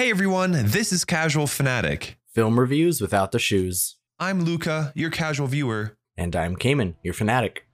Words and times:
Hey 0.00 0.08
everyone, 0.08 0.52
this 0.52 0.94
is 0.94 1.04
Casual 1.04 1.46
Fanatic. 1.46 2.16
Film 2.32 2.58
reviews 2.58 3.02
without 3.02 3.32
the 3.32 3.38
shoes. 3.38 3.98
I'm 4.18 4.40
Luca, 4.40 4.94
your 4.96 5.10
casual 5.10 5.46
viewer. 5.46 5.98
And 6.16 6.34
I'm 6.34 6.56
Cayman, 6.56 6.96
your 7.02 7.12
fanatic. 7.12 7.66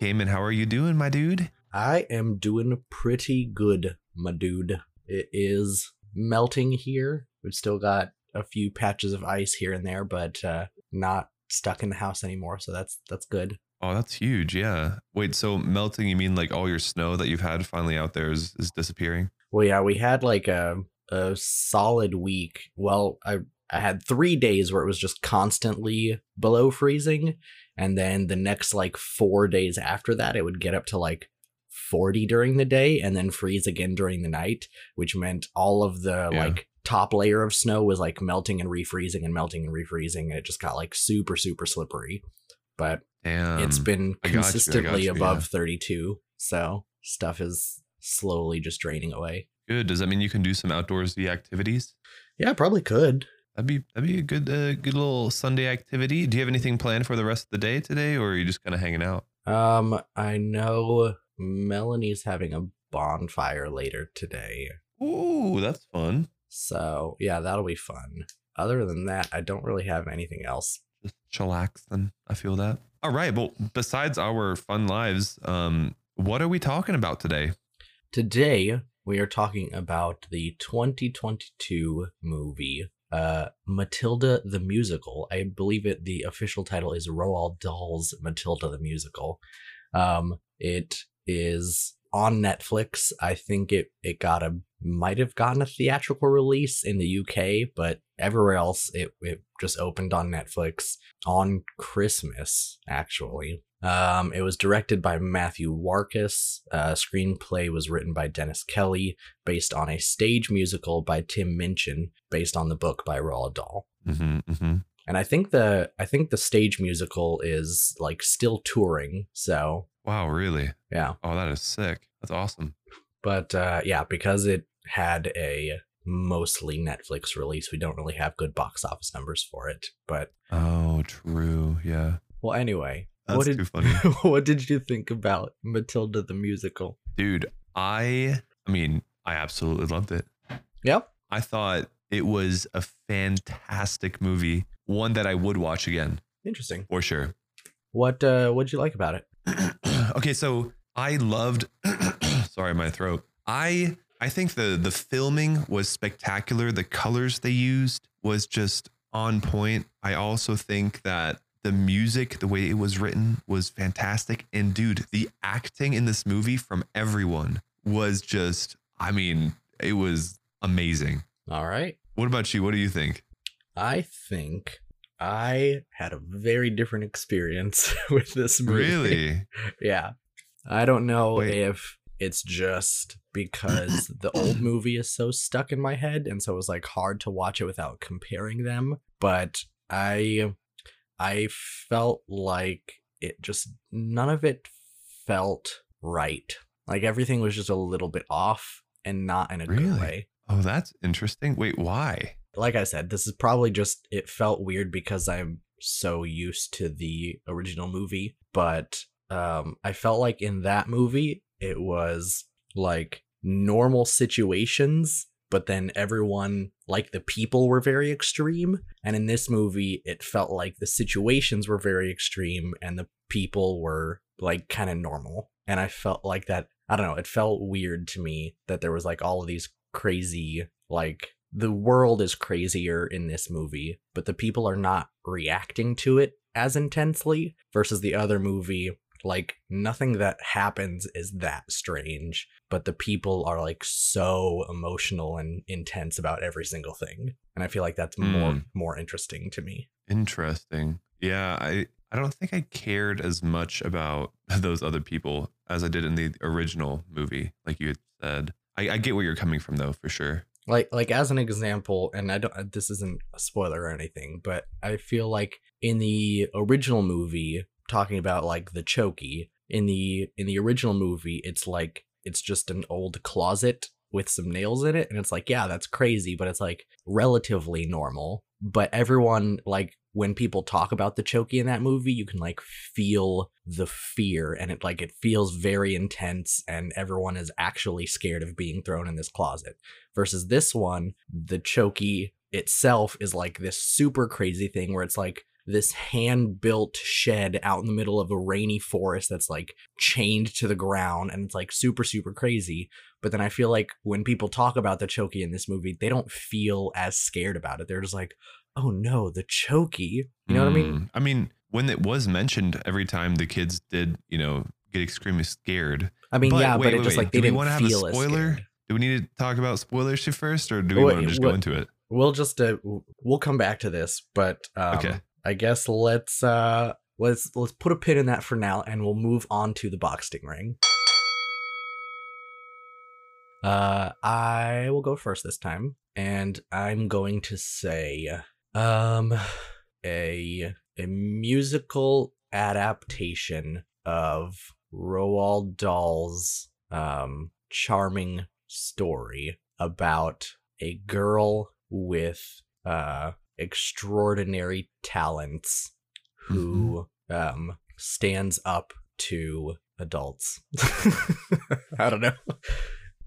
Cayman, 0.00 0.26
how 0.26 0.42
are 0.42 0.50
you 0.50 0.66
doing, 0.66 0.96
my 0.96 1.08
dude? 1.08 1.52
I 1.72 2.04
am 2.10 2.38
doing 2.38 2.82
pretty 2.90 3.46
good, 3.46 3.96
my 4.12 4.32
dude. 4.32 4.80
It 5.06 5.28
is 5.32 5.92
melting 6.12 6.72
here. 6.72 7.28
We've 7.44 7.54
still 7.54 7.78
got 7.78 8.08
a 8.34 8.42
few 8.44 8.70
patches 8.70 9.12
of 9.12 9.24
ice 9.24 9.54
here 9.54 9.72
and 9.72 9.86
there, 9.86 10.04
but 10.04 10.42
uh, 10.44 10.66
not 10.92 11.28
stuck 11.48 11.82
in 11.82 11.88
the 11.90 11.94
house 11.96 12.24
anymore. 12.24 12.58
So 12.58 12.72
that's 12.72 13.00
that's 13.08 13.26
good. 13.26 13.58
Oh, 13.82 13.92
that's 13.94 14.14
huge. 14.14 14.54
Yeah. 14.56 14.96
Wait, 15.14 15.34
so 15.34 15.58
melting, 15.58 16.08
you 16.08 16.16
mean 16.16 16.34
like 16.34 16.52
all 16.52 16.68
your 16.68 16.78
snow 16.78 17.16
that 17.16 17.28
you've 17.28 17.40
had 17.42 17.66
finally 17.66 17.98
out 17.98 18.14
there 18.14 18.30
is, 18.32 18.54
is 18.58 18.70
disappearing? 18.74 19.28
Well, 19.52 19.66
yeah, 19.66 19.80
we 19.82 19.96
had 19.96 20.22
like 20.22 20.48
a 20.48 20.76
a 21.10 21.36
solid 21.36 22.14
week. 22.14 22.70
Well, 22.76 23.18
I 23.24 23.38
I 23.70 23.80
had 23.80 24.06
three 24.06 24.36
days 24.36 24.72
where 24.72 24.82
it 24.82 24.86
was 24.86 24.98
just 24.98 25.22
constantly 25.22 26.20
below 26.38 26.70
freezing, 26.70 27.36
and 27.76 27.96
then 27.98 28.26
the 28.28 28.36
next 28.36 28.72
like 28.74 28.96
four 28.96 29.48
days 29.48 29.76
after 29.78 30.14
that, 30.14 30.36
it 30.36 30.42
would 30.44 30.60
get 30.60 30.74
up 30.74 30.86
to 30.86 30.98
like 30.98 31.28
40 31.90 32.26
during 32.26 32.56
the 32.56 32.64
day 32.64 33.00
and 33.00 33.16
then 33.16 33.30
freeze 33.30 33.66
again 33.66 33.94
during 33.94 34.22
the 34.22 34.28
night, 34.28 34.66
which 34.94 35.16
meant 35.16 35.46
all 35.54 35.82
of 35.82 36.02
the 36.02 36.30
Yeah. 36.32 36.46
like 36.46 36.68
top 36.84 37.12
layer 37.14 37.42
of 37.42 37.54
snow 37.54 37.82
was 37.82 37.98
like 37.98 38.20
melting 38.20 38.60
and 38.60 38.70
refreezing 38.70 39.24
and 39.24 39.34
melting 39.34 39.64
and 39.64 39.74
refreezing, 39.74 40.30
and 40.30 40.34
it 40.34 40.44
just 40.44 40.60
got 40.60 40.76
like 40.76 40.94
super 40.94 41.36
super 41.36 41.66
slippery. 41.66 42.22
But 42.76 43.00
Damn. 43.22 43.60
it's 43.60 43.78
been 43.78 44.12
got 44.22 44.32
you, 44.32 44.38
consistently 44.40 45.04
you, 45.04 45.12
above 45.12 45.42
yeah. 45.52 45.58
32, 45.58 46.20
so 46.36 46.84
stuff 47.02 47.40
is 47.40 47.82
slowly 48.00 48.60
just 48.60 48.80
draining 48.80 49.12
away. 49.12 49.48
good. 49.68 49.86
Does 49.86 50.00
that 50.00 50.08
mean 50.08 50.20
you 50.20 50.28
can 50.30 50.42
do 50.42 50.54
some 50.54 50.70
outdoorsy 50.70 51.28
activities? 51.28 51.94
Yeah, 52.38 52.52
probably 52.52 52.82
could. 52.82 53.26
That'd 53.54 53.66
be 53.66 53.84
that'd 53.94 54.08
be 54.08 54.18
a 54.18 54.22
good 54.22 54.48
uh, 54.50 54.74
good 54.74 54.94
little 54.94 55.30
Sunday 55.30 55.68
activity. 55.68 56.26
Do 56.26 56.36
you 56.36 56.42
have 56.42 56.48
anything 56.48 56.76
planned 56.76 57.06
for 57.06 57.14
the 57.16 57.24
rest 57.24 57.44
of 57.44 57.50
the 57.50 57.58
day 57.58 57.80
today, 57.80 58.16
or 58.16 58.30
are 58.30 58.36
you 58.36 58.44
just 58.44 58.62
kind 58.62 58.74
of 58.74 58.80
hanging 58.80 59.02
out? 59.02 59.26
Um, 59.46 60.00
I 60.16 60.38
know 60.38 61.14
Melanie's 61.38 62.24
having 62.24 62.52
a 62.52 62.66
bonfire 62.90 63.70
later 63.70 64.10
today. 64.14 64.70
Ooh, 65.02 65.60
that's 65.60 65.86
fun. 65.92 66.28
So, 66.56 67.16
yeah, 67.18 67.40
that'll 67.40 67.64
be 67.64 67.74
fun. 67.74 68.26
Other 68.56 68.84
than 68.84 69.06
that, 69.06 69.28
I 69.32 69.40
don't 69.40 69.64
really 69.64 69.84
have 69.84 70.06
anything 70.06 70.44
else. 70.46 70.80
Just 71.02 71.16
chillax. 71.32 71.82
Then 71.90 72.12
I 72.28 72.34
feel 72.34 72.54
that. 72.56 72.78
All 73.02 73.10
right. 73.10 73.34
Well, 73.34 73.52
besides 73.74 74.18
our 74.18 74.54
fun 74.54 74.86
lives, 74.86 75.38
um, 75.44 75.96
what 76.14 76.40
are 76.40 76.48
we 76.48 76.60
talking 76.60 76.94
about 76.94 77.18
today? 77.18 77.52
Today, 78.12 78.80
we 79.04 79.18
are 79.18 79.26
talking 79.26 79.74
about 79.74 80.26
the 80.30 80.56
2022 80.60 82.06
movie 82.22 82.88
uh 83.12 83.48
Matilda 83.66 84.40
the 84.44 84.60
Musical. 84.60 85.28
I 85.30 85.44
believe 85.54 85.84
it 85.84 86.04
the 86.04 86.24
official 86.26 86.64
title 86.64 86.92
is 86.92 87.08
Roald 87.08 87.58
Dahl's 87.60 88.16
Matilda 88.22 88.68
the 88.68 88.78
Musical. 88.78 89.40
Um 89.92 90.36
it 90.58 91.00
is 91.26 91.96
on 92.14 92.40
Netflix. 92.40 93.12
I 93.20 93.34
think 93.34 93.72
it 93.72 93.92
it 94.02 94.18
got 94.18 94.42
a 94.42 94.56
might 94.84 95.18
have 95.18 95.34
gotten 95.34 95.62
a 95.62 95.66
theatrical 95.66 96.28
release 96.28 96.84
in 96.84 96.98
the 96.98 97.18
UK, 97.20 97.68
but 97.74 98.00
everywhere 98.18 98.54
else 98.54 98.90
it 98.94 99.12
it 99.22 99.42
just 99.60 99.78
opened 99.78 100.12
on 100.14 100.30
Netflix 100.30 100.96
on 101.26 101.62
Christmas 101.78 102.78
actually. 102.88 103.62
Um, 103.82 104.32
it 104.32 104.40
was 104.40 104.56
directed 104.56 105.02
by 105.02 105.18
Matthew 105.18 105.70
Warchus. 105.70 106.60
Uh, 106.72 106.92
screenplay 106.94 107.68
was 107.70 107.90
written 107.90 108.14
by 108.14 108.28
Dennis 108.28 108.64
Kelly, 108.64 109.14
based 109.44 109.74
on 109.74 109.90
a 109.90 109.98
stage 109.98 110.50
musical 110.50 111.02
by 111.02 111.20
Tim 111.20 111.54
Minchin, 111.56 112.10
based 112.30 112.56
on 112.56 112.70
the 112.70 112.76
book 112.76 113.02
by 113.04 113.18
Roald 113.18 113.54
Dahl. 113.54 113.86
Mm-hmm, 114.08 114.38
mm-hmm. 114.50 114.76
And 115.06 115.18
I 115.18 115.22
think 115.22 115.50
the 115.50 115.90
I 115.98 116.06
think 116.06 116.30
the 116.30 116.38
stage 116.38 116.80
musical 116.80 117.40
is 117.44 117.94
like 118.00 118.22
still 118.22 118.62
touring. 118.64 119.26
So 119.34 119.88
Wow, 120.06 120.28
really? 120.28 120.72
yeah, 120.90 121.14
Oh, 121.22 121.34
that 121.34 121.48
is 121.48 121.60
sick. 121.60 122.08
That's 122.22 122.30
awesome. 122.32 122.74
but 123.22 123.54
uh, 123.54 123.82
yeah, 123.84 124.04
because 124.04 124.46
it 124.46 124.64
had 124.86 125.32
a 125.36 125.78
mostly 126.04 126.78
Netflix 126.78 127.36
release, 127.36 127.72
we 127.72 127.78
don't 127.78 127.96
really 127.96 128.14
have 128.14 128.36
good 128.36 128.54
box 128.54 128.84
office 128.84 129.12
numbers 129.14 129.42
for 129.42 129.68
it. 129.68 129.86
But 130.06 130.32
Oh, 130.50 131.02
true. 131.06 131.78
Yeah. 131.84 132.18
well, 132.42 132.54
anyway, 132.58 133.08
That's 133.26 133.38
what 133.38 133.46
did 133.46 133.58
too 133.58 133.64
funny. 133.64 133.88
what 134.22 134.44
did 134.44 134.68
you 134.68 134.78
think 134.78 135.10
about 135.10 135.54
Matilda 135.62 136.22
the 136.22 136.34
musical? 136.34 136.98
Dude, 137.16 137.46
I 137.74 138.40
I 138.66 138.70
mean, 138.70 139.02
I 139.24 139.34
absolutely 139.34 139.86
loved 139.86 140.12
it. 140.12 140.26
Yep. 140.84 141.08
I 141.30 141.40
thought 141.40 141.88
it 142.10 142.26
was 142.26 142.66
a 142.74 142.82
fantastic 143.08 144.20
movie, 144.20 144.66
one 144.86 145.14
that 145.14 145.26
I 145.26 145.34
would 145.34 145.56
watch 145.56 145.88
again 145.88 146.20
Interesting. 146.44 146.86
for 146.88 147.00
sure. 147.02 147.34
What 147.92 148.22
uh 148.22 148.50
what'd 148.50 148.72
you 148.72 148.78
like 148.78 148.94
about 148.94 149.14
it? 149.14 149.26
okay, 150.16 150.34
so 150.34 150.72
I 150.94 151.16
loved 151.16 151.66
sorry, 152.50 152.74
my 152.74 152.90
throat. 152.90 153.24
I 153.46 153.96
I 154.24 154.30
think 154.30 154.54
the 154.54 154.78
the 154.80 154.90
filming 154.90 155.66
was 155.68 155.86
spectacular. 155.86 156.72
The 156.72 156.82
colors 156.82 157.40
they 157.40 157.50
used 157.50 158.08
was 158.22 158.46
just 158.46 158.88
on 159.12 159.42
point. 159.42 159.84
I 160.02 160.14
also 160.14 160.56
think 160.56 161.02
that 161.02 161.40
the 161.62 161.72
music, 161.72 162.38
the 162.38 162.48
way 162.48 162.70
it 162.70 162.78
was 162.78 162.98
written, 162.98 163.42
was 163.46 163.68
fantastic. 163.68 164.46
And 164.50 164.72
dude, 164.72 165.04
the 165.12 165.28
acting 165.42 165.92
in 165.92 166.06
this 166.06 166.24
movie 166.24 166.56
from 166.56 166.84
everyone 166.94 167.60
was 167.84 168.22
just, 168.22 168.76
I 168.98 169.12
mean, 169.12 169.56
it 169.78 169.92
was 169.92 170.38
amazing. 170.62 171.24
All 171.50 171.66
right. 171.66 171.98
What 172.14 172.26
about 172.26 172.54
you? 172.54 172.62
What 172.62 172.70
do 172.70 172.78
you 172.78 172.88
think? 172.88 173.24
I 173.76 174.00
think 174.00 174.78
I 175.20 175.82
had 175.98 176.14
a 176.14 176.18
very 176.18 176.70
different 176.70 177.04
experience 177.04 177.94
with 178.10 178.32
this 178.32 178.58
movie. 178.62 178.88
Really? 178.88 179.46
Yeah. 179.82 180.12
I 180.66 180.86
don't 180.86 181.04
know 181.04 181.34
Wait. 181.34 181.58
if 181.58 181.98
it's 182.18 182.42
just 182.42 183.16
because 183.32 184.06
the 184.20 184.30
old 184.32 184.60
movie 184.60 184.96
is 184.96 185.10
so 185.12 185.30
stuck 185.30 185.72
in 185.72 185.80
my 185.80 185.94
head 185.94 186.26
and 186.26 186.42
so 186.42 186.52
it 186.52 186.56
was 186.56 186.68
like 186.68 186.84
hard 186.86 187.20
to 187.22 187.30
watch 187.30 187.60
it 187.60 187.64
without 187.66 188.00
comparing 188.00 188.64
them, 188.64 188.96
but 189.20 189.64
I 189.90 190.54
I 191.18 191.48
felt 191.88 192.22
like 192.28 192.94
it 193.20 193.40
just 193.40 193.68
none 193.92 194.28
of 194.28 194.44
it 194.44 194.68
felt 195.26 195.80
right. 196.02 196.52
Like 196.86 197.02
everything 197.02 197.40
was 197.40 197.54
just 197.54 197.70
a 197.70 197.74
little 197.74 198.08
bit 198.08 198.24
off 198.28 198.82
and 199.04 199.26
not 199.26 199.52
in 199.52 199.60
a 199.60 199.66
Really? 199.66 199.84
good 199.84 200.00
way. 200.00 200.28
Oh, 200.48 200.60
that's 200.60 200.92
interesting. 201.02 201.56
Wait, 201.56 201.78
why? 201.78 202.36
like 202.56 202.76
I 202.76 202.84
said, 202.84 203.10
this 203.10 203.26
is 203.26 203.32
probably 203.32 203.70
just 203.72 204.06
it 204.12 204.28
felt 204.28 204.62
weird 204.62 204.92
because 204.92 205.28
I'm 205.28 205.60
so 205.80 206.22
used 206.22 206.72
to 206.74 206.88
the 206.88 207.40
original 207.48 207.88
movie, 207.88 208.36
but 208.52 209.04
um 209.30 209.76
I 209.82 209.92
felt 209.92 210.20
like 210.20 210.40
in 210.42 210.62
that 210.62 210.88
movie 210.88 211.42
it 211.60 211.80
was 211.80 212.44
like 212.74 213.22
normal 213.42 214.04
situations, 214.04 215.26
but 215.50 215.66
then 215.66 215.92
everyone 215.94 216.70
like 216.88 217.12
the 217.12 217.20
people 217.20 217.68
were 217.68 217.80
very 217.80 218.10
extreme, 218.10 218.80
and 219.04 219.14
in 219.16 219.26
this 219.26 219.48
movie 219.48 220.02
it 220.04 220.22
felt 220.22 220.50
like 220.50 220.76
the 220.76 220.86
situations 220.86 221.68
were 221.68 221.78
very 221.78 222.10
extreme 222.10 222.74
and 222.82 222.98
the 222.98 223.08
people 223.28 223.80
were 223.80 224.20
like 224.38 224.68
kind 224.68 224.90
of 224.90 224.96
normal. 224.96 225.50
And 225.66 225.80
I 225.80 225.88
felt 225.88 226.24
like 226.24 226.46
that 226.46 226.68
I 226.88 226.96
don't 226.96 227.06
know, 227.06 227.14
it 227.14 227.26
felt 227.26 227.62
weird 227.62 228.08
to 228.08 228.22
me 228.22 228.56
that 228.68 228.80
there 228.80 228.92
was 228.92 229.04
like 229.04 229.22
all 229.22 229.40
of 229.40 229.46
these 229.46 229.70
crazy 229.92 230.66
like 230.90 231.30
the 231.52 231.72
world 231.72 232.20
is 232.20 232.34
crazier 232.34 233.06
in 233.06 233.28
this 233.28 233.48
movie, 233.48 234.00
but 234.12 234.24
the 234.24 234.34
people 234.34 234.68
are 234.68 234.76
not 234.76 235.08
reacting 235.24 235.94
to 235.94 236.18
it 236.18 236.32
as 236.54 236.76
intensely 236.76 237.56
versus 237.72 238.00
the 238.00 238.14
other 238.14 238.38
movie. 238.38 238.90
Like, 239.24 239.56
nothing 239.70 240.12
that 240.18 240.38
happens 240.52 241.06
is 241.14 241.32
that 241.38 241.72
strange, 241.72 242.46
but 242.70 242.84
the 242.84 242.92
people 242.92 243.44
are 243.46 243.60
like 243.60 243.82
so 243.84 244.64
emotional 244.68 245.38
and 245.38 245.62
intense 245.66 246.18
about 246.18 246.42
every 246.42 246.64
single 246.64 246.94
thing. 246.94 247.34
And 247.56 247.64
I 247.64 247.68
feel 247.68 247.82
like 247.82 247.96
that's 247.96 248.18
more 248.18 248.52
Hmm. 248.52 248.58
more 248.74 248.98
interesting 248.98 249.50
to 249.52 249.62
me. 249.62 249.88
Interesting. 250.10 251.00
Yeah, 251.20 251.56
I 251.60 251.86
I 252.12 252.16
don't 252.16 252.32
think 252.34 252.52
I 252.54 252.60
cared 252.70 253.20
as 253.20 253.42
much 253.42 253.80
about 253.82 254.32
those 254.48 254.82
other 254.82 255.00
people 255.00 255.50
as 255.68 255.82
I 255.82 255.88
did 255.88 256.04
in 256.04 256.14
the 256.14 256.32
original 256.42 257.04
movie, 257.10 257.52
like 257.66 257.80
you 257.80 257.88
had 257.88 257.98
said. 258.22 258.54
I, 258.76 258.90
I 258.90 258.98
get 258.98 259.14
where 259.14 259.24
you're 259.24 259.36
coming 259.36 259.60
from 259.60 259.76
though, 259.76 259.92
for 259.92 260.08
sure. 260.08 260.44
like 260.66 260.88
like 260.92 261.10
as 261.10 261.30
an 261.30 261.38
example 261.38 262.10
and 262.14 262.32
i 262.32 262.38
don't 262.38 262.72
this 262.72 262.88
isn't 262.90 263.20
a 263.34 263.38
spoiler 263.38 263.82
or 263.82 263.90
anything 263.90 264.40
but 264.42 264.64
i 264.82 264.96
feel 264.96 265.28
like 265.28 265.60
in 265.82 265.98
the 265.98 266.48
original 266.54 267.02
movie 267.02 267.66
talking 267.88 268.18
about 268.18 268.44
like 268.44 268.72
the 268.72 268.82
chokey 268.82 269.50
in 269.68 269.86
the 269.86 270.28
in 270.36 270.46
the 270.46 270.58
original 270.58 270.94
movie 270.94 271.40
it's 271.44 271.66
like 271.66 272.04
it's 272.24 272.40
just 272.40 272.70
an 272.70 272.84
old 272.88 273.22
closet 273.22 273.88
with 274.12 274.28
some 274.28 274.50
nails 274.50 274.84
in 274.84 274.94
it 274.94 275.08
and 275.10 275.18
it's 275.18 275.32
like 275.32 275.50
yeah 275.50 275.66
that's 275.66 275.86
crazy 275.86 276.36
but 276.36 276.48
it's 276.48 276.60
like 276.60 276.86
relatively 277.06 277.86
normal. 277.86 278.44
But 278.60 278.90
everyone 278.92 279.58
like 279.66 279.94
when 280.12 280.34
people 280.34 280.62
talk 280.62 280.92
about 280.92 281.16
the 281.16 281.22
Chokey 281.22 281.54
in 281.54 281.66
that 281.66 281.82
movie 281.82 282.12
you 282.12 282.24
can 282.24 282.40
like 282.40 282.60
feel 282.60 283.50
the 283.66 283.86
fear 283.86 284.56
and 284.58 284.70
it 284.70 284.84
like 284.84 285.02
it 285.02 285.12
feels 285.20 285.56
very 285.56 285.94
intense 285.94 286.62
and 286.68 286.92
everyone 286.96 287.36
is 287.36 287.50
actually 287.58 288.06
scared 288.06 288.42
of 288.42 288.56
being 288.56 288.82
thrown 288.82 289.08
in 289.08 289.16
this 289.16 289.28
closet. 289.28 289.76
Versus 290.14 290.46
this 290.46 290.74
one 290.74 291.12
the 291.28 291.58
Chokey 291.58 292.32
itself 292.52 293.16
is 293.20 293.34
like 293.34 293.58
this 293.58 293.82
super 293.82 294.28
crazy 294.28 294.68
thing 294.68 294.94
where 294.94 295.02
it's 295.02 295.18
like 295.18 295.44
this 295.66 295.92
hand 295.92 296.60
built 296.60 296.96
shed 296.96 297.58
out 297.62 297.80
in 297.80 297.86
the 297.86 297.92
middle 297.92 298.20
of 298.20 298.30
a 298.30 298.36
rainy 298.38 298.78
forest 298.78 299.28
that's 299.30 299.48
like 299.48 299.74
chained 299.98 300.54
to 300.54 300.68
the 300.68 300.74
ground 300.74 301.30
and 301.32 301.44
it's 301.46 301.54
like 301.54 301.72
super 301.72 302.04
super 302.04 302.32
crazy 302.32 302.88
but 303.22 303.32
then 303.32 303.40
i 303.40 303.48
feel 303.48 303.70
like 303.70 303.90
when 304.02 304.24
people 304.24 304.48
talk 304.48 304.76
about 304.76 304.98
the 304.98 305.06
chokey 305.06 305.42
in 305.42 305.50
this 305.52 305.68
movie 305.68 305.96
they 306.00 306.08
don't 306.08 306.30
feel 306.30 306.92
as 306.94 307.16
scared 307.16 307.56
about 307.56 307.80
it 307.80 307.88
they're 307.88 308.00
just 308.02 308.14
like 308.14 308.34
oh 308.76 308.90
no 308.90 309.30
the 309.30 309.44
chokey 309.44 310.24
you 310.46 310.54
know 310.54 310.60
what 310.60 310.68
i 310.68 310.74
mean 310.74 310.84
Mm, 310.94 311.10
I 311.14 311.20
mean, 311.20 311.50
when 311.70 311.88
it 311.90 312.02
was 312.02 312.28
mentioned 312.28 312.80
every 312.84 313.04
time 313.04 313.34
the 313.36 313.46
kids 313.46 313.80
did, 313.90 314.16
you 314.28 314.38
know, 314.38 314.66
get 314.92 315.02
extremely 315.02 315.44
scared. 315.44 316.10
i 316.30 316.38
mean 316.38 316.50
But 316.50 316.60
yeah 316.62 316.76
wait, 316.76 316.84
but 316.84 316.94
it 316.94 316.96
wait, 316.98 317.04
just 317.04 317.16
wait. 317.16 317.24
like 317.24 317.32
they 317.32 317.38
Do 317.38 317.42
we 317.42 317.46
didn't 317.48 317.56
wanna 317.56 317.70
have 317.70 317.84
a 317.84 317.90
spoiler? 317.90 318.58
Do 318.88 318.94
we 318.94 319.00
need 319.00 319.22
to 319.22 319.28
talk 319.38 319.56
about 319.58 319.78
spoilers 319.78 320.20
shit 320.20 320.34
first, 320.34 320.70
or 320.70 320.82
do 320.82 320.94
we 320.96 321.02
want 321.04 321.20
to 321.20 321.26
just 321.26 321.40
go 321.40 321.48
into 321.50 321.72
it? 321.72 321.88
we'll 322.10 322.32
just 322.32 322.60
uh, 322.60 322.76
we'll 323.22 323.38
come 323.38 323.56
back 323.58 323.80
to 323.80 323.90
this 323.90 324.22
but 324.34 324.68
um 324.76 324.98
Okay. 324.98 325.20
I 325.44 325.52
guess 325.52 325.88
let's 325.88 326.42
uh 326.42 326.92
let's 327.18 327.50
let's 327.54 327.72
put 327.72 327.92
a 327.92 327.96
pin 327.96 328.18
in 328.18 328.26
that 328.26 328.42
for 328.42 328.56
now 328.56 328.82
and 328.82 329.02
we'll 329.02 329.14
move 329.14 329.46
on 329.50 329.74
to 329.74 329.90
the 329.90 329.96
boxing 329.96 330.40
ring. 330.44 330.76
Uh 333.62 334.10
i 334.22 334.90
will 334.90 335.02
go 335.02 335.16
first 335.16 335.42
this 335.44 335.56
time 335.56 335.96
and 336.16 336.60
i'm 336.70 337.08
going 337.08 337.40
to 337.40 337.56
say 337.56 338.28
um 338.74 339.32
a 340.04 340.74
a 340.98 341.06
musical 341.06 342.34
adaptation 342.52 343.84
of 344.04 344.54
Roald 344.92 345.76
Dahl's 345.76 346.68
um 346.90 347.50
charming 347.70 348.46
story 348.66 349.58
about 349.78 350.52
a 350.80 351.00
girl 351.06 351.70
with 351.88 352.60
uh 352.84 353.32
extraordinary 353.58 354.90
talents 355.02 355.92
who 356.48 357.08
um 357.30 357.76
stands 357.96 358.60
up 358.64 358.92
to 359.16 359.74
adults. 359.98 360.60
I 361.98 362.10
don't 362.10 362.20
know. 362.20 362.32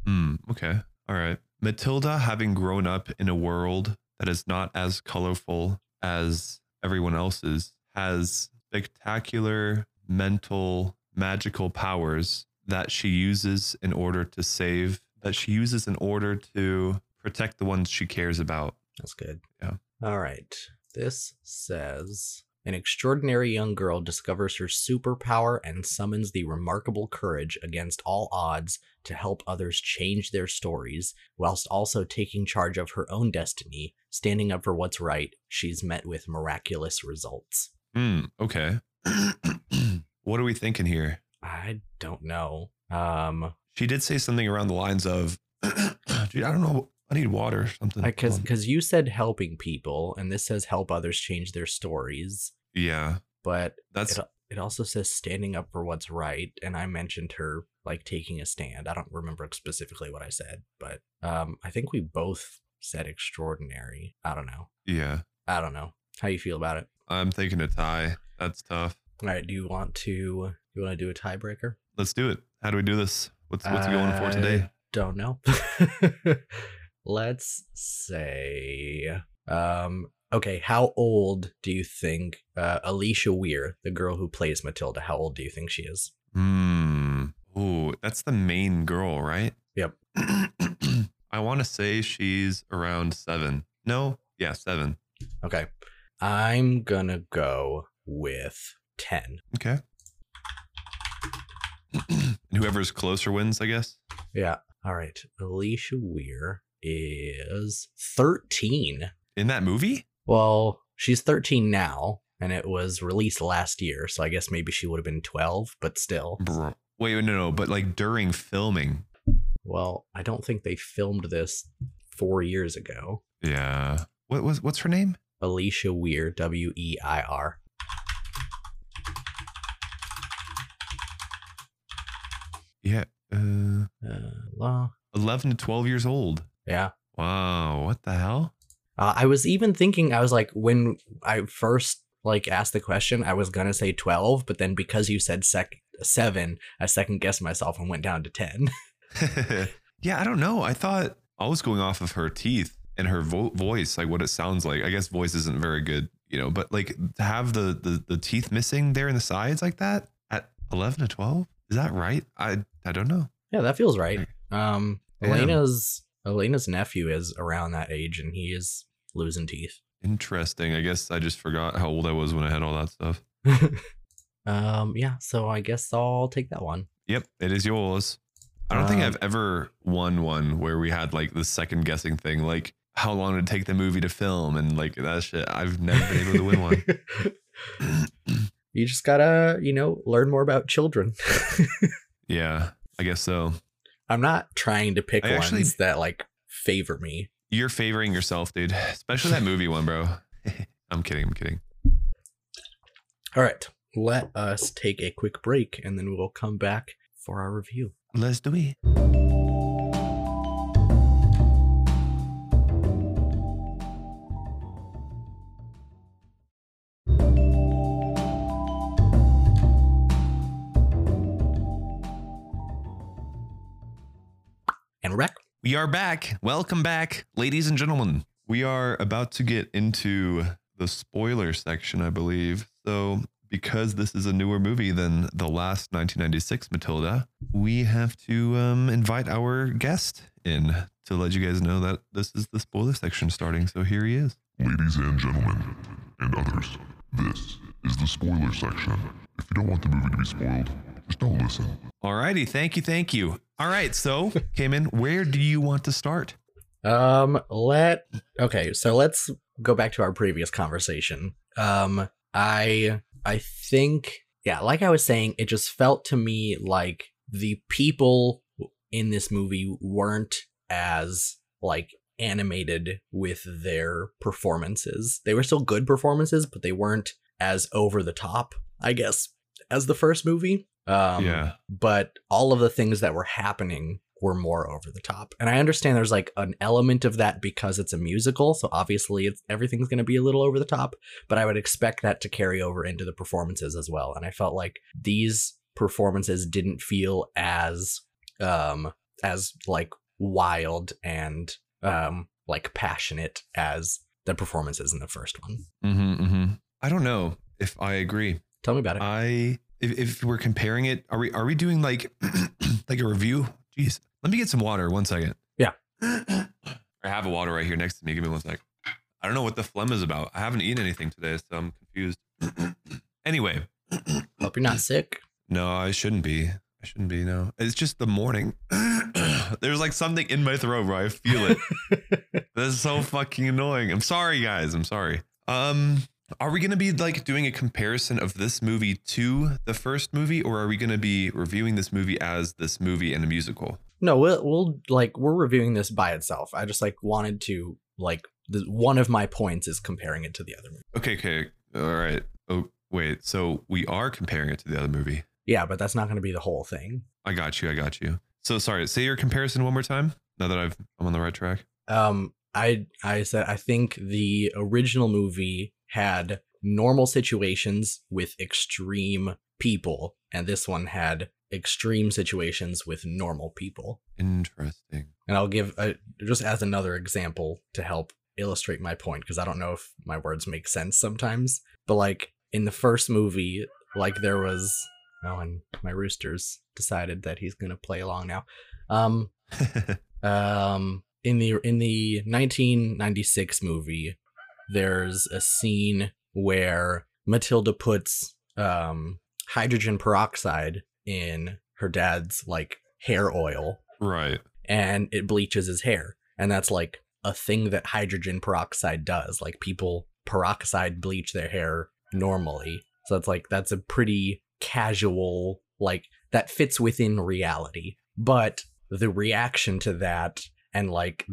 Hmm. 0.06 0.35
Okay. 0.51 0.79
All 1.09 1.15
right. 1.15 1.38
Matilda, 1.62 2.19
having 2.19 2.53
grown 2.53 2.85
up 2.85 3.09
in 3.18 3.29
a 3.29 3.35
world 3.35 3.97
that 4.19 4.29
is 4.29 4.45
not 4.47 4.71
as 4.75 5.01
colorful 5.01 5.79
as 6.01 6.59
everyone 6.83 7.15
else's, 7.15 7.71
has 7.95 8.50
spectacular 8.69 9.88
mental 10.07 10.95
magical 11.15 11.69
powers 11.69 12.45
that 12.68 12.91
she 12.91 13.09
uses 13.09 13.75
in 13.81 13.94
order 13.94 14.24
to 14.24 14.44
save, 14.44 15.01
that 15.21 15.33
she 15.33 15.51
uses 15.51 15.88
in 15.88 15.95
order 15.95 16.35
to 16.35 17.01
protect 17.21 17.57
the 17.57 17.65
ones 17.65 17.89
she 17.89 18.06
cares 18.06 18.39
about. 18.39 18.75
That's 19.00 19.13
good. 19.13 19.41
Yeah. 19.62 19.75
All 20.01 20.19
right. 20.19 20.55
This 20.94 21.33
says 21.44 22.44
an 22.65 22.73
extraordinary 22.73 23.53
young 23.53 23.75
girl 23.75 24.01
discovers 24.01 24.57
her 24.57 24.65
superpower 24.65 25.59
and 25.63 25.85
summons 25.85 26.31
the 26.31 26.44
remarkable 26.45 27.07
courage 27.07 27.57
against 27.63 28.01
all 28.05 28.27
odds 28.31 28.77
to 29.05 29.13
help 29.13 29.41
others 29.47 29.79
change 29.79 30.31
their 30.31 30.47
stories, 30.47 31.13
whilst 31.38 31.65
also 31.71 32.03
taking 32.03 32.45
charge 32.45 32.77
of 32.77 32.91
her 32.91 33.09
own 33.09 33.31
destiny, 33.31 33.95
standing 34.09 34.51
up 34.51 34.65
for 34.65 34.75
what's 34.75 34.99
right. 34.99 35.33
She's 35.47 35.81
met 35.81 36.05
with 36.05 36.27
miraculous 36.27 37.03
results. 37.03 37.69
Hmm. 37.95 38.25
Okay. 38.39 38.79
what 40.23 40.39
are 40.39 40.43
we 40.43 40.53
thinking 40.53 40.88
here? 40.88 41.21
I 41.41 41.79
don't 42.00 42.23
know. 42.23 42.71
Um, 42.91 43.53
She 43.75 43.88
did 43.88 44.03
say 44.03 44.17
something 44.17 44.47
around 44.47 44.67
the 44.67 44.73
lines 44.73 45.05
of, 45.05 45.39
Dude, 45.61 46.43
I 46.43 46.51
don't 46.51 46.61
know. 46.61 46.89
I 47.09 47.15
need 47.15 47.27
water 47.27 47.62
or 47.62 47.68
something. 47.68 48.04
because 48.04 48.36
Um, 48.36 48.42
because 48.42 48.68
you 48.68 48.81
said 48.81 49.07
helping 49.07 49.57
people, 49.57 50.15
and 50.18 50.31
this 50.31 50.45
says 50.45 50.65
help 50.65 50.92
others 50.92 51.19
change 51.19 51.51
their 51.54 51.65
stories, 51.65 52.54
yeah, 52.74 53.18
but 53.44 53.75
that's 53.94 54.18
it, 54.18 54.25
it 54.50 54.57
also 54.57 54.83
says 54.83 55.09
standing 55.09 55.56
up 55.56 55.69
for 55.71 55.83
what's 55.83 56.09
right 56.09 56.51
and 56.62 56.75
i 56.75 56.86
mentioned 56.86 57.33
her 57.33 57.65
like 57.86 58.04
taking 58.04 58.39
a 58.42 58.45
stand 58.45 58.88
i 58.88 58.94
don't 58.94 59.12
remember 59.12 59.48
specifically 59.54 60.09
what 60.12 60.21
i 60.21 60.30
said 60.30 60.63
but 60.80 61.00
um 61.21 61.57
i 61.63 61.69
think 61.69 61.92
we 61.92 62.00
both 62.00 62.59
said 62.80 63.06
extraordinary 63.06 64.15
i 64.24 64.33
don't 64.33 64.45
know 64.45 64.69
yeah. 64.86 65.19
i 65.48 65.60
don't 65.60 65.74
know 65.74 65.94
how 66.19 66.27
you 66.27 66.39
feel 66.39 66.57
about 66.57 66.77
it 66.77 66.88
I'm 67.10 67.31
thinking 67.31 67.62
a 67.62 67.68
tie. 67.68 68.18
That's 68.38 68.62
tough. 68.62 68.98
all 69.21 69.30
right 69.30 69.45
do 69.45 69.53
you 69.53 69.68
want 69.68 69.95
to 69.95 70.53
you 70.75 70.81
want 70.81 70.98
to 70.98 71.06
do 71.06 71.10
a 71.10 71.13
tiebreaker 71.13 71.75
Let's 71.98 72.13
do 72.13 72.30
it. 72.30 72.38
How 72.62 72.69
do 72.69 72.77
we 72.77 72.83
do 72.83 72.95
this? 72.95 73.31
What's 73.48 73.65
what's 73.65 73.88
going 73.88 74.12
for 74.18 74.31
today? 74.31 74.69
Don't 74.94 75.18
know 75.18 75.39
let's 77.07 77.63
say 77.74 79.21
um 79.48 80.07
okay 80.33 80.59
how 80.59 80.92
old 80.98 81.54
do 81.63 81.71
you 81.71 81.83
think 81.83 82.44
uh 82.57 82.80
alisha 82.86 83.33
weir 83.36 83.77
the 83.83 83.92
girl 83.92 84.18
who 84.18 84.27
plays 84.27 84.62
matilda 84.63 85.00
how 85.00 85.15
old 85.15 85.36
do 85.36 85.42
you 85.42 85.50
think 85.50 85.69
she 85.69 85.83
is 85.83 86.12
Hmm. 86.33 87.25
Ooh, 87.57 87.94
that's 88.04 88.21
the 88.21 88.31
main 88.31 88.86
girl, 88.86 89.19
right? 89.21 89.54
Yep. 89.75 89.95
I 91.31 91.39
want 91.39 91.59
to 91.59 91.65
say 91.65 92.01
she's 92.04 92.63
around 92.71 93.15
seven. 93.15 93.65
No, 93.86 94.19
yeah, 94.38 94.53
seven. 94.53 94.98
Okay. 95.44 95.65
I'm 96.21 96.83
gonna 96.83 97.24
go 97.31 97.88
with 98.06 98.75
10. 99.00 99.39
Okay. 99.56 99.80
and 102.10 102.38
whoever's 102.56 102.92
closer 102.92 103.31
wins, 103.31 103.60
I 103.60 103.65
guess. 103.65 103.98
Yeah. 104.36 104.57
All 104.86 104.94
right. 104.94 105.19
Alisha 105.42 105.94
Weir 106.00 106.62
is 106.81 107.89
13. 108.15 109.12
In 109.35 109.47
that 109.47 109.63
movie? 109.63 110.07
Well, 110.25 110.81
she's 110.95 111.21
13 111.21 111.69
now, 111.69 112.21
and 112.39 112.51
it 112.51 112.68
was 112.68 113.01
released 113.01 113.41
last 113.41 113.81
year, 113.81 114.07
so 114.07 114.24
I 114.24 114.29
guess 114.29 114.51
maybe 114.51 114.71
she 114.71 114.88
would 114.88 114.97
have 114.97 115.06
been 115.06 115.21
12, 115.21 115.75
but 115.79 115.97
still. 115.97 116.39
Wait, 117.00 117.13
no, 117.24 117.35
no, 117.35 117.51
but 117.51 117.69
like 117.69 117.95
during 117.95 118.31
filming. 118.31 119.06
Well, 119.63 120.06
I 120.15 120.24
don't 120.24 120.44
think 120.44 120.63
they 120.63 120.75
filmed 120.75 121.25
this 121.29 121.68
four 122.18 122.41
years 122.41 122.75
ago. 122.75 123.21
Yeah. 123.44 124.06
What 124.27 124.44
was 124.44 124.62
what's 124.63 124.79
her 124.79 124.89
name? 124.89 125.18
Alisha 125.44 125.94
Weir, 125.94 126.31
W 126.31 126.71
E 126.75 126.98
I 127.03 127.22
R. 127.22 127.60
Yeah. 132.84 133.03
Uh, 133.31 133.86
Uh, 134.07 134.19
well, 134.55 134.93
11 135.15 135.51
to 135.51 135.57
12 135.57 135.88
years 135.88 136.05
old. 136.05 136.43
Yeah. 136.67 136.91
Wow. 137.17 137.83
What 137.86 138.03
the 138.03 138.13
hell? 138.13 138.53
Uh, 138.97 139.13
I 139.15 139.25
was 139.25 139.47
even 139.47 139.74
thinking, 139.74 140.13
I 140.13 140.21
was 140.21 140.31
like, 140.31 140.51
when 140.51 140.97
I 141.24 141.41
first 141.41 142.03
like 142.24 142.47
asked 142.47 142.74
the 142.74 142.79
question, 142.79 143.24
I 143.24 143.33
was 143.33 143.50
gonna 143.50 143.74
say 143.74 143.91
twelve, 143.91 144.45
but 144.45 144.57
then 144.57 144.75
because 144.75 145.09
you 145.09 145.19
said 145.19 145.45
sec 145.45 145.75
seven, 146.01 146.57
I 146.79 146.88
second 146.88 147.21
guessed 147.21 147.41
myself 147.41 147.79
and 147.79 147.89
went 147.89 148.03
down 148.03 148.24
to 148.24 148.29
ten. 148.29 148.67
yeah, 150.01 150.19
I 150.19 150.24
don't 150.24 150.39
know. 150.39 150.62
I 150.62 150.74
thought 150.74 151.17
I 151.39 151.47
was 151.47 151.62
going 151.62 151.79
off 151.79 152.01
of 152.01 152.13
her 152.13 152.29
teeth 152.29 152.75
and 152.97 153.07
her 153.07 153.21
vo- 153.21 153.51
voice, 153.51 153.97
like 153.97 154.09
what 154.09 154.21
it 154.21 154.29
sounds 154.29 154.65
like. 154.65 154.83
I 154.83 154.89
guess 154.89 155.07
voice 155.07 155.36
isn't 155.36 155.59
very 155.59 155.81
good, 155.81 156.09
you 156.27 156.39
know, 156.39 156.50
but 156.50 156.71
like 156.71 156.95
to 157.17 157.24
have 157.24 157.53
the, 157.53 157.79
the 157.81 158.03
the 158.07 158.17
teeth 158.17 158.51
missing 158.51 158.93
there 158.93 159.07
in 159.07 159.15
the 159.15 159.21
sides 159.21 159.62
like 159.62 159.77
that 159.77 160.07
at 160.31 160.50
11 160.71 161.00
to 161.00 161.07
12, 161.07 161.47
is 161.69 161.77
that 161.77 161.93
right? 161.93 162.25
I 162.38 162.63
I 162.86 162.91
don't 162.91 163.07
know. 163.07 163.29
yeah, 163.51 163.62
that 163.62 163.77
feels 163.77 163.97
right. 163.97 164.27
Um, 164.51 165.01
Elena's 165.21 166.01
Elena's 166.27 166.67
nephew 166.67 167.10
is 167.10 167.34
around 167.38 167.72
that 167.72 167.91
age, 167.91 168.19
and 168.19 168.34
he 168.34 168.48
is 168.48 168.86
losing 169.15 169.48
teeth. 169.48 169.79
Interesting. 170.03 170.74
I 170.75 170.81
guess 170.81 171.10
I 171.10 171.19
just 171.19 171.39
forgot 171.39 171.75
how 171.77 171.88
old 171.88 172.05
I 172.05 172.12
was 172.12 172.34
when 172.34 172.43
I 172.43 172.51
had 172.51 172.62
all 172.62 172.75
that 172.75 172.89
stuff. 172.89 173.24
um, 174.46 174.93
yeah. 174.96 175.15
So 175.19 175.48
I 175.50 175.62
guess 175.62 175.91
I'll 175.93 176.27
take 176.27 176.50
that 176.50 176.62
one. 176.62 176.88
Yep, 177.07 177.25
it 177.39 177.51
is 177.51 177.65
yours. 177.65 178.19
I 178.69 178.75
don't 178.75 178.88
think 178.88 179.01
Um, 179.01 179.07
I've 179.07 179.17
ever 179.22 179.72
won 179.86 180.24
one 180.24 180.60
where 180.60 180.77
we 180.77 180.89
had 180.89 181.13
like 181.13 181.34
the 181.34 181.46
second 181.46 181.86
guessing 181.86 182.17
thing, 182.17 182.43
like 182.43 182.74
how 182.96 183.13
long 183.13 183.36
did 183.36 183.46
it 183.46 183.48
take 183.48 183.65
the 183.65 183.74
movie 183.74 184.01
to 184.01 184.10
film 184.10 184.57
and 184.57 184.77
like 184.77 184.96
that 184.96 185.24
shit. 185.24 185.46
I've 185.50 185.79
never 185.81 186.13
been 186.13 186.27
able 186.27 186.34
to 186.34 186.43
win 186.43 186.62
one. 186.62 186.84
you 188.74 188.86
just 188.86 189.03
gotta, 189.03 189.60
you 189.62 189.72
know, 189.74 190.01
learn 190.05 190.29
more 190.29 190.41
about 190.41 190.67
children. 190.67 191.13
yeah, 192.27 192.72
I 193.00 193.03
guess 193.03 193.22
so. 193.22 193.53
I'm 194.09 194.21
not 194.21 194.47
trying 194.55 194.95
to 194.95 195.01
pick 195.01 195.25
I 195.25 195.33
ones 195.33 195.45
actually- 195.45 195.63
that 195.79 195.99
like 195.99 196.25
favor 196.47 196.97
me. 196.99 197.29
You're 197.49 197.69
favoring 197.69 198.13
yourself, 198.13 198.53
dude. 198.53 198.71
Especially 198.73 199.31
that 199.31 199.43
movie 199.43 199.67
one, 199.69 199.85
bro. 199.85 200.07
I'm 200.91 201.01
kidding. 201.03 201.25
I'm 201.25 201.33
kidding. 201.33 201.61
All 203.35 203.43
right, 203.43 203.65
let 203.95 204.29
us 204.35 204.71
take 204.71 205.01
a 205.01 205.11
quick 205.11 205.41
break 205.41 205.79
and 205.83 205.97
then 205.97 206.15
we'll 206.15 206.29
come 206.29 206.57
back 206.57 206.95
for 207.15 207.41
our 207.41 207.53
review. 207.53 207.91
Let's 208.13 208.39
do 208.39 208.53
it. 208.55 209.56
We 225.67 225.75
are 225.75 225.86
back. 225.86 226.38
Welcome 226.41 226.81
back, 226.81 227.25
ladies 227.36 227.67
and 227.67 227.77
gentlemen. 227.77 228.24
We 228.47 228.63
are 228.63 228.95
about 229.01 229.33
to 229.33 229.43
get 229.43 229.69
into 229.74 230.45
the 230.77 230.88
spoiler 230.88 231.51
section, 231.51 232.01
I 232.01 232.09
believe. 232.09 232.69
So, 232.86 233.24
because 233.50 233.95
this 233.95 234.15
is 234.15 234.25
a 234.25 234.31
newer 234.31 234.59
movie 234.59 234.91
than 234.91 235.27
the 235.33 235.50
last 235.50 235.91
1996 235.91 236.71
Matilda, 236.71 237.27
we 237.51 237.83
have 237.83 238.15
to 238.27 238.55
um, 238.55 238.88
invite 238.88 239.27
our 239.27 239.67
guest 239.67 240.24
in 240.45 240.74
to 241.05 241.15
let 241.15 241.33
you 241.33 241.45
guys 241.45 241.62
know 241.62 241.81
that 241.81 242.00
this 242.13 242.33
is 242.33 242.47
the 242.53 242.62
spoiler 242.62 242.93
section 242.93 243.29
starting. 243.29 243.67
So, 243.67 243.83
here 243.83 244.05
he 244.05 244.15
is. 244.15 244.38
Ladies 244.59 244.95
and 244.95 245.19
gentlemen, 245.19 245.75
and 246.21 246.33
others, 246.33 246.77
this 247.12 247.57
is 247.83 247.97
the 247.97 248.07
spoiler 248.07 248.53
section. 248.53 248.93
If 249.38 249.47
you 249.51 249.55
don't 249.55 249.67
want 249.67 249.81
the 249.81 249.89
movie 249.89 250.12
to 250.12 250.15
be 250.15 250.24
spoiled, 250.24 250.71
just 251.07 251.19
don't 251.19 251.37
listen. 251.37 251.65
Alrighty. 252.03 252.47
Thank 252.47 252.75
you. 252.75 252.81
Thank 252.81 253.13
you. 253.13 253.39
All 253.59 253.67
right. 253.67 253.95
So, 253.95 254.31
Cayman, 254.55 254.85
where 254.85 255.25
do 255.25 255.39
you 255.39 255.59
want 255.61 255.83
to 255.85 255.91
start? 255.91 256.35
Um, 256.83 257.41
let 257.49 258.05
okay, 258.39 258.71
so 258.73 258.95
let's 258.95 259.29
go 259.61 259.75
back 259.75 259.93
to 259.93 260.03
our 260.03 260.13
previous 260.13 260.49
conversation. 260.51 261.33
Um, 261.57 262.09
I 262.33 263.01
I 263.25 263.39
think 263.39 264.13
yeah, 264.45 264.59
like 264.59 264.81
I 264.81 264.89
was 264.89 265.03
saying, 265.03 265.35
it 265.37 265.45
just 265.45 265.69
felt 265.69 266.05
to 266.05 266.17
me 266.17 266.55
like 266.59 267.05
the 267.29 267.61
people 267.69 268.43
in 268.91 269.09
this 269.09 269.29
movie 269.29 269.75
weren't 269.81 270.35
as 270.69 271.37
like 271.61 271.89
animated 272.19 273.01
with 273.11 273.41
their 273.63 274.09
performances. 274.21 275.21
They 275.25 275.33
were 275.33 275.43
still 275.43 275.59
good 275.59 275.85
performances, 275.85 276.45
but 276.45 276.61
they 276.61 276.71
weren't 276.71 277.11
as 277.39 277.67
over 277.73 278.01
the 278.01 278.13
top, 278.13 278.55
I 278.81 278.93
guess, 278.93 279.29
as 279.69 279.85
the 279.85 279.93
first 279.95 280.25
movie. 280.25 280.67
Um, 280.88 281.25
Yeah. 281.25 281.53
But 281.70 282.13
all 282.29 282.53
of 282.53 282.60
the 282.60 282.70
things 282.70 283.01
that 283.01 283.13
were 283.13 283.24
happening 283.24 284.00
were 284.22 284.34
more 284.34 284.70
over 284.70 284.91
the 284.91 285.01
top. 285.01 285.36
And 285.39 285.50
I 285.50 285.60
understand 285.60 285.96
there's 285.96 286.12
like 286.12 286.32
an 286.38 286.56
element 286.60 287.06
of 287.06 287.17
that 287.17 287.41
because 287.41 287.79
it's 287.79 287.94
a 287.94 287.98
musical, 287.98 288.53
so 288.53 288.70
obviously 288.72 289.25
it's 289.25 289.41
everything's 289.50 289.88
going 289.88 290.00
to 290.00 290.03
be 290.03 290.15
a 290.15 290.24
little 290.24 290.41
over 290.41 290.60
the 290.60 290.65
top, 290.65 290.96
but 291.27 291.38
I 291.38 291.46
would 291.46 291.58
expect 291.58 292.01
that 292.01 292.22
to 292.22 292.29
carry 292.29 292.62
over 292.62 292.84
into 292.86 293.06
the 293.06 293.13
performances 293.13 293.75
as 293.75 293.89
well. 293.91 294.13
And 294.15 294.25
I 294.25 294.32
felt 294.32 294.56
like 294.56 294.79
these 295.00 295.56
performances 295.75 296.48
didn't 296.48 296.82
feel 296.82 297.27
as 297.36 298.01
um 298.39 298.91
as 299.24 299.53
like 299.67 299.91
wild 300.17 300.94
and 301.03 301.56
um 301.84 302.27
like 302.48 302.74
passionate 302.74 303.44
as 303.56 304.00
the 304.25 304.34
performances 304.34 304.94
in 304.94 305.00
the 305.00 305.08
first 305.08 305.39
one. 305.41 305.65
Mm-hmm, 305.86 306.24
mm-hmm. 306.24 306.53
I 306.82 306.89
don't 306.89 307.03
know 307.03 307.38
if 307.60 307.79
I 307.79 307.94
agree. 307.94 308.39
Tell 308.63 308.74
me 308.74 308.79
about 308.79 308.96
it. 308.98 309.01
I 309.03 309.60
if, 309.79 309.98
if 310.00 310.24
we're 310.24 310.38
comparing 310.38 310.86
it, 310.86 311.05
are 311.10 311.19
we 311.19 311.31
are 311.31 311.46
we 311.46 311.55
doing 311.55 311.81
like 311.81 312.12
like 312.89 313.00
a 313.00 313.07
review? 313.07 313.48
Jeez, 313.77 314.00
let 314.24 314.31
me 314.31 314.38
get 314.38 314.50
some 314.50 314.60
water. 314.60 314.89
One 314.89 315.05
second. 315.05 315.36
Yeah. 315.57 315.72
I 316.01 316.48
have 317.03 317.25
a 317.25 317.29
water 317.29 317.53
right 317.53 317.65
here 317.65 317.75
next 317.77 318.00
to 318.00 318.05
me. 318.05 318.13
Give 318.13 318.24
me 318.24 318.29
one 318.29 318.41
sec. 318.41 318.60
I 319.22 319.25
don't 319.27 319.34
know 319.36 319.43
what 319.43 319.55
the 319.55 319.63
phlegm 319.63 319.91
is 319.91 320.01
about. 320.03 320.31
I 320.34 320.39
haven't 320.39 320.62
eaten 320.62 320.84
anything 320.84 321.10
today, 321.10 321.38
so 321.38 321.57
I'm 321.57 321.72
confused. 321.72 322.17
anyway, 323.25 323.63
Hope 324.41 324.55
you're 324.55 324.63
not 324.63 324.79
sick. 324.79 325.19
no, 325.50 325.67
I 325.69 325.91
shouldn't 325.91 326.24
be. 326.24 326.48
I 326.50 326.86
shouldn't 326.86 327.10
be. 327.10 327.24
No, 327.24 327.51
it's 327.57 327.74
just 327.74 327.98
the 328.00 328.07
morning. 328.07 328.53
There's 329.62 329.79
like 329.79 329.93
something 329.93 330.29
in 330.29 330.43
my 330.43 330.57
throat 330.57 330.86
where 330.86 330.96
I 330.98 331.10
feel 331.10 331.46
it. 331.51 331.57
This 332.55 332.69
is 332.74 332.81
so 332.81 333.03
fucking 333.03 333.48
annoying. 333.48 333.91
I'm 333.91 334.01
sorry, 334.01 334.41
guys. 334.41 334.74
I'm 334.74 334.84
sorry. 334.84 335.22
Um, 335.48 335.98
are 336.39 336.51
we 336.51 336.60
gonna 336.60 336.75
be 336.75 336.91
like 336.91 337.24
doing 337.24 337.46
a 337.46 337.51
comparison 337.51 338.19
of 338.19 338.36
this 338.36 338.62
movie 338.62 338.96
to 338.96 339.57
the 339.65 339.74
first 339.74 340.13
movie, 340.13 340.41
or 340.41 340.60
are 340.60 340.67
we 340.67 340.77
gonna 340.77 340.98
be 340.98 341.29
reviewing 341.31 341.75
this 341.75 341.93
movie 341.93 342.19
as 342.19 342.53
this 342.53 342.79
movie 342.79 343.13
and 343.13 343.24
a 343.24 343.27
musical? 343.27 343.79
No, 344.01 344.17
we'll 344.17 344.43
we'll 344.43 344.79
like 344.89 345.17
we're 345.17 345.34
reviewing 345.34 345.74
this 345.74 345.89
by 345.89 346.12
itself. 346.12 346.51
I 346.53 346.65
just 346.65 346.81
like 346.81 347.01
wanted 347.01 347.41
to 347.41 347.77
like 347.98 348.27
the 348.50 348.63
one 348.67 348.98
of 348.98 349.10
my 349.10 349.25
points 349.25 349.67
is 349.67 349.79
comparing 349.79 350.24
it 350.24 350.34
to 350.36 350.43
the 350.43 350.55
other 350.55 350.69
movie. 350.69 350.84
Okay, 350.96 351.17
okay, 351.17 351.50
all 351.75 351.96
right. 351.96 352.24
Oh, 352.50 352.69
wait. 352.91 353.25
So 353.25 353.63
we 353.67 353.86
are 353.88 354.10
comparing 354.10 354.50
it 354.50 354.60
to 354.60 354.69
the 354.69 354.77
other 354.77 354.88
movie. 354.88 355.24
Yeah, 355.46 355.65
but 355.65 355.79
that's 355.79 355.96
not 355.96 356.05
going 356.05 356.15
to 356.17 356.22
be 356.22 356.31
the 356.31 356.39
whole 356.39 356.63
thing. 356.63 357.03
I 357.25 357.34
got 357.34 357.62
you. 357.62 357.69
I 357.69 357.74
got 357.74 358.01
you. 358.01 358.19
So 358.43 358.57
sorry. 358.60 358.88
Say 358.88 359.03
your 359.03 359.15
comparison 359.15 359.63
one 359.63 359.74
more 359.74 359.84
time. 359.84 360.13
Now 360.39 360.48
that 360.48 360.57
I've 360.57 360.77
I'm 361.00 361.07
on 361.07 361.13
the 361.13 361.19
right 361.19 361.34
track. 361.34 361.65
Um, 361.88 362.34
I 362.53 362.86
I 363.03 363.24
said 363.24 363.46
I 363.48 363.55
think 363.55 363.96
the 363.96 364.51
original 364.55 365.07
movie 365.07 365.74
had 365.88 366.41
normal 366.62 367.06
situations 367.06 368.01
with 368.10 368.39
extreme 368.39 369.36
people, 369.60 370.15
and 370.32 370.48
this 370.48 370.67
one 370.67 370.88
had 370.88 371.29
extreme 371.51 372.12
situations 372.12 372.86
with 372.86 373.06
normal 373.06 373.51
people. 373.51 374.01
Interesting. 374.20 375.10
And 375.27 375.38
I'll 375.38 375.48
give 375.48 375.74
a, 375.77 375.96
just 376.25 376.44
as 376.44 376.62
another 376.62 376.96
example 376.96 377.62
to 377.74 377.84
help 377.84 378.13
illustrate 378.38 378.82
my 378.82 378.96
point 378.96 379.22
because 379.22 379.38
I 379.38 379.46
don't 379.46 379.60
know 379.60 379.74
if 379.74 379.91
my 380.06 380.17
words 380.17 380.48
make 380.48 380.67
sense 380.67 380.98
sometimes. 380.98 381.62
But 381.86 381.96
like 381.96 382.34
in 382.51 382.65
the 382.65 382.72
first 382.72 383.10
movie, 383.10 383.65
like 383.96 384.15
there 384.22 384.39
was 384.39 384.74
oh, 385.25 385.39
and 385.39 385.62
my 385.84 385.91
roosters 385.91 386.60
decided 386.75 387.24
that 387.24 387.39
he's 387.39 387.56
gonna 387.56 387.77
play 387.77 388.00
along 388.00 388.27
now. 388.27 388.46
Um, 388.89 389.32
um, 390.24 391.03
in 391.24 391.39
the 391.39 391.56
in 391.63 391.79
the 391.79 392.22
1996 392.25 393.63
movie, 393.63 394.17
there's 394.74 395.27
a 395.27 395.41
scene 395.41 396.12
where 396.33 397.05
Matilda 397.25 397.74
puts 397.74 398.36
um 398.57 399.19
hydrogen 399.50 399.97
peroxide 399.97 400.83
in 401.05 401.57
her 401.75 401.89
dad's 401.89 402.43
like 402.47 402.77
hair 403.01 403.33
oil 403.36 403.79
right. 404.01 404.39
and 404.65 405.07
it 405.12 405.27
bleaches 405.27 405.67
his 405.67 405.81
hair. 405.83 406.17
And 406.38 406.51
that's 406.51 406.69
like 406.69 407.00
a 407.24 407.33
thing 407.33 407.69
that 407.69 407.88
hydrogen 407.88 408.39
peroxide 408.39 409.05
does. 409.05 409.41
Like 409.41 409.59
people 409.59 410.07
peroxide 410.25 411.01
bleach 411.01 411.33
their 411.33 411.47
hair 411.47 411.89
normally. 412.13 412.81
So 413.05 413.15
it's 413.15 413.27
like 413.27 413.47
that's 413.50 413.71
a 413.71 413.77
pretty 413.77 414.43
casual 414.59 415.62
like 415.79 416.05
that 416.31 416.50
fits 416.50 416.79
within 416.79 417.19
reality. 417.19 417.95
But 418.17 418.62
the 418.89 419.09
reaction 419.09 419.79
to 419.79 419.93
that 419.93 420.41
and 420.74 420.91
like 420.91 421.25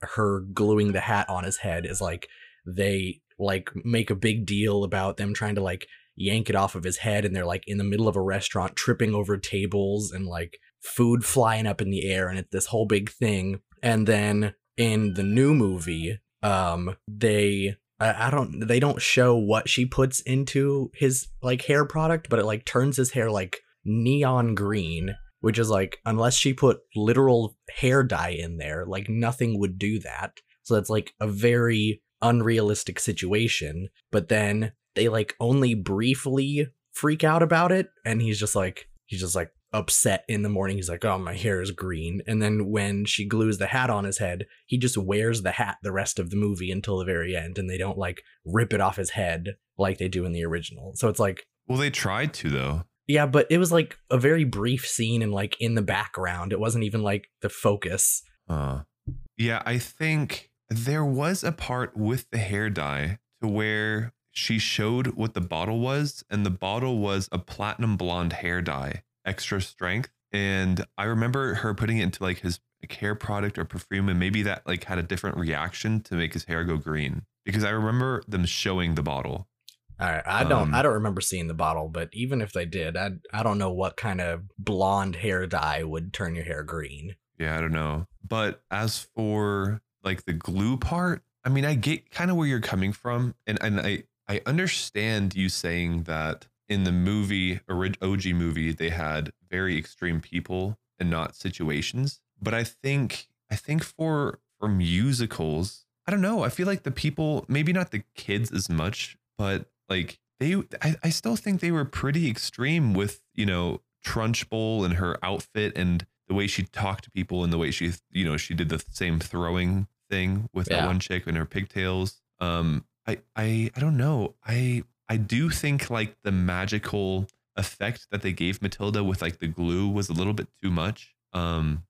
her 0.00 0.40
gluing 0.40 0.92
the 0.92 1.00
hat 1.00 1.28
on 1.28 1.44
his 1.44 1.58
head 1.58 1.86
is 1.86 2.00
like 2.00 2.28
they 2.76 3.20
like 3.38 3.70
make 3.84 4.10
a 4.10 4.16
big 4.16 4.46
deal 4.46 4.84
about 4.84 5.16
them 5.16 5.32
trying 5.32 5.54
to 5.54 5.62
like 5.62 5.86
yank 6.16 6.50
it 6.50 6.56
off 6.56 6.74
of 6.74 6.84
his 6.84 6.98
head 6.98 7.24
and 7.24 7.34
they're 7.34 7.46
like 7.46 7.64
in 7.66 7.78
the 7.78 7.84
middle 7.84 8.08
of 8.08 8.16
a 8.16 8.20
restaurant 8.20 8.74
tripping 8.74 9.14
over 9.14 9.36
tables 9.36 10.10
and 10.10 10.26
like 10.26 10.58
food 10.80 11.24
flying 11.24 11.66
up 11.66 11.80
in 11.80 11.90
the 11.90 12.10
air 12.10 12.28
and 12.28 12.38
it's 12.38 12.50
this 12.50 12.66
whole 12.66 12.86
big 12.86 13.10
thing. 13.10 13.60
And 13.82 14.06
then 14.06 14.54
in 14.76 15.14
the 15.14 15.22
new 15.22 15.54
movie 15.54 16.18
um 16.42 16.96
they 17.08 17.76
I, 17.98 18.28
I 18.28 18.30
don't 18.30 18.66
they 18.66 18.78
don't 18.78 19.02
show 19.02 19.36
what 19.36 19.68
she 19.68 19.86
puts 19.86 20.20
into 20.20 20.90
his 20.94 21.28
like 21.42 21.62
hair 21.62 21.84
product 21.84 22.28
but 22.28 22.38
it 22.38 22.44
like 22.44 22.64
turns 22.64 22.96
his 22.96 23.10
hair 23.10 23.30
like 23.30 23.60
neon 23.84 24.54
green 24.54 25.16
which 25.40 25.58
is 25.58 25.70
like 25.70 25.98
unless 26.04 26.34
she 26.34 26.52
put 26.52 26.78
literal 26.94 27.56
hair 27.76 28.02
dye 28.02 28.36
in 28.38 28.58
there 28.58 28.84
like 28.86 29.08
nothing 29.08 29.58
would 29.58 29.78
do 29.78 29.98
that. 30.00 30.32
So 30.62 30.74
that's 30.74 30.90
like 30.90 31.12
a 31.20 31.26
very 31.26 32.02
unrealistic 32.22 32.98
situation 32.98 33.88
but 34.10 34.28
then 34.28 34.72
they 34.94 35.08
like 35.08 35.34
only 35.40 35.74
briefly 35.74 36.66
freak 36.92 37.22
out 37.22 37.42
about 37.42 37.70
it 37.70 37.90
and 38.04 38.20
he's 38.20 38.38
just 38.38 38.56
like 38.56 38.88
he's 39.06 39.20
just 39.20 39.36
like 39.36 39.50
upset 39.72 40.24
in 40.28 40.42
the 40.42 40.48
morning. 40.48 40.76
He's 40.76 40.88
like 40.88 41.04
oh 41.04 41.18
my 41.18 41.34
hair 41.34 41.60
is 41.60 41.70
green. 41.70 42.22
And 42.26 42.40
then 42.42 42.70
when 42.70 43.04
she 43.04 43.26
glues 43.26 43.58
the 43.58 43.66
hat 43.66 43.90
on 43.90 44.04
his 44.04 44.18
head 44.18 44.46
he 44.66 44.78
just 44.78 44.96
wears 44.98 45.42
the 45.42 45.52
hat 45.52 45.76
the 45.82 45.92
rest 45.92 46.18
of 46.18 46.30
the 46.30 46.36
movie 46.36 46.72
until 46.72 46.98
the 46.98 47.04
very 47.04 47.36
end 47.36 47.58
and 47.58 47.68
they 47.70 47.78
don't 47.78 47.98
like 47.98 48.22
rip 48.44 48.72
it 48.72 48.80
off 48.80 48.96
his 48.96 49.10
head 49.10 49.56
like 49.76 49.98
they 49.98 50.08
do 50.08 50.24
in 50.24 50.32
the 50.32 50.44
original. 50.44 50.92
So 50.96 51.08
it's 51.08 51.20
like 51.20 51.46
Well, 51.68 51.78
they 51.78 51.90
tried 51.90 52.32
to 52.34 52.48
though. 52.48 52.82
yeah 53.06 53.26
but 53.26 53.46
it 53.50 53.58
was 53.58 53.70
like 53.70 53.96
a 54.10 54.18
very 54.18 54.44
brief 54.44 54.86
scene 54.86 55.22
and 55.22 55.32
like 55.32 55.54
in 55.60 55.74
the 55.74 55.82
background. 55.82 56.52
It 56.52 56.60
wasn't 56.60 56.84
even 56.84 57.02
like 57.02 57.28
the 57.42 57.50
focus. 57.50 58.22
Uh, 58.48 58.80
yeah, 59.36 59.62
I 59.64 59.78
think 59.78 60.47
there 60.70 61.04
was 61.04 61.42
a 61.42 61.52
part 61.52 61.96
with 61.96 62.30
the 62.30 62.38
hair 62.38 62.70
dye 62.70 63.18
to 63.40 63.48
where 63.48 64.12
she 64.30 64.58
showed 64.58 65.08
what 65.08 65.34
the 65.34 65.40
bottle 65.40 65.80
was, 65.80 66.24
and 66.30 66.44
the 66.44 66.50
bottle 66.50 66.98
was 66.98 67.28
a 67.32 67.38
platinum 67.38 67.96
blonde 67.96 68.34
hair 68.34 68.62
dye, 68.62 69.02
extra 69.24 69.60
strength. 69.60 70.10
And 70.32 70.84
I 70.96 71.04
remember 71.04 71.54
her 71.54 71.74
putting 71.74 71.98
it 71.98 72.04
into 72.04 72.22
like 72.22 72.40
his 72.40 72.60
like, 72.82 72.92
hair 72.92 73.14
product 73.14 73.58
or 73.58 73.64
perfume, 73.64 74.08
and 74.08 74.20
maybe 74.20 74.42
that 74.42 74.66
like 74.66 74.84
had 74.84 74.98
a 74.98 75.02
different 75.02 75.36
reaction 75.38 76.00
to 76.02 76.14
make 76.14 76.34
his 76.34 76.44
hair 76.44 76.64
go 76.64 76.76
green. 76.76 77.22
Because 77.44 77.64
I 77.64 77.70
remember 77.70 78.22
them 78.28 78.44
showing 78.44 78.94
the 78.94 79.02
bottle. 79.02 79.48
All 80.00 80.06
right, 80.06 80.22
I 80.24 80.44
don't 80.44 80.68
Um, 80.68 80.74
I 80.74 80.82
don't 80.82 80.92
remember 80.92 81.20
seeing 81.20 81.48
the 81.48 81.54
bottle, 81.54 81.88
but 81.88 82.10
even 82.12 82.40
if 82.40 82.52
they 82.52 82.66
did, 82.66 82.96
I 82.96 83.12
I 83.32 83.42
don't 83.42 83.58
know 83.58 83.72
what 83.72 83.96
kind 83.96 84.20
of 84.20 84.42
blonde 84.58 85.16
hair 85.16 85.46
dye 85.46 85.82
would 85.82 86.12
turn 86.12 86.36
your 86.36 86.44
hair 86.44 86.62
green. 86.62 87.16
Yeah, 87.38 87.56
I 87.56 87.60
don't 87.60 87.72
know. 87.72 88.06
But 88.26 88.62
as 88.70 89.08
for 89.16 89.80
like 90.08 90.24
the 90.24 90.32
glue 90.32 90.78
part, 90.78 91.22
I 91.44 91.50
mean, 91.50 91.66
I 91.66 91.74
get 91.74 92.10
kind 92.10 92.30
of 92.30 92.36
where 92.38 92.46
you're 92.46 92.60
coming 92.60 92.92
from, 92.92 93.34
and 93.46 93.58
and 93.60 93.78
I 93.78 94.04
I 94.26 94.40
understand 94.46 95.34
you 95.34 95.50
saying 95.50 96.04
that 96.04 96.46
in 96.68 96.84
the 96.84 96.92
movie 96.92 97.60
OG 97.68 98.26
movie 98.26 98.72
they 98.72 98.88
had 98.88 99.32
very 99.50 99.76
extreme 99.76 100.20
people 100.20 100.78
and 100.98 101.10
not 101.10 101.36
situations. 101.36 102.20
But 102.40 102.54
I 102.54 102.64
think 102.64 103.28
I 103.50 103.56
think 103.56 103.84
for 103.84 104.40
for 104.58 104.68
musicals, 104.68 105.84
I 106.06 106.10
don't 106.10 106.22
know. 106.22 106.42
I 106.42 106.48
feel 106.48 106.66
like 106.66 106.84
the 106.84 106.90
people, 106.90 107.44
maybe 107.48 107.72
not 107.72 107.90
the 107.90 108.02
kids 108.14 108.50
as 108.50 108.70
much, 108.70 109.18
but 109.36 109.66
like 109.90 110.18
they, 110.40 110.54
I, 110.80 110.96
I 111.02 111.10
still 111.10 111.36
think 111.36 111.60
they 111.60 111.70
were 111.70 111.84
pretty 111.84 112.30
extreme 112.30 112.94
with 112.94 113.20
you 113.34 113.44
know 113.44 113.82
Trunchbull 114.04 114.86
and 114.86 114.94
her 114.94 115.18
outfit 115.22 115.76
and 115.76 116.06
the 116.28 116.34
way 116.34 116.46
she 116.46 116.62
talked 116.62 117.04
to 117.04 117.10
people 117.10 117.42
and 117.42 117.52
the 117.52 117.58
way 117.58 117.70
she, 117.70 117.92
you 118.12 118.24
know, 118.24 118.36
she 118.36 118.54
did 118.54 118.68
the 118.68 118.84
same 118.90 119.18
throwing 119.18 119.86
thing 120.08 120.48
with 120.52 120.68
that 120.68 120.86
one 120.86 121.00
chick 121.00 121.26
and 121.26 121.36
her 121.36 121.44
pigtails. 121.44 122.20
Um, 122.40 122.84
I, 123.06 123.18
I, 123.36 123.70
I 123.74 123.80
don't 123.80 123.96
know. 123.96 124.34
I, 124.46 124.84
I 125.08 125.16
do 125.16 125.50
think 125.50 125.90
like 125.90 126.16
the 126.22 126.32
magical 126.32 127.26
effect 127.56 128.06
that 128.10 128.22
they 128.22 128.32
gave 128.32 128.62
Matilda 128.62 129.02
with 129.02 129.22
like 129.22 129.38
the 129.38 129.48
glue 129.48 129.88
was 129.88 130.08
a 130.08 130.12
little 130.12 130.34
bit 130.34 130.48
too 130.62 130.70
much. 130.70 131.14
Um, 131.32 131.84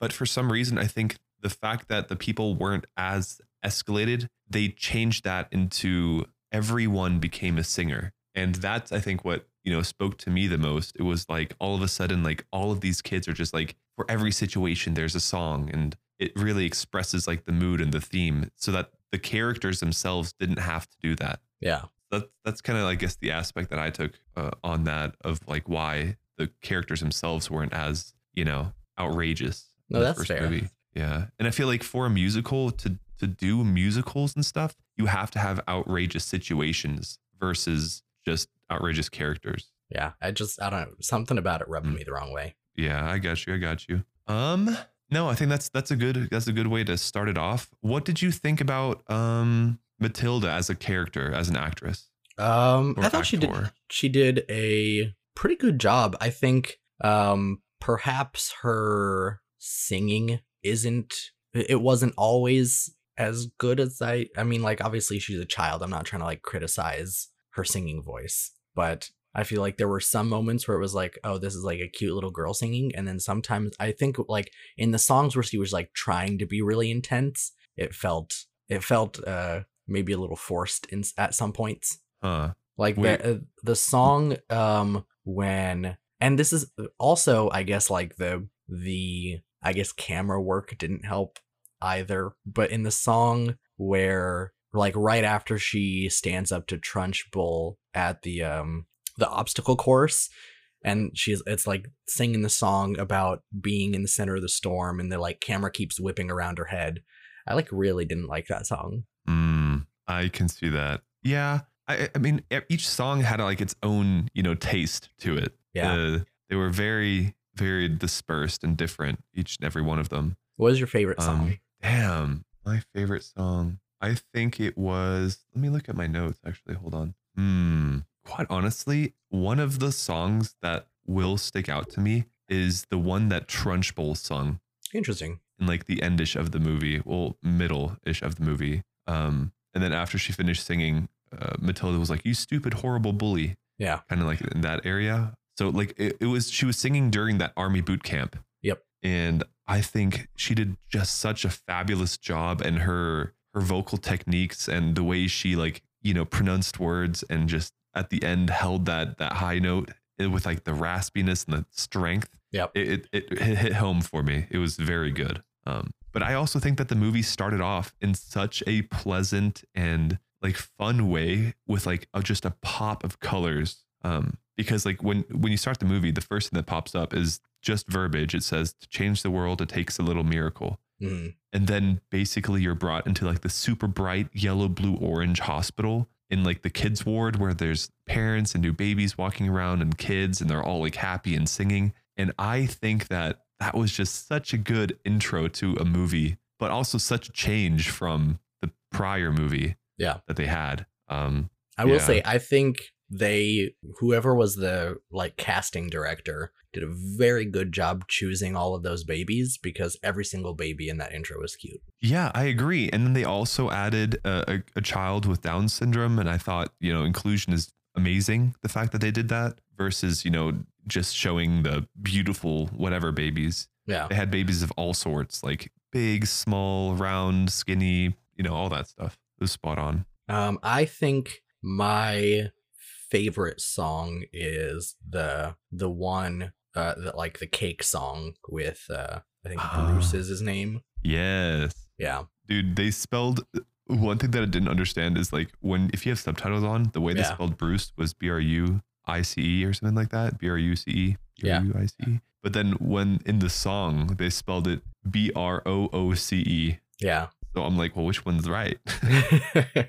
but 0.00 0.12
for 0.12 0.26
some 0.26 0.50
reason, 0.50 0.78
I 0.78 0.86
think 0.86 1.16
the 1.40 1.50
fact 1.50 1.88
that 1.88 2.08
the 2.08 2.16
people 2.16 2.54
weren't 2.54 2.86
as 2.96 3.40
escalated, 3.64 4.28
they 4.48 4.68
changed 4.68 5.24
that 5.24 5.48
into 5.52 6.24
everyone 6.50 7.18
became 7.18 7.58
a 7.58 7.64
singer. 7.64 8.12
And 8.34 8.54
that's, 8.56 8.92
I 8.92 8.98
think, 8.98 9.24
what, 9.24 9.46
you 9.62 9.72
know, 9.72 9.82
spoke 9.82 10.18
to 10.18 10.30
me 10.30 10.46
the 10.46 10.58
most. 10.58 10.96
It 10.96 11.02
was 11.02 11.28
like 11.28 11.54
all 11.58 11.74
of 11.74 11.82
a 11.82 11.88
sudden, 11.88 12.22
like 12.22 12.46
all 12.50 12.72
of 12.72 12.80
these 12.80 13.02
kids 13.02 13.28
are 13.28 13.32
just 13.32 13.54
like, 13.54 13.76
for 13.94 14.06
every 14.08 14.32
situation, 14.32 14.94
there's 14.94 15.14
a 15.14 15.20
song. 15.20 15.70
And 15.72 15.96
it 16.18 16.32
really 16.36 16.64
expresses 16.66 17.26
like 17.26 17.44
the 17.44 17.52
mood 17.52 17.80
and 17.80 17.92
the 17.92 18.00
theme 18.00 18.50
so 18.56 18.70
that 18.72 18.90
the 19.10 19.18
characters 19.18 19.80
themselves 19.80 20.32
didn't 20.32 20.58
have 20.58 20.88
to 20.88 20.96
do 21.02 21.14
that 21.16 21.40
Yeah. 21.60 21.82
that's 22.10 22.24
that's 22.44 22.60
kind 22.60 22.78
of 22.78 22.84
I 22.86 22.94
guess 22.94 23.16
the 23.16 23.30
aspect 23.30 23.70
that 23.70 23.78
I 23.78 23.90
took 23.90 24.12
uh, 24.36 24.50
on 24.62 24.84
that 24.84 25.14
of 25.22 25.40
like 25.48 25.68
why 25.68 26.16
the 26.38 26.50
characters 26.62 27.00
themselves 27.00 27.50
weren't 27.50 27.72
as 27.74 28.14
you 28.34 28.44
know 28.44 28.72
outrageous. 28.98 29.66
No, 29.90 30.00
that's 30.00 30.18
first 30.18 30.28
fair. 30.28 30.50
Yeah, 30.94 31.26
and 31.38 31.48
I 31.48 31.50
feel 31.50 31.66
like 31.66 31.82
for 31.82 32.06
a 32.06 32.10
musical 32.10 32.70
to 32.70 32.98
to 33.18 33.26
do 33.26 33.62
musicals 33.64 34.34
and 34.34 34.44
stuff, 34.44 34.74
you 34.96 35.06
have 35.06 35.30
to 35.32 35.38
have 35.38 35.60
outrageous 35.68 36.24
situations 36.24 37.18
versus 37.38 38.02
just 38.26 38.48
outrageous 38.70 39.08
characters. 39.08 39.70
Yeah. 39.90 40.12
I 40.20 40.30
just 40.32 40.60
I 40.60 40.70
don't 40.70 40.80
know. 40.88 40.94
Something 41.00 41.38
about 41.38 41.60
it 41.60 41.68
rubbed 41.68 41.86
Mm. 41.86 41.94
me 41.96 42.04
the 42.04 42.12
wrong 42.12 42.32
way. 42.32 42.56
Yeah, 42.76 43.08
I 43.10 43.18
got 43.18 43.46
you. 43.46 43.54
I 43.54 43.58
got 43.58 43.88
you. 43.88 44.04
Um, 44.26 44.76
no, 45.12 45.28
I 45.28 45.34
think 45.34 45.50
that's 45.50 45.68
that's 45.68 45.90
a 45.90 45.96
good 45.96 46.28
that's 46.30 46.46
a 46.46 46.52
good 46.52 46.66
way 46.66 46.82
to 46.84 46.96
start 46.96 47.28
it 47.28 47.36
off. 47.38 47.70
What 47.80 48.04
did 48.04 48.22
you 48.22 48.32
think 48.32 48.60
about 48.60 49.08
um 49.10 49.78
Matilda 50.00 50.50
as 50.50 50.70
a 50.70 50.74
character, 50.74 51.32
as 51.32 51.48
an 51.48 51.56
actress? 51.56 52.08
Um, 52.38 52.96
I 52.98 53.08
thought 53.08 53.26
she 53.26 53.36
did. 53.36 53.70
She 53.90 54.08
did 54.08 54.44
a 54.50 55.14
pretty 55.34 55.56
good 55.56 55.78
job. 55.78 56.16
I 56.20 56.30
think. 56.30 56.78
Um, 57.02 57.62
perhaps 57.80 58.54
her 58.62 59.40
singing 59.58 60.40
isn't. 60.62 61.14
It 61.52 61.66
it 61.70 61.80
wasn't 61.80 62.14
always 62.16 62.94
as 63.18 63.46
good 63.58 63.80
as 63.80 64.00
I. 64.00 64.26
I 64.36 64.44
mean, 64.44 64.62
like 64.62 64.82
obviously 64.82 65.18
she's 65.18 65.40
a 65.40 65.44
child. 65.44 65.82
I'm 65.82 65.90
not 65.90 66.06
trying 66.06 66.20
to 66.20 66.26
like 66.26 66.42
criticize 66.42 67.28
her 67.50 67.64
singing 67.64 68.02
voice, 68.02 68.50
but 68.74 69.10
I 69.34 69.44
feel 69.44 69.60
like 69.60 69.76
there 69.78 69.88
were 69.88 70.00
some 70.00 70.28
moments 70.28 70.66
where 70.68 70.76
it 70.76 70.80
was 70.80 70.94
like, 70.94 71.18
oh, 71.24 71.38
this 71.38 71.54
is 71.54 71.64
like 71.64 71.80
a 71.80 71.88
cute 71.88 72.14
little 72.14 72.30
girl 72.30 72.54
singing, 72.54 72.92
and 72.94 73.06
then 73.08 73.18
sometimes 73.20 73.74
I 73.80 73.92
think 73.92 74.16
like 74.28 74.50
in 74.76 74.90
the 74.90 74.98
songs 74.98 75.34
where 75.34 75.42
she 75.42 75.58
was 75.58 75.72
like 75.72 75.92
trying 75.94 76.38
to 76.38 76.46
be 76.46 76.60
really 76.62 76.90
intense, 76.90 77.52
it 77.76 77.94
felt 77.94 78.44
it 78.68 78.82
felt 78.84 79.26
uh 79.26 79.60
maybe 79.88 80.12
a 80.12 80.18
little 80.18 80.36
forced 80.36 80.86
in 80.86 81.02
at 81.18 81.34
some 81.34 81.52
points 81.52 81.98
Huh. 82.22 82.52
like 82.78 82.96
Wait. 82.96 83.20
the 83.20 83.34
uh, 83.34 83.38
the 83.64 83.76
song 83.76 84.36
um 84.48 85.04
when 85.24 85.96
and 86.20 86.38
this 86.38 86.52
is 86.52 86.70
also 86.98 87.50
i 87.50 87.64
guess 87.64 87.90
like 87.90 88.16
the 88.16 88.46
the 88.68 89.40
i 89.62 89.72
guess 89.72 89.92
camera 89.92 90.40
work 90.40 90.76
didn't 90.78 91.04
help 91.04 91.38
either 91.80 92.32
but 92.46 92.70
in 92.70 92.84
the 92.84 92.90
song 92.92 93.56
where 93.76 94.52
like 94.72 94.94
right 94.96 95.24
after 95.24 95.58
she 95.58 96.08
stands 96.08 96.52
up 96.52 96.66
to 96.68 96.78
trunchbull 96.78 97.74
at 97.92 98.22
the 98.22 98.42
um 98.44 98.86
the 99.18 99.28
obstacle 99.28 99.76
course 99.76 100.28
and 100.84 101.10
she's 101.14 101.42
it's 101.46 101.66
like 101.66 101.86
singing 102.08 102.42
the 102.42 102.48
song 102.48 102.98
about 102.98 103.42
being 103.60 103.94
in 103.94 104.02
the 104.02 104.08
center 104.08 104.36
of 104.36 104.42
the 104.42 104.48
storm 104.48 104.98
and 105.00 105.12
the 105.12 105.18
like 105.18 105.40
camera 105.40 105.70
keeps 105.70 106.00
whipping 106.00 106.30
around 106.30 106.58
her 106.58 106.64
head 106.66 107.02
i 107.46 107.54
like 107.54 107.68
really 107.70 108.04
didn't 108.04 108.26
like 108.28 108.46
that 108.48 108.66
song 108.66 109.04
Mm, 109.28 109.86
I 110.08 110.26
can 110.28 110.48
see 110.48 110.68
that. 110.70 111.02
Yeah. 111.22 111.60
I, 111.86 112.08
I 112.12 112.18
mean, 112.18 112.42
each 112.68 112.88
song 112.88 113.20
had 113.20 113.38
like 113.38 113.60
its 113.60 113.76
own, 113.80 114.28
you 114.34 114.42
know, 114.42 114.54
taste 114.56 115.10
to 115.20 115.36
it. 115.36 115.54
Yeah. 115.74 115.92
Uh, 115.94 116.18
they 116.48 116.56
were 116.56 116.70
very, 116.70 117.36
very 117.54 117.88
dispersed 117.88 118.64
and 118.64 118.76
different, 118.76 119.22
each 119.32 119.58
and 119.60 119.64
every 119.66 119.80
one 119.82 120.00
of 120.00 120.08
them. 120.08 120.36
what 120.56 120.70
was 120.70 120.80
your 120.80 120.88
favorite 120.88 121.22
song 121.22 121.40
Um, 121.40 121.58
damn. 121.80 122.44
My 122.66 122.82
favorite 122.92 123.22
song. 123.22 123.78
I 124.00 124.16
think 124.34 124.58
it 124.58 124.76
was, 124.76 125.38
let 125.54 125.62
me 125.62 125.68
look 125.68 125.88
at 125.88 125.94
my 125.94 126.08
notes 126.08 126.40
actually. 126.44 126.74
Hold 126.74 126.94
on. 126.94 127.14
Hmm. 127.36 127.98
Quite 128.24 128.46
honestly, 128.50 129.14
one 129.28 129.58
of 129.58 129.78
the 129.78 129.92
songs 129.92 130.54
that 130.62 130.86
will 131.06 131.36
stick 131.36 131.68
out 131.68 131.90
to 131.90 132.00
me 132.00 132.26
is 132.48 132.86
the 132.90 132.98
one 132.98 133.28
that 133.28 133.48
Trunchbull 133.48 134.16
sung 134.16 134.60
interesting 134.94 135.40
in 135.58 135.66
like 135.66 135.86
the 135.86 135.96
endish 135.96 136.36
of 136.36 136.52
the 136.52 136.60
movie, 136.60 137.00
well, 137.04 137.36
middle 137.42 137.96
ish 138.04 138.22
of 138.22 138.36
the 138.36 138.42
movie. 138.42 138.82
Um, 139.06 139.52
and 139.74 139.82
then 139.82 139.92
after 139.92 140.18
she 140.18 140.32
finished 140.32 140.64
singing, 140.64 141.08
uh, 141.36 141.54
Matilda 141.58 141.98
was 141.98 142.10
like, 142.10 142.24
"You 142.24 142.34
stupid, 142.34 142.74
horrible 142.74 143.12
bully," 143.12 143.56
yeah 143.78 144.00
kind 144.08 144.20
of 144.20 144.26
like 144.26 144.40
in 144.40 144.60
that 144.60 144.84
area. 144.84 145.34
So 145.56 145.68
like 145.68 145.94
it, 145.96 146.16
it 146.20 146.26
was, 146.26 146.50
she 146.50 146.66
was 146.66 146.78
singing 146.78 147.10
during 147.10 147.38
that 147.38 147.52
army 147.56 147.80
boot 147.80 148.02
camp. 148.02 148.38
Yep. 148.62 148.82
And 149.02 149.44
I 149.66 149.80
think 149.80 150.28
she 150.36 150.54
did 150.54 150.76
just 150.88 151.18
such 151.18 151.44
a 151.44 151.50
fabulous 151.50 152.16
job, 152.18 152.60
and 152.60 152.80
her 152.80 153.34
her 153.54 153.60
vocal 153.60 153.98
techniques 153.98 154.68
and 154.68 154.94
the 154.94 155.04
way 155.04 155.26
she 155.26 155.56
like 155.56 155.82
you 156.02 156.14
know 156.14 156.24
pronounced 156.24 156.80
words 156.80 157.22
and 157.28 157.48
just 157.48 157.72
at 157.94 158.10
the 158.10 158.22
end 158.22 158.50
held 158.50 158.86
that 158.86 159.18
that 159.18 159.34
high 159.34 159.58
note 159.58 159.90
eh, 160.18 160.26
with 160.26 160.46
like 160.46 160.64
the 160.64 160.72
raspiness 160.72 161.46
and 161.46 161.56
the 161.58 161.66
strength 161.70 162.28
Yep. 162.52 162.72
it, 162.74 163.08
it, 163.12 163.28
it 163.32 163.38
hit 163.58 163.72
home 163.74 164.02
for 164.02 164.22
me. 164.22 164.46
It 164.50 164.58
was 164.58 164.76
very 164.76 165.10
good. 165.10 165.42
Um, 165.64 165.92
but 166.12 166.22
I 166.22 166.34
also 166.34 166.58
think 166.58 166.76
that 166.76 166.88
the 166.88 166.94
movie 166.94 167.22
started 167.22 167.62
off 167.62 167.94
in 168.02 168.12
such 168.12 168.62
a 168.66 168.82
pleasant 168.82 169.64
and 169.74 170.18
like 170.42 170.56
fun 170.56 171.08
way 171.08 171.54
with 171.66 171.86
like 171.86 172.08
a, 172.12 172.22
just 172.22 172.44
a 172.44 172.50
pop 172.60 173.04
of 173.04 173.20
colors. 173.20 173.84
Um, 174.02 174.36
because 174.54 174.84
like 174.84 175.02
when 175.02 175.22
when 175.30 175.50
you 175.50 175.56
start 175.56 175.78
the 175.78 175.86
movie, 175.86 176.10
the 176.10 176.20
first 176.20 176.50
thing 176.50 176.58
that 176.58 176.66
pops 176.66 176.94
up 176.94 177.14
is 177.14 177.40
just 177.62 177.88
verbiage. 177.88 178.34
It 178.34 178.42
says 178.42 178.74
to 178.74 178.88
change 178.88 179.22
the 179.22 179.30
world, 179.30 179.62
it 179.62 179.70
takes 179.70 179.98
a 179.98 180.02
little 180.02 180.24
miracle. 180.24 180.78
Mhm. 181.00 181.34
And 181.54 181.66
then 181.68 182.02
basically 182.10 182.60
you're 182.60 182.74
brought 182.74 183.06
into 183.06 183.24
like 183.24 183.40
the 183.40 183.48
super 183.48 183.86
bright 183.86 184.28
yellow, 184.34 184.68
blue, 184.68 184.96
orange 184.96 185.40
hospital 185.40 186.06
in 186.32 186.42
like 186.44 186.62
the 186.62 186.70
kids 186.70 187.04
ward 187.04 187.36
where 187.36 187.52
there's 187.54 187.90
parents 188.06 188.54
and 188.54 188.62
new 188.62 188.72
babies 188.72 189.18
walking 189.18 189.48
around 189.48 189.82
and 189.82 189.98
kids 189.98 190.40
and 190.40 190.48
they're 190.48 190.62
all 190.62 190.80
like 190.80 190.94
happy 190.96 191.36
and 191.36 191.48
singing. 191.48 191.92
And 192.16 192.32
I 192.38 192.66
think 192.66 193.08
that 193.08 193.40
that 193.60 193.74
was 193.76 193.92
just 193.92 194.26
such 194.26 194.52
a 194.54 194.58
good 194.58 194.98
intro 195.04 195.46
to 195.48 195.74
a 195.74 195.84
movie, 195.84 196.38
but 196.58 196.70
also 196.70 196.96
such 196.98 197.28
a 197.28 197.32
change 197.32 197.90
from 197.90 198.40
the 198.62 198.70
prior 198.90 199.30
movie 199.30 199.76
Yeah. 199.98 200.18
that 200.26 200.36
they 200.36 200.46
had. 200.46 200.86
Um, 201.08 201.50
I 201.76 201.84
will 201.84 201.96
Yeah. 201.96 202.06
say, 202.06 202.22
I 202.24 202.38
think 202.38 202.92
they, 203.10 203.74
whoever 204.00 204.34
was 204.34 204.56
the 204.56 204.96
like 205.10 205.36
casting 205.36 205.90
director, 205.90 206.50
did 206.72 206.82
a 206.82 206.88
very 206.88 207.44
good 207.44 207.72
job 207.72 208.06
choosing 208.08 208.56
all 208.56 208.74
of 208.74 208.82
those 208.82 209.04
babies 209.04 209.58
because 209.62 209.96
every 210.02 210.24
single 210.24 210.54
baby 210.54 210.88
in 210.88 210.98
that 210.98 211.12
intro 211.12 211.40
was 211.40 211.56
cute. 211.56 211.80
Yeah, 212.00 212.30
I 212.34 212.44
agree. 212.44 212.88
And 212.92 213.04
then 213.04 213.12
they 213.12 213.24
also 213.24 213.70
added 213.70 214.18
a, 214.24 214.54
a, 214.54 214.62
a 214.76 214.80
child 214.80 215.26
with 215.26 215.42
Down 215.42 215.68
syndrome. 215.68 216.18
And 216.18 216.28
I 216.28 216.38
thought, 216.38 216.72
you 216.80 216.92
know, 216.92 217.04
inclusion 217.04 217.52
is 217.52 217.72
amazing. 217.94 218.54
The 218.62 218.68
fact 218.68 218.92
that 218.92 219.00
they 219.00 219.10
did 219.10 219.28
that 219.28 219.58
versus, 219.76 220.24
you 220.24 220.30
know, 220.30 220.52
just 220.86 221.14
showing 221.14 221.62
the 221.62 221.86
beautiful 222.00 222.66
whatever 222.68 223.12
babies. 223.12 223.68
Yeah. 223.86 224.08
They 224.08 224.14
had 224.14 224.30
babies 224.30 224.62
of 224.62 224.72
all 224.76 224.94
sorts, 224.94 225.42
like 225.42 225.70
big, 225.90 226.26
small, 226.26 226.94
round, 226.94 227.50
skinny, 227.50 228.16
you 228.36 228.44
know, 228.44 228.54
all 228.54 228.68
that 228.70 228.88
stuff. 228.88 229.18
It 229.38 229.44
was 229.44 229.52
spot 229.52 229.78
on. 229.78 230.06
Um, 230.28 230.58
I 230.62 230.84
think 230.84 231.42
my 231.62 232.50
favorite 233.10 233.60
song 233.60 234.24
is 234.32 234.96
the 235.06 235.54
the 235.70 235.90
one 235.90 236.52
uh 236.74 236.94
that 237.04 237.16
like 237.16 237.38
the 237.38 237.46
cake 237.46 237.82
song 237.82 238.34
with 238.48 238.86
uh 238.90 239.20
I 239.44 239.48
think 239.48 239.60
Ah. 239.62 239.90
Bruce 239.90 240.14
is 240.14 240.28
his 240.28 240.40
name. 240.42 240.80
Yes. 241.02 241.72
Yeah. 241.98 242.24
Dude, 242.46 242.76
they 242.76 242.90
spelled 242.90 243.44
one 243.86 244.18
thing 244.18 244.30
that 244.30 244.42
I 244.42 244.46
didn't 244.46 244.68
understand 244.68 245.18
is 245.18 245.32
like 245.32 245.50
when 245.60 245.90
if 245.92 246.06
you 246.06 246.12
have 246.12 246.18
subtitles 246.20 246.64
on, 246.64 246.90
the 246.92 247.00
way 247.00 247.12
they 247.14 247.20
Yeah. 247.20 247.34
spelled 247.34 247.56
Bruce 247.58 247.92
was 247.96 248.14
B 248.14 248.30
R 248.30 248.40
U 248.40 248.80
I 249.06 249.22
C 249.22 249.40
E 249.60 249.64
or 249.64 249.72
something 249.72 249.96
like 249.96 250.10
that. 250.10 250.38
B 250.38 250.48
R 250.48 250.56
U 250.58 250.76
C 250.76 250.90
E. 250.90 251.16
Yeah. 251.42 251.58
B 251.60 251.70
R 251.72 251.74
U 251.78 251.82
I 251.82 251.86
C 251.86 251.94
E. 252.06 252.20
But 252.42 252.52
then 252.54 252.72
when 252.80 253.20
in 253.26 253.38
the 253.40 253.50
song 253.50 254.06
they 254.18 254.30
spelled 254.30 254.66
it 254.68 254.80
B 255.10 255.30
R 255.34 255.62
O 255.66 255.88
O 255.92 256.14
C 256.14 256.38
E. 256.40 256.78
Yeah. 257.00 257.28
So 257.54 257.62
I'm 257.64 257.76
like, 257.76 257.94
well, 257.96 258.06
which 258.06 258.24
one's 258.24 258.48
right? 258.48 258.78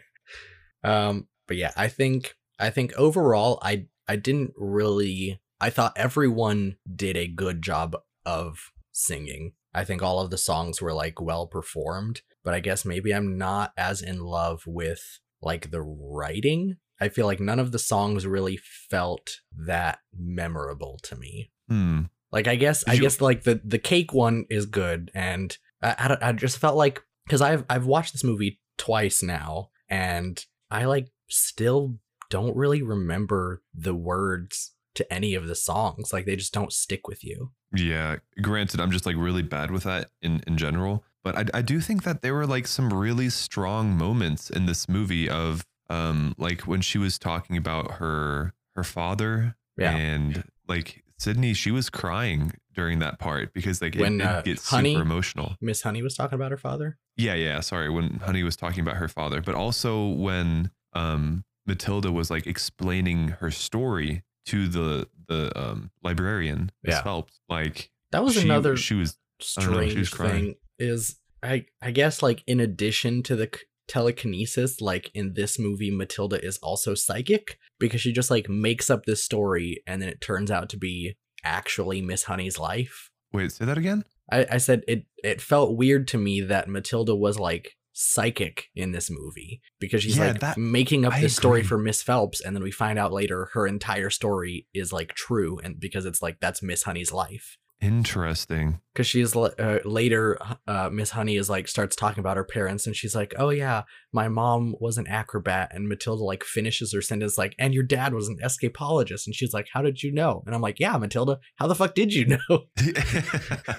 um 0.83 1.27
but 1.47 1.57
yeah 1.57 1.71
i 1.77 1.87
think 1.87 2.35
i 2.59 2.69
think 2.69 2.93
overall 2.97 3.59
i 3.61 3.85
i 4.07 4.15
didn't 4.15 4.51
really 4.57 5.39
i 5.63 5.69
thought 5.69 5.93
everyone 5.95 6.75
did 6.95 7.17
a 7.17 7.27
good 7.27 7.61
job 7.61 7.95
of 8.25 8.71
singing 8.91 9.53
I 9.73 9.83
think 9.83 10.03
all 10.03 10.19
of 10.19 10.29
the 10.29 10.37
songs 10.37 10.81
were 10.81 10.93
like 10.93 11.19
well 11.19 11.47
performed, 11.47 12.21
but 12.43 12.53
I 12.53 12.59
guess 12.59 12.85
maybe 12.85 13.13
I'm 13.13 13.37
not 13.37 13.73
as 13.75 14.01
in 14.01 14.19
love 14.19 14.63
with 14.67 15.19
like 15.41 15.71
the 15.71 15.81
writing. 15.81 16.77
I 17.01 17.09
feel 17.09 17.25
like 17.25 17.39
none 17.39 17.59
of 17.59 17.71
the 17.71 17.79
songs 17.79 18.27
really 18.27 18.57
felt 18.89 19.39
that 19.65 19.99
memorable 20.17 20.99
to 21.03 21.15
me. 21.15 21.51
Hmm. 21.67 22.03
Like 22.31 22.47
I 22.47 22.55
guess 22.55 22.83
I 22.87 22.97
guess 22.97 23.19
like 23.19 23.43
the 23.43 23.61
the 23.63 23.79
cake 23.79 24.13
one 24.13 24.45
is 24.49 24.65
good, 24.65 25.11
and 25.13 25.55
I 25.81 26.17
I, 26.21 26.29
I 26.29 26.31
just 26.33 26.59
felt 26.59 26.75
like 26.75 27.01
because 27.25 27.41
I've 27.41 27.63
I've 27.69 27.85
watched 27.85 28.13
this 28.13 28.23
movie 28.23 28.59
twice 28.77 29.21
now, 29.23 29.69
and 29.89 30.43
I 30.69 30.85
like 30.85 31.09
still 31.29 31.97
don't 32.29 32.55
really 32.55 32.81
remember 32.81 33.61
the 33.75 33.93
words 33.93 34.72
to 34.95 35.13
any 35.13 35.33
of 35.35 35.47
the 35.47 35.55
songs. 35.55 36.13
Like 36.13 36.25
they 36.25 36.35
just 36.35 36.53
don't 36.53 36.71
stick 36.73 37.07
with 37.07 37.23
you. 37.23 37.51
Yeah. 37.75 38.17
Granted, 38.41 38.79
I'm 38.79 38.91
just 38.91 39.05
like 39.05 39.15
really 39.17 39.41
bad 39.41 39.71
with 39.71 39.83
that 39.83 40.09
in 40.21 40.43
in 40.47 40.57
general, 40.57 41.03
but 41.23 41.35
I 41.37 41.45
I 41.59 41.61
do 41.61 41.79
think 41.81 42.03
that 42.03 42.21
there 42.21 42.33
were 42.33 42.47
like 42.47 42.67
some 42.67 42.93
really 42.93 43.29
strong 43.29 43.95
moments 43.97 44.49
in 44.49 44.65
this 44.65 44.87
movie 44.89 45.27
of 45.29 45.65
um 45.89 46.33
like 46.37 46.61
when 46.61 46.81
she 46.81 46.97
was 46.97 47.17
talking 47.19 47.57
about 47.57 47.93
her 47.93 48.53
her 48.75 48.83
father 48.83 49.55
Yeah. 49.77 49.95
and 49.95 50.43
like 50.67 51.03
Sydney, 51.19 51.53
she 51.53 51.71
was 51.71 51.89
crying 51.89 52.51
during 52.73 52.99
that 52.99 53.17
part 53.19 53.53
because 53.53 53.81
like 53.81 53.95
it, 53.95 54.01
When, 54.01 54.19
it 54.19 54.25
uh, 54.27 54.41
gets 54.41 54.69
Honey- 54.69 54.93
super 54.93 55.03
emotional. 55.03 55.55
Miss 55.61 55.81
Honey 55.83 56.01
was 56.01 56.15
talking 56.15 56.35
about 56.35 56.51
her 56.51 56.57
father. 56.57 56.97
Yeah, 57.15 57.35
yeah. 57.35 57.59
Sorry, 57.61 57.89
when 57.89 58.15
Honey 58.19 58.43
was 58.43 58.55
talking 58.55 58.81
about 58.81 58.97
her 58.97 59.07
father, 59.07 59.41
but 59.41 59.55
also 59.55 60.07
when 60.09 60.71
um 60.93 61.43
Matilda 61.65 62.11
was 62.11 62.29
like 62.29 62.45
explaining 62.45 63.29
her 63.39 63.49
story 63.51 64.23
to 64.47 64.67
the 64.67 65.07
the 65.27 65.51
um 65.59 65.91
librarian, 66.03 66.71
Miss 66.83 66.95
Yeah. 66.95 67.03
Phelps. 67.03 67.39
Like 67.49 67.89
That 68.11 68.23
was 68.23 68.35
she, 68.35 68.41
another 68.43 68.75
She 68.77 68.93
was 68.95 69.17
I 69.57 69.61
don't 69.63 69.71
know, 69.73 69.87
she 69.89 69.99
was 69.99 70.07
strange 70.09 70.11
crying. 70.11 70.43
thing. 70.45 70.55
Is 70.79 71.17
I 71.41 71.65
I 71.81 71.91
guess 71.91 72.21
like 72.21 72.43
in 72.47 72.59
addition 72.59 73.23
to 73.23 73.35
the 73.35 73.49
c- 73.53 73.61
telekinesis, 73.87 74.81
like 74.81 75.09
in 75.13 75.33
this 75.33 75.57
movie, 75.59 75.91
Matilda 75.91 76.43
is 76.43 76.57
also 76.59 76.93
psychic 76.93 77.57
because 77.79 78.01
she 78.01 78.11
just 78.11 78.31
like 78.31 78.49
makes 78.49 78.89
up 78.89 79.05
this 79.05 79.23
story 79.23 79.81
and 79.87 80.01
then 80.01 80.09
it 80.09 80.21
turns 80.21 80.51
out 80.51 80.69
to 80.69 80.77
be 80.77 81.15
actually 81.43 82.01
Miss 82.01 82.23
Honey's 82.23 82.59
life. 82.59 83.09
Wait, 83.31 83.51
say 83.51 83.65
that 83.65 83.77
again. 83.77 84.03
I, 84.31 84.45
I 84.51 84.57
said 84.57 84.83
it 84.87 85.05
it 85.23 85.41
felt 85.41 85.75
weird 85.77 86.07
to 86.09 86.17
me 86.17 86.41
that 86.41 86.69
Matilda 86.69 87.15
was 87.15 87.39
like 87.39 87.75
psychic 87.93 88.65
in 88.75 88.91
this 88.91 89.09
movie 89.09 89.61
because 89.79 90.03
she's 90.03 90.17
Yeah, 90.17 90.27
like 90.31 90.39
that- 90.41 90.57
making 90.57 91.05
up 91.05 91.13
this 91.21 91.35
story 91.35 91.63
for 91.63 91.77
Miss 91.77 92.01
Phelps 92.01 92.41
and 92.41 92.55
then 92.55 92.63
we 92.63 92.71
find 92.71 92.97
out 92.99 93.13
later 93.13 93.49
her 93.53 93.67
entire 93.67 94.09
story 94.09 94.67
is 94.73 94.91
like 94.91 95.13
true 95.13 95.59
and 95.63 95.79
because 95.79 96.05
it's 96.05 96.21
like 96.21 96.37
that's 96.41 96.61
Miss 96.63 96.83
Honey's 96.83 97.11
life. 97.13 97.57
Interesting. 97.81 98.79
because 98.93 99.05
she's 99.07 99.35
uh, 99.35 99.79
later 99.83 100.37
uh, 100.67 100.89
miss 100.89 101.09
honey 101.09 101.35
is 101.35 101.49
like 101.49 101.67
starts 101.67 101.97
talking 101.97 102.21
about 102.21 102.37
her 102.37 102.43
parents 102.45 102.87
and 102.87 102.95
she's 102.95 103.13
like 103.13 103.33
oh 103.37 103.49
yeah 103.49 103.83
my 104.13 104.29
mom 104.29 104.73
was 104.79 104.97
an 104.97 105.05
acrobat 105.05 105.69
and 105.75 105.89
matilda 105.89 106.23
like 106.23 106.45
finishes 106.45 106.93
her 106.93 107.01
sentence 107.01 107.37
like 107.37 107.53
and 107.59 107.73
your 107.73 107.83
dad 107.83 108.13
was 108.13 108.29
an 108.29 108.37
escapologist 108.41 109.25
and 109.25 109.35
she's 109.35 109.53
like 109.53 109.67
how 109.73 109.81
did 109.81 110.01
you 110.01 110.13
know? 110.13 110.43
And 110.45 110.55
i'm 110.55 110.61
like 110.61 110.79
yeah 110.79 110.95
matilda 110.97 111.39
how 111.57 111.67
the 111.67 111.75
fuck 111.75 111.93
did 111.93 112.13
you 112.13 112.25
know? 112.49 112.63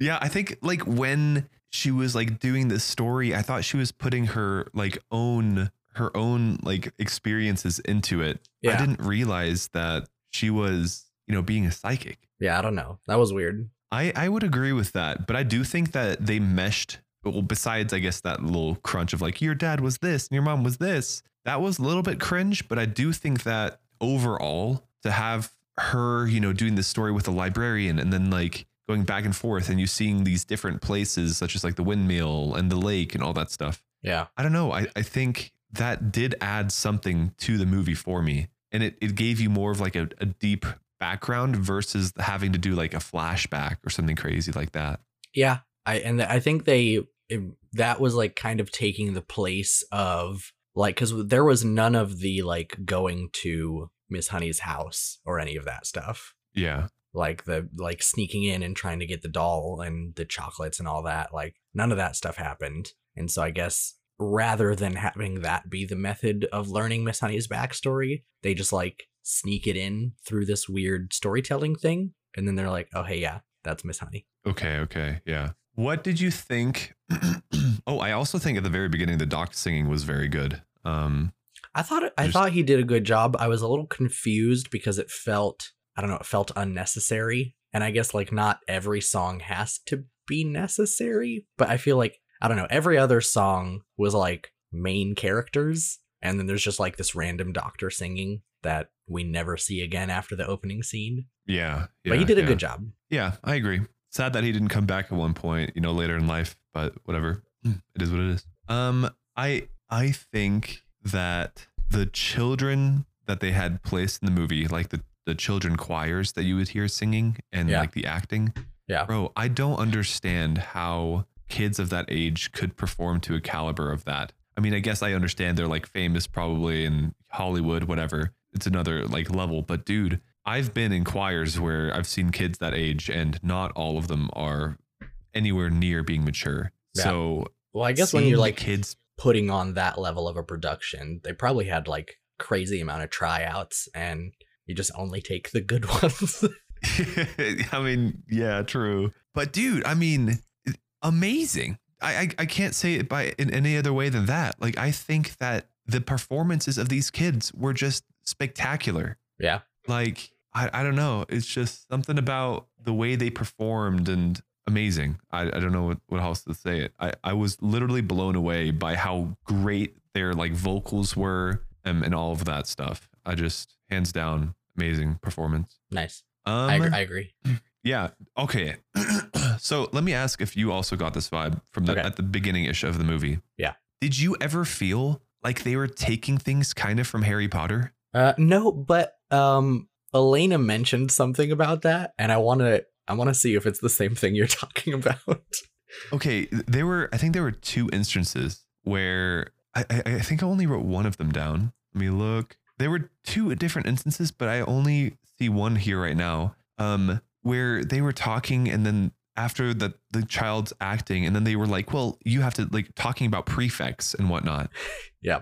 Yeah, 0.00 0.16
I 0.20 0.28
think 0.28 0.58
like 0.62 0.82
when 0.86 1.48
she 1.70 1.90
was 1.90 2.14
like 2.14 2.38
doing 2.40 2.68
this 2.68 2.84
story, 2.84 3.34
I 3.34 3.42
thought 3.42 3.64
she 3.64 3.76
was 3.76 3.92
putting 3.92 4.26
her 4.26 4.68
like 4.74 4.98
own 5.10 5.70
her 5.94 6.16
own 6.16 6.58
like 6.62 6.92
experiences 6.98 7.78
into 7.80 8.22
it. 8.22 8.40
I 8.66 8.76
didn't 8.76 9.00
realize 9.00 9.68
that 9.72 10.08
she 10.30 10.48
was, 10.50 11.06
you 11.26 11.34
know, 11.34 11.42
being 11.42 11.66
a 11.66 11.72
psychic. 11.72 12.18
yeah 12.40 12.58
i 12.58 12.62
don't 12.62 12.74
know 12.76 12.98
that 13.06 13.18
was 13.18 13.32
weird 13.32 13.68
I 13.90 14.12
I 14.14 14.28
would 14.28 14.42
agree 14.44 14.72
with 14.72 14.92
that, 14.92 15.26
but 15.26 15.34
I 15.34 15.42
do 15.42 15.64
think 15.64 15.92
that 15.92 16.26
they 16.26 16.38
meshed. 16.38 16.98
Well, 17.24 17.40
besides, 17.42 17.92
I 17.94 18.00
guess 18.00 18.20
that 18.20 18.42
little 18.42 18.76
crunch 18.76 19.12
of 19.14 19.22
like 19.22 19.40
your 19.40 19.54
dad 19.54 19.80
was 19.80 19.98
this 19.98 20.28
and 20.28 20.34
your 20.34 20.42
mom 20.42 20.62
was 20.62 20.76
this. 20.76 21.22
That 21.46 21.62
was 21.62 21.78
a 21.78 21.82
little 21.82 22.02
bit 22.02 22.20
cringe, 22.20 22.68
but 22.68 22.78
I 22.78 22.84
do 22.84 23.12
think 23.14 23.44
that 23.44 23.80
overall 24.00 24.84
to 25.02 25.10
have 25.10 25.52
her, 25.78 26.26
you 26.26 26.38
know, 26.38 26.52
doing 26.52 26.74
this 26.74 26.86
story 26.86 27.12
with 27.12 27.26
a 27.28 27.30
librarian 27.30 27.98
and 27.98 28.12
then 28.12 28.30
like 28.30 28.66
going 28.88 29.04
back 29.04 29.24
and 29.24 29.36
forth 29.36 29.68
and 29.68 29.78
you 29.78 29.86
seeing 29.86 30.24
these 30.24 30.44
different 30.44 30.80
places 30.82 31.36
such 31.36 31.54
as 31.54 31.62
like 31.62 31.76
the 31.76 31.82
windmill 31.84 32.54
and 32.54 32.70
the 32.72 32.76
lake 32.76 33.14
and 33.14 33.22
all 33.22 33.32
that 33.34 33.50
stuff. 33.50 33.84
yeah 34.02 34.26
I 34.36 34.42
don't 34.42 34.52
know. 34.52 34.72
I, 34.72 34.86
I 34.96 35.02
think 35.02 35.52
that 35.72 36.10
did 36.10 36.34
add 36.40 36.72
something 36.72 37.34
to 37.38 37.58
the 37.58 37.66
movie 37.66 37.94
for 37.94 38.22
me. 38.22 38.48
And 38.72 38.82
it, 38.82 38.96
it 39.00 39.14
gave 39.14 39.38
you 39.40 39.50
more 39.50 39.70
of 39.70 39.80
like 39.80 39.94
a, 39.94 40.08
a 40.18 40.26
deep 40.26 40.64
background 40.98 41.56
versus 41.56 42.12
having 42.18 42.52
to 42.52 42.58
do 42.58 42.72
like 42.74 42.94
a 42.94 42.98
flashback 42.98 43.76
or 43.86 43.90
something 43.90 44.16
crazy 44.16 44.50
like 44.52 44.72
that. 44.72 45.00
yeah 45.34 45.58
i 45.86 45.96
and 45.98 46.20
i 46.22 46.40
think 46.40 46.64
they 46.64 47.00
it, 47.28 47.40
that 47.74 48.00
was 48.00 48.14
like 48.14 48.34
kind 48.34 48.58
of 48.60 48.70
taking 48.72 49.14
the 49.14 49.22
place 49.22 49.84
of 49.92 50.52
like 50.74 50.94
because 50.96 51.26
there 51.26 51.44
was 51.44 51.64
none 51.64 51.94
of 51.94 52.18
the 52.20 52.42
like 52.42 52.76
going 52.84 53.28
to 53.32 53.90
miss 54.10 54.28
honey's 54.28 54.60
house 54.60 55.18
or 55.24 55.38
any 55.38 55.54
of 55.56 55.64
that 55.66 55.86
stuff 55.86 56.34
Yeah. 56.54 56.88
Like 57.14 57.44
the 57.44 57.68
like 57.76 58.02
sneaking 58.02 58.44
in 58.44 58.62
and 58.62 58.76
trying 58.76 58.98
to 58.98 59.06
get 59.06 59.22
the 59.22 59.28
doll 59.28 59.80
and 59.80 60.14
the 60.16 60.24
chocolates 60.24 60.78
and 60.78 60.86
all 60.88 61.02
that 61.02 61.32
like 61.32 61.54
none 61.74 61.90
of 61.90 61.98
that 61.98 62.14
stuff 62.16 62.36
happened 62.36 62.90
and 63.16 63.30
so 63.30 63.42
i 63.42 63.50
guess 63.50 63.94
rather 64.18 64.74
than 64.74 64.94
having 64.94 65.40
that 65.42 65.70
be 65.70 65.84
the 65.84 65.96
method 65.96 66.46
of 66.52 66.68
learning 66.68 67.04
miss 67.04 67.20
honey's 67.20 67.48
backstory 67.48 68.22
they 68.42 68.52
just 68.54 68.72
like 68.72 69.04
sneak 69.22 69.66
it 69.66 69.76
in 69.76 70.12
through 70.26 70.44
this 70.44 70.68
weird 70.68 71.12
storytelling 71.12 71.74
thing 71.74 72.12
and 72.36 72.46
then 72.46 72.54
they're 72.56 72.70
like 72.70 72.88
oh 72.94 73.02
hey 73.04 73.18
yeah 73.18 73.40
that's 73.64 73.84
miss 73.84 73.98
honey 73.98 74.26
Okay. 74.46 74.76
Okay. 74.78 75.20
Yeah. 75.26 75.50
What 75.74 76.02
did 76.02 76.20
you 76.20 76.30
think? 76.30 76.94
oh, 77.86 77.98
I 77.98 78.12
also 78.12 78.38
think 78.38 78.56
at 78.56 78.64
the 78.64 78.70
very 78.70 78.88
beginning, 78.88 79.18
the 79.18 79.26
doc 79.26 79.52
singing 79.52 79.88
was 79.88 80.04
very 80.04 80.28
good. 80.28 80.62
Um, 80.86 81.32
i 81.74 81.82
thought 81.82 82.04
i 82.16 82.22
Just- 82.24 82.32
thought 82.32 82.52
he 82.52 82.62
did 82.62 82.80
a 82.80 82.84
good 82.84 83.04
job 83.04 83.36
i 83.38 83.46
was 83.46 83.60
a 83.60 83.68
little 83.68 83.86
confused 83.86 84.70
because 84.70 84.98
it 84.98 85.10
felt 85.10 85.72
i 85.98 86.00
don't 86.00 86.10
know 86.10 86.16
it 86.16 86.24
felt 86.26 86.50
unnecessary 86.56 87.54
and 87.72 87.84
i 87.84 87.90
guess 87.90 88.14
like 88.14 88.32
not 88.32 88.60
every 88.66 89.00
song 89.00 89.40
has 89.40 89.80
to 89.86 90.04
be 90.26 90.44
necessary 90.44 91.46
but 91.58 91.68
i 91.68 91.76
feel 91.76 91.96
like 91.96 92.20
i 92.40 92.48
don't 92.48 92.56
know 92.56 92.66
every 92.70 92.96
other 92.96 93.20
song 93.20 93.82
was 93.96 94.14
like 94.14 94.52
main 94.72 95.14
characters 95.14 95.98
and 96.22 96.38
then 96.38 96.46
there's 96.46 96.64
just 96.64 96.80
like 96.80 96.96
this 96.96 97.14
random 97.14 97.52
doctor 97.52 97.90
singing 97.90 98.40
that 98.62 98.90
we 99.08 99.24
never 99.24 99.56
see 99.56 99.82
again 99.82 100.10
after 100.10 100.34
the 100.34 100.46
opening 100.46 100.82
scene 100.82 101.26
yeah. 101.46 101.86
yeah 102.04 102.10
but 102.10 102.18
he 102.18 102.24
did 102.24 102.38
a 102.38 102.42
yeah. 102.42 102.46
good 102.46 102.58
job 102.58 102.84
Yeah, 103.10 103.32
I 103.42 103.54
agree. 103.54 103.80
Sad 104.10 104.32
that 104.34 104.44
he 104.44 104.52
didn't 104.52 104.68
come 104.68 104.86
back 104.86 105.06
at 105.06 105.12
one 105.12 105.34
point, 105.34 105.72
you 105.74 105.80
know, 105.80 105.92
later 105.92 106.16
in 106.16 106.26
life, 106.26 106.56
but 106.72 106.94
whatever. 107.04 107.42
It 107.94 108.02
is 108.02 108.10
what 108.10 108.20
it 108.20 108.30
is. 108.30 108.46
Um, 108.68 109.10
I 109.36 109.68
I 109.90 110.12
think 110.12 110.82
that 111.02 111.66
the 111.90 112.06
children 112.06 113.06
that 113.26 113.40
they 113.40 113.50
had 113.50 113.82
placed 113.82 114.22
in 114.22 114.26
the 114.26 114.40
movie, 114.40 114.68
like 114.68 114.90
the 114.90 115.02
the 115.28 115.34
children 115.34 115.76
choirs 115.76 116.32
that 116.32 116.44
you 116.44 116.56
would 116.56 116.68
hear 116.70 116.88
singing 116.88 117.36
and 117.52 117.68
Yeah. 117.68 117.80
like 117.80 117.92
the 117.92 118.06
acting. 118.06 118.54
Yeah. 118.86 119.04
Bro, 119.04 119.32
I 119.36 119.48
don't 119.48 119.76
understand 119.78 120.56
how 120.58 121.26
kids 121.50 121.78
of 121.78 121.90
that 121.90 122.06
age 122.08 122.50
could 122.52 122.76
perform 122.76 123.20
to 123.20 123.34
a 123.34 123.40
caliber 123.40 123.92
of 123.92 124.04
that. 124.06 124.32
I 124.56 124.60
mean, 124.62 124.72
I 124.74 124.78
guess 124.78 125.02
I 125.02 125.12
understand 125.12 125.58
they're 125.58 125.66
like 125.68 125.86
famous 125.86 126.26
probably 126.26 126.84
in 126.86 127.14
Hollywood, 127.28 127.84
whatever. 127.84 128.32
It's 128.54 128.66
another 128.66 129.04
like 129.06 129.30
level, 129.30 129.60
but 129.60 129.84
dude, 129.84 130.20
I've 130.46 130.72
been 130.72 130.92
in 130.92 131.04
choirs 131.04 131.60
where 131.60 131.94
I've 131.94 132.06
seen 132.06 132.30
kids 132.30 132.56
that 132.58 132.72
age 132.72 133.10
and 133.10 133.38
not 133.42 133.70
all 133.72 133.98
of 133.98 134.08
them 134.08 134.30
are 134.32 134.78
anywhere 135.34 135.68
near 135.68 136.02
being 136.02 136.24
mature. 136.24 136.72
Yeah. 136.94 137.02
So 137.04 137.46
well 137.74 137.84
i 137.84 137.92
guess 137.92 138.14
when 138.14 138.26
you're 138.26 138.38
like 138.38 138.56
kids 138.56 138.96
putting 139.18 139.50
on 139.50 139.74
that 139.74 139.98
level 139.98 140.26
of 140.26 140.36
a 140.38 140.42
production 140.42 141.20
they 141.22 141.34
probably 141.34 141.66
had 141.66 141.86
like 141.86 142.16
crazy 142.38 142.80
amount 142.80 143.02
of 143.02 143.10
tryouts 143.10 143.88
and 143.94 144.32
you 144.68 144.74
just 144.74 144.92
only 144.96 145.20
take 145.20 145.50
the 145.50 145.60
good 145.60 145.86
ones 146.02 146.44
I 147.72 147.80
mean, 147.80 148.22
yeah, 148.28 148.62
true. 148.62 149.12
But 149.34 149.52
dude, 149.52 149.84
I 149.86 149.94
mean, 149.94 150.38
amazing. 151.02 151.78
I, 152.00 152.14
I 152.14 152.28
I 152.38 152.46
can't 152.46 152.74
say 152.74 152.94
it 152.94 153.08
by 153.08 153.34
in 153.38 153.52
any 153.52 153.76
other 153.76 153.92
way 153.92 154.08
than 154.08 154.26
that. 154.26 154.60
Like 154.60 154.78
I 154.78 154.90
think 154.90 155.36
that 155.38 155.66
the 155.86 156.00
performances 156.00 156.78
of 156.78 156.88
these 156.88 157.10
kids 157.10 157.52
were 157.54 157.72
just 157.72 158.04
spectacular. 158.22 159.18
yeah 159.38 159.60
Like 159.86 160.30
I, 160.54 160.70
I 160.72 160.82
don't 160.82 160.96
know. 160.96 161.24
It's 161.28 161.46
just 161.46 161.88
something 161.88 162.18
about 162.18 162.66
the 162.80 162.94
way 162.94 163.16
they 163.16 163.30
performed 163.30 164.08
and 164.08 164.40
amazing. 164.66 165.18
I, 165.30 165.42
I 165.42 165.60
don't 165.60 165.72
know 165.72 165.84
what, 165.84 165.98
what 166.08 166.20
else 166.20 166.42
to 166.44 166.54
say 166.54 166.80
it. 166.80 166.92
I, 167.00 167.12
I 167.24 167.32
was 167.32 167.60
literally 167.60 168.02
blown 168.02 168.36
away 168.36 168.70
by 168.70 168.94
how 168.94 169.36
great 169.44 169.96
their 170.14 170.34
like 170.34 170.52
vocals 170.52 171.16
were 171.16 171.62
and, 171.84 172.04
and 172.04 172.14
all 172.14 172.32
of 172.32 172.44
that 172.44 172.66
stuff. 172.66 173.08
I 173.24 173.34
just 173.34 173.76
hands 173.90 174.12
down 174.12 174.54
amazing 174.78 175.18
performance. 175.22 175.78
nice 175.90 176.22
Um 176.46 176.70
I, 176.70 176.74
agree, 176.76 176.90
I 176.92 176.98
agree 177.00 177.32
yeah. 177.84 178.10
Okay. 178.36 178.76
so 179.58 179.88
let 179.92 180.04
me 180.04 180.12
ask 180.12 180.42
if 180.42 180.56
you 180.56 180.72
also 180.72 180.96
got 180.96 181.14
this 181.14 181.30
vibe 181.30 181.60
from 181.70 181.86
the 181.86 181.92
Okay. 181.92 182.00
at 182.02 182.16
the 182.16 182.22
beginning 182.22 182.64
ish 182.66 182.84
of 182.84 182.98
the 182.98 183.04
movie. 183.04 183.40
Yeah. 183.56 183.74
Did 184.00 184.18
you 184.18 184.36
ever 184.40 184.64
feel 184.64 185.22
like 185.42 185.62
they 185.62 185.74
were 185.76 185.86
taking 185.86 186.36
things 186.38 186.74
kind 186.74 187.00
of 187.00 187.06
from 187.06 187.22
Harry 187.22 187.48
Potter? 187.48 187.94
Uh, 188.12 188.34
no, 188.36 188.72
but 188.72 189.14
um, 189.30 189.88
Elena 190.14 190.58
mentioned 190.58 191.10
something 191.12 191.50
about 191.50 191.82
that, 191.82 192.12
and 192.18 192.30
I 192.32 192.36
want 192.38 192.60
to 192.60 192.84
I 193.06 193.14
want 193.14 193.28
to 193.28 193.34
see 193.34 193.54
if 193.54 193.64
it's 193.64 193.78
the 193.80 193.88
same 193.88 194.14
thing 194.14 194.34
you're 194.34 194.46
talking 194.62 194.92
about. 194.92 195.46
Okay, 196.12 196.46
there 196.50 196.84
were 196.84 197.08
I 197.12 197.16
think 197.16 197.32
there 197.32 197.42
were 197.44 197.52
two 197.52 197.88
instances 197.92 198.64
where 198.82 199.46
I, 199.74 199.84
I, 199.88 200.02
I 200.04 200.18
think 200.20 200.42
I 200.42 200.46
only 200.46 200.66
wrote 200.66 200.84
one 200.84 201.06
of 201.06 201.16
them 201.16 201.30
down. 201.32 201.72
Let 201.94 202.00
me 202.00 202.10
look. 202.10 202.57
There 202.78 202.90
were 202.90 203.10
two 203.24 203.54
different 203.54 203.88
instances, 203.88 204.30
but 204.30 204.48
I 204.48 204.60
only 204.60 205.16
see 205.38 205.48
one 205.48 205.76
here 205.76 206.00
right 206.00 206.16
now. 206.16 206.54
Um, 206.78 207.20
where 207.42 207.84
they 207.84 208.00
were 208.00 208.12
talking 208.12 208.68
and 208.68 208.84
then 208.84 209.12
after 209.36 209.72
the 209.72 209.94
the 210.10 210.24
child's 210.24 210.72
acting, 210.80 211.24
and 211.24 211.34
then 211.34 211.44
they 211.44 211.54
were 211.54 211.66
like, 211.66 211.92
"Well, 211.92 212.18
you 212.24 212.40
have 212.40 212.54
to 212.54 212.68
like 212.72 212.94
talking 212.96 213.26
about 213.26 213.46
prefects 213.46 214.14
and 214.14 214.28
whatnot." 214.28 214.70
Yeah. 215.20 215.40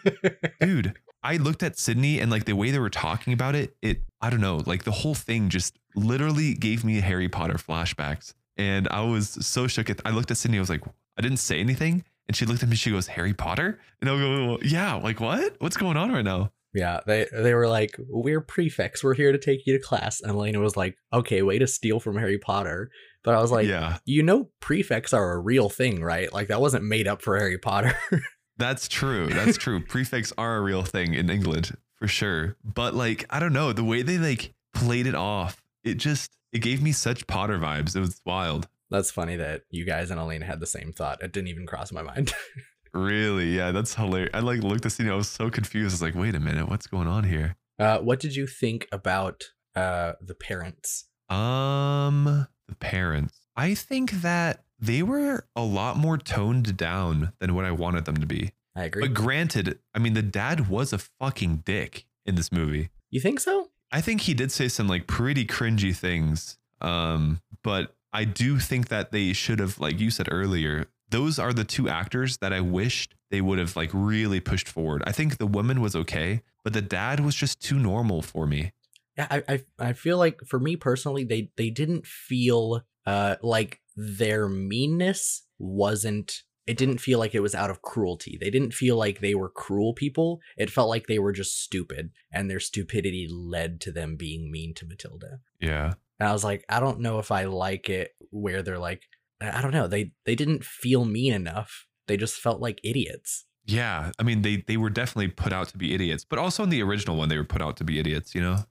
Dude, 0.60 0.96
I 1.22 1.36
looked 1.36 1.62
at 1.62 1.78
Sydney 1.78 2.18
and 2.18 2.28
like 2.28 2.44
the 2.44 2.54
way 2.54 2.72
they 2.72 2.80
were 2.80 2.90
talking 2.90 3.32
about 3.32 3.54
it, 3.54 3.76
it 3.80 4.02
I 4.20 4.30
don't 4.30 4.40
know, 4.40 4.62
like 4.66 4.82
the 4.82 4.90
whole 4.90 5.14
thing 5.14 5.48
just 5.48 5.78
literally 5.94 6.54
gave 6.54 6.84
me 6.84 7.00
Harry 7.00 7.28
Potter 7.28 7.54
flashbacks. 7.54 8.34
And 8.56 8.88
I 8.88 9.02
was 9.02 9.28
so 9.46 9.68
shook 9.68 9.88
at 9.90 10.00
I 10.04 10.10
looked 10.10 10.32
at 10.32 10.38
Sydney, 10.38 10.56
I 10.56 10.60
was 10.60 10.70
like, 10.70 10.82
I 11.16 11.22
didn't 11.22 11.36
say 11.36 11.60
anything. 11.60 12.04
And 12.26 12.36
she 12.36 12.46
looked 12.46 12.64
at 12.64 12.68
me, 12.68 12.74
she 12.74 12.90
goes, 12.90 13.06
Harry 13.06 13.32
Potter? 13.32 13.78
And 14.00 14.10
I 14.10 14.18
go, 14.18 14.58
Yeah, 14.62 14.94
like 14.94 15.20
what? 15.20 15.54
What's 15.60 15.76
going 15.76 15.96
on 15.96 16.10
right 16.10 16.24
now? 16.24 16.50
Yeah, 16.74 17.00
they 17.06 17.26
they 17.32 17.54
were 17.54 17.68
like, 17.68 17.96
"We're 18.08 18.40
prefects. 18.40 19.04
We're 19.04 19.14
here 19.14 19.32
to 19.32 19.38
take 19.38 19.66
you 19.66 19.76
to 19.76 19.82
class." 19.84 20.20
And 20.20 20.32
Elena 20.32 20.60
was 20.60 20.76
like, 20.76 20.96
"Okay, 21.12 21.42
way 21.42 21.58
to 21.58 21.66
steal 21.66 22.00
from 22.00 22.16
Harry 22.16 22.38
Potter." 22.38 22.90
But 23.22 23.34
I 23.34 23.40
was 23.40 23.52
like, 23.52 23.66
yeah, 23.68 23.98
"You 24.04 24.22
know, 24.22 24.50
prefects 24.60 25.12
are 25.12 25.32
a 25.32 25.38
real 25.38 25.68
thing, 25.68 26.02
right? 26.02 26.32
Like 26.32 26.48
that 26.48 26.60
wasn't 26.60 26.84
made 26.84 27.06
up 27.06 27.20
for 27.20 27.38
Harry 27.38 27.58
Potter." 27.58 27.94
that's 28.56 28.88
true. 28.88 29.26
That's 29.28 29.58
true. 29.58 29.80
Prefects 29.86 30.32
are 30.38 30.56
a 30.56 30.60
real 30.62 30.82
thing 30.82 31.14
in 31.14 31.28
England 31.28 31.76
for 32.02 32.08
sure. 32.08 32.56
But 32.64 32.94
like, 32.94 33.24
I 33.30 33.38
don't 33.38 33.52
know, 33.52 33.72
the 33.72 33.84
way 33.84 34.02
they 34.02 34.18
like 34.18 34.54
played 34.74 35.06
it 35.06 35.14
off, 35.14 35.62
it 35.84 35.94
just 35.94 36.32
it 36.52 36.58
gave 36.58 36.82
me 36.82 36.92
such 36.92 37.26
Potter 37.26 37.58
vibes. 37.58 37.94
It 37.94 38.00
was 38.00 38.20
wild. 38.26 38.68
That's 38.90 39.10
funny 39.10 39.36
that 39.36 39.62
you 39.70 39.84
guys 39.84 40.10
and 40.10 40.20
Elena 40.20 40.44
had 40.44 40.60
the 40.60 40.66
same 40.66 40.92
thought. 40.92 41.22
It 41.22 41.32
didn't 41.32 41.48
even 41.48 41.66
cross 41.66 41.92
my 41.92 42.02
mind. 42.02 42.32
Really? 42.94 43.56
Yeah, 43.56 43.70
that's 43.72 43.94
hilarious. 43.94 44.30
I 44.34 44.40
like 44.40 44.62
looked 44.62 44.84
at 44.86 44.92
scene. 44.92 45.08
I 45.08 45.14
was 45.14 45.28
so 45.28 45.50
confused. 45.50 45.92
I 45.92 45.94
was 45.94 46.02
like, 46.02 46.14
wait 46.14 46.34
a 46.34 46.40
minute, 46.40 46.68
what's 46.68 46.86
going 46.86 47.08
on 47.08 47.24
here? 47.24 47.56
uh, 47.78 47.98
what 47.98 48.20
did 48.20 48.36
you 48.36 48.46
think 48.46 48.86
about 48.92 49.42
uh, 49.74 50.12
the 50.20 50.34
parents? 50.34 51.06
Um, 51.28 52.46
the 52.68 52.74
parents. 52.76 53.40
I 53.56 53.74
think 53.74 54.10
that 54.22 54.64
they 54.78 55.02
were 55.02 55.46
a 55.56 55.62
lot 55.62 55.96
more 55.96 56.18
toned 56.18 56.76
down 56.76 57.32
than 57.40 57.54
what 57.54 57.64
I 57.64 57.70
wanted 57.70 58.04
them 58.04 58.18
to 58.18 58.26
be. 58.26 58.52
I 58.76 58.84
agree. 58.84 59.02
But 59.02 59.14
granted, 59.14 59.78
I 59.94 59.98
mean, 59.98 60.14
the 60.14 60.22
dad 60.22 60.68
was 60.68 60.92
a 60.92 60.98
fucking 60.98 61.62
dick 61.64 62.06
in 62.26 62.34
this 62.36 62.52
movie. 62.52 62.90
you 63.10 63.20
think 63.20 63.40
so? 63.40 63.70
I 63.90 64.00
think 64.00 64.22
he 64.22 64.34
did 64.34 64.50
say 64.52 64.68
some 64.68 64.88
like 64.88 65.06
pretty 65.06 65.44
cringy 65.44 65.94
things. 65.94 66.58
Um, 66.80 67.40
but 67.62 67.94
I 68.12 68.24
do 68.24 68.58
think 68.58 68.88
that 68.88 69.12
they 69.12 69.32
should 69.32 69.58
have, 69.58 69.78
like 69.78 70.00
you 70.00 70.10
said 70.10 70.28
earlier, 70.30 70.86
those 71.12 71.38
are 71.38 71.52
the 71.52 71.64
two 71.64 71.88
actors 71.88 72.38
that 72.38 72.52
I 72.52 72.60
wished 72.60 73.14
they 73.30 73.40
would 73.40 73.58
have 73.58 73.76
like 73.76 73.90
really 73.92 74.40
pushed 74.40 74.68
forward. 74.68 75.02
I 75.06 75.12
think 75.12 75.38
the 75.38 75.46
woman 75.46 75.80
was 75.80 75.94
okay, 75.94 76.42
but 76.64 76.72
the 76.72 76.82
dad 76.82 77.20
was 77.20 77.34
just 77.34 77.62
too 77.62 77.78
normal 77.78 78.22
for 78.22 78.46
me. 78.46 78.72
Yeah, 79.16 79.26
I, 79.30 79.42
I 79.48 79.64
I 79.78 79.92
feel 79.92 80.18
like 80.18 80.40
for 80.46 80.58
me 80.58 80.76
personally, 80.76 81.24
they 81.24 81.50
they 81.56 81.70
didn't 81.70 82.06
feel 82.06 82.82
uh 83.06 83.36
like 83.42 83.80
their 83.96 84.48
meanness 84.48 85.44
wasn't. 85.58 86.42
It 86.66 86.76
didn't 86.76 86.98
feel 86.98 87.18
like 87.18 87.34
it 87.34 87.40
was 87.40 87.56
out 87.56 87.70
of 87.70 87.82
cruelty. 87.82 88.38
They 88.40 88.50
didn't 88.50 88.72
feel 88.72 88.96
like 88.96 89.18
they 89.18 89.34
were 89.34 89.48
cruel 89.48 89.94
people. 89.94 90.40
It 90.56 90.70
felt 90.70 90.88
like 90.88 91.06
they 91.08 91.18
were 91.18 91.32
just 91.32 91.60
stupid, 91.60 92.10
and 92.32 92.48
their 92.48 92.60
stupidity 92.60 93.28
led 93.30 93.80
to 93.82 93.92
them 93.92 94.16
being 94.16 94.50
mean 94.50 94.72
to 94.74 94.86
Matilda. 94.86 95.40
Yeah. 95.60 95.94
And 96.20 96.28
I 96.28 96.32
was 96.32 96.44
like, 96.44 96.64
I 96.68 96.78
don't 96.78 97.00
know 97.00 97.18
if 97.18 97.32
I 97.32 97.44
like 97.44 97.88
it 97.90 98.12
where 98.30 98.62
they're 98.62 98.78
like, 98.78 99.02
I 99.42 99.62
don't 99.62 99.72
know. 99.72 99.86
They 99.86 100.12
they 100.24 100.34
didn't 100.34 100.64
feel 100.64 101.04
mean 101.04 101.32
enough. 101.32 101.86
They 102.06 102.16
just 102.16 102.36
felt 102.36 102.60
like 102.60 102.80
idiots. 102.84 103.44
Yeah. 103.64 104.12
I 104.18 104.22
mean, 104.22 104.42
they 104.42 104.64
they 104.66 104.76
were 104.76 104.90
definitely 104.90 105.28
put 105.28 105.52
out 105.52 105.68
to 105.68 105.78
be 105.78 105.94
idiots, 105.94 106.24
but 106.24 106.38
also 106.38 106.62
in 106.62 106.68
the 106.70 106.82
original 106.82 107.16
one, 107.16 107.28
they 107.28 107.36
were 107.38 107.44
put 107.44 107.62
out 107.62 107.76
to 107.78 107.84
be 107.84 107.98
idiots, 107.98 108.34
you 108.34 108.40
know? 108.42 108.64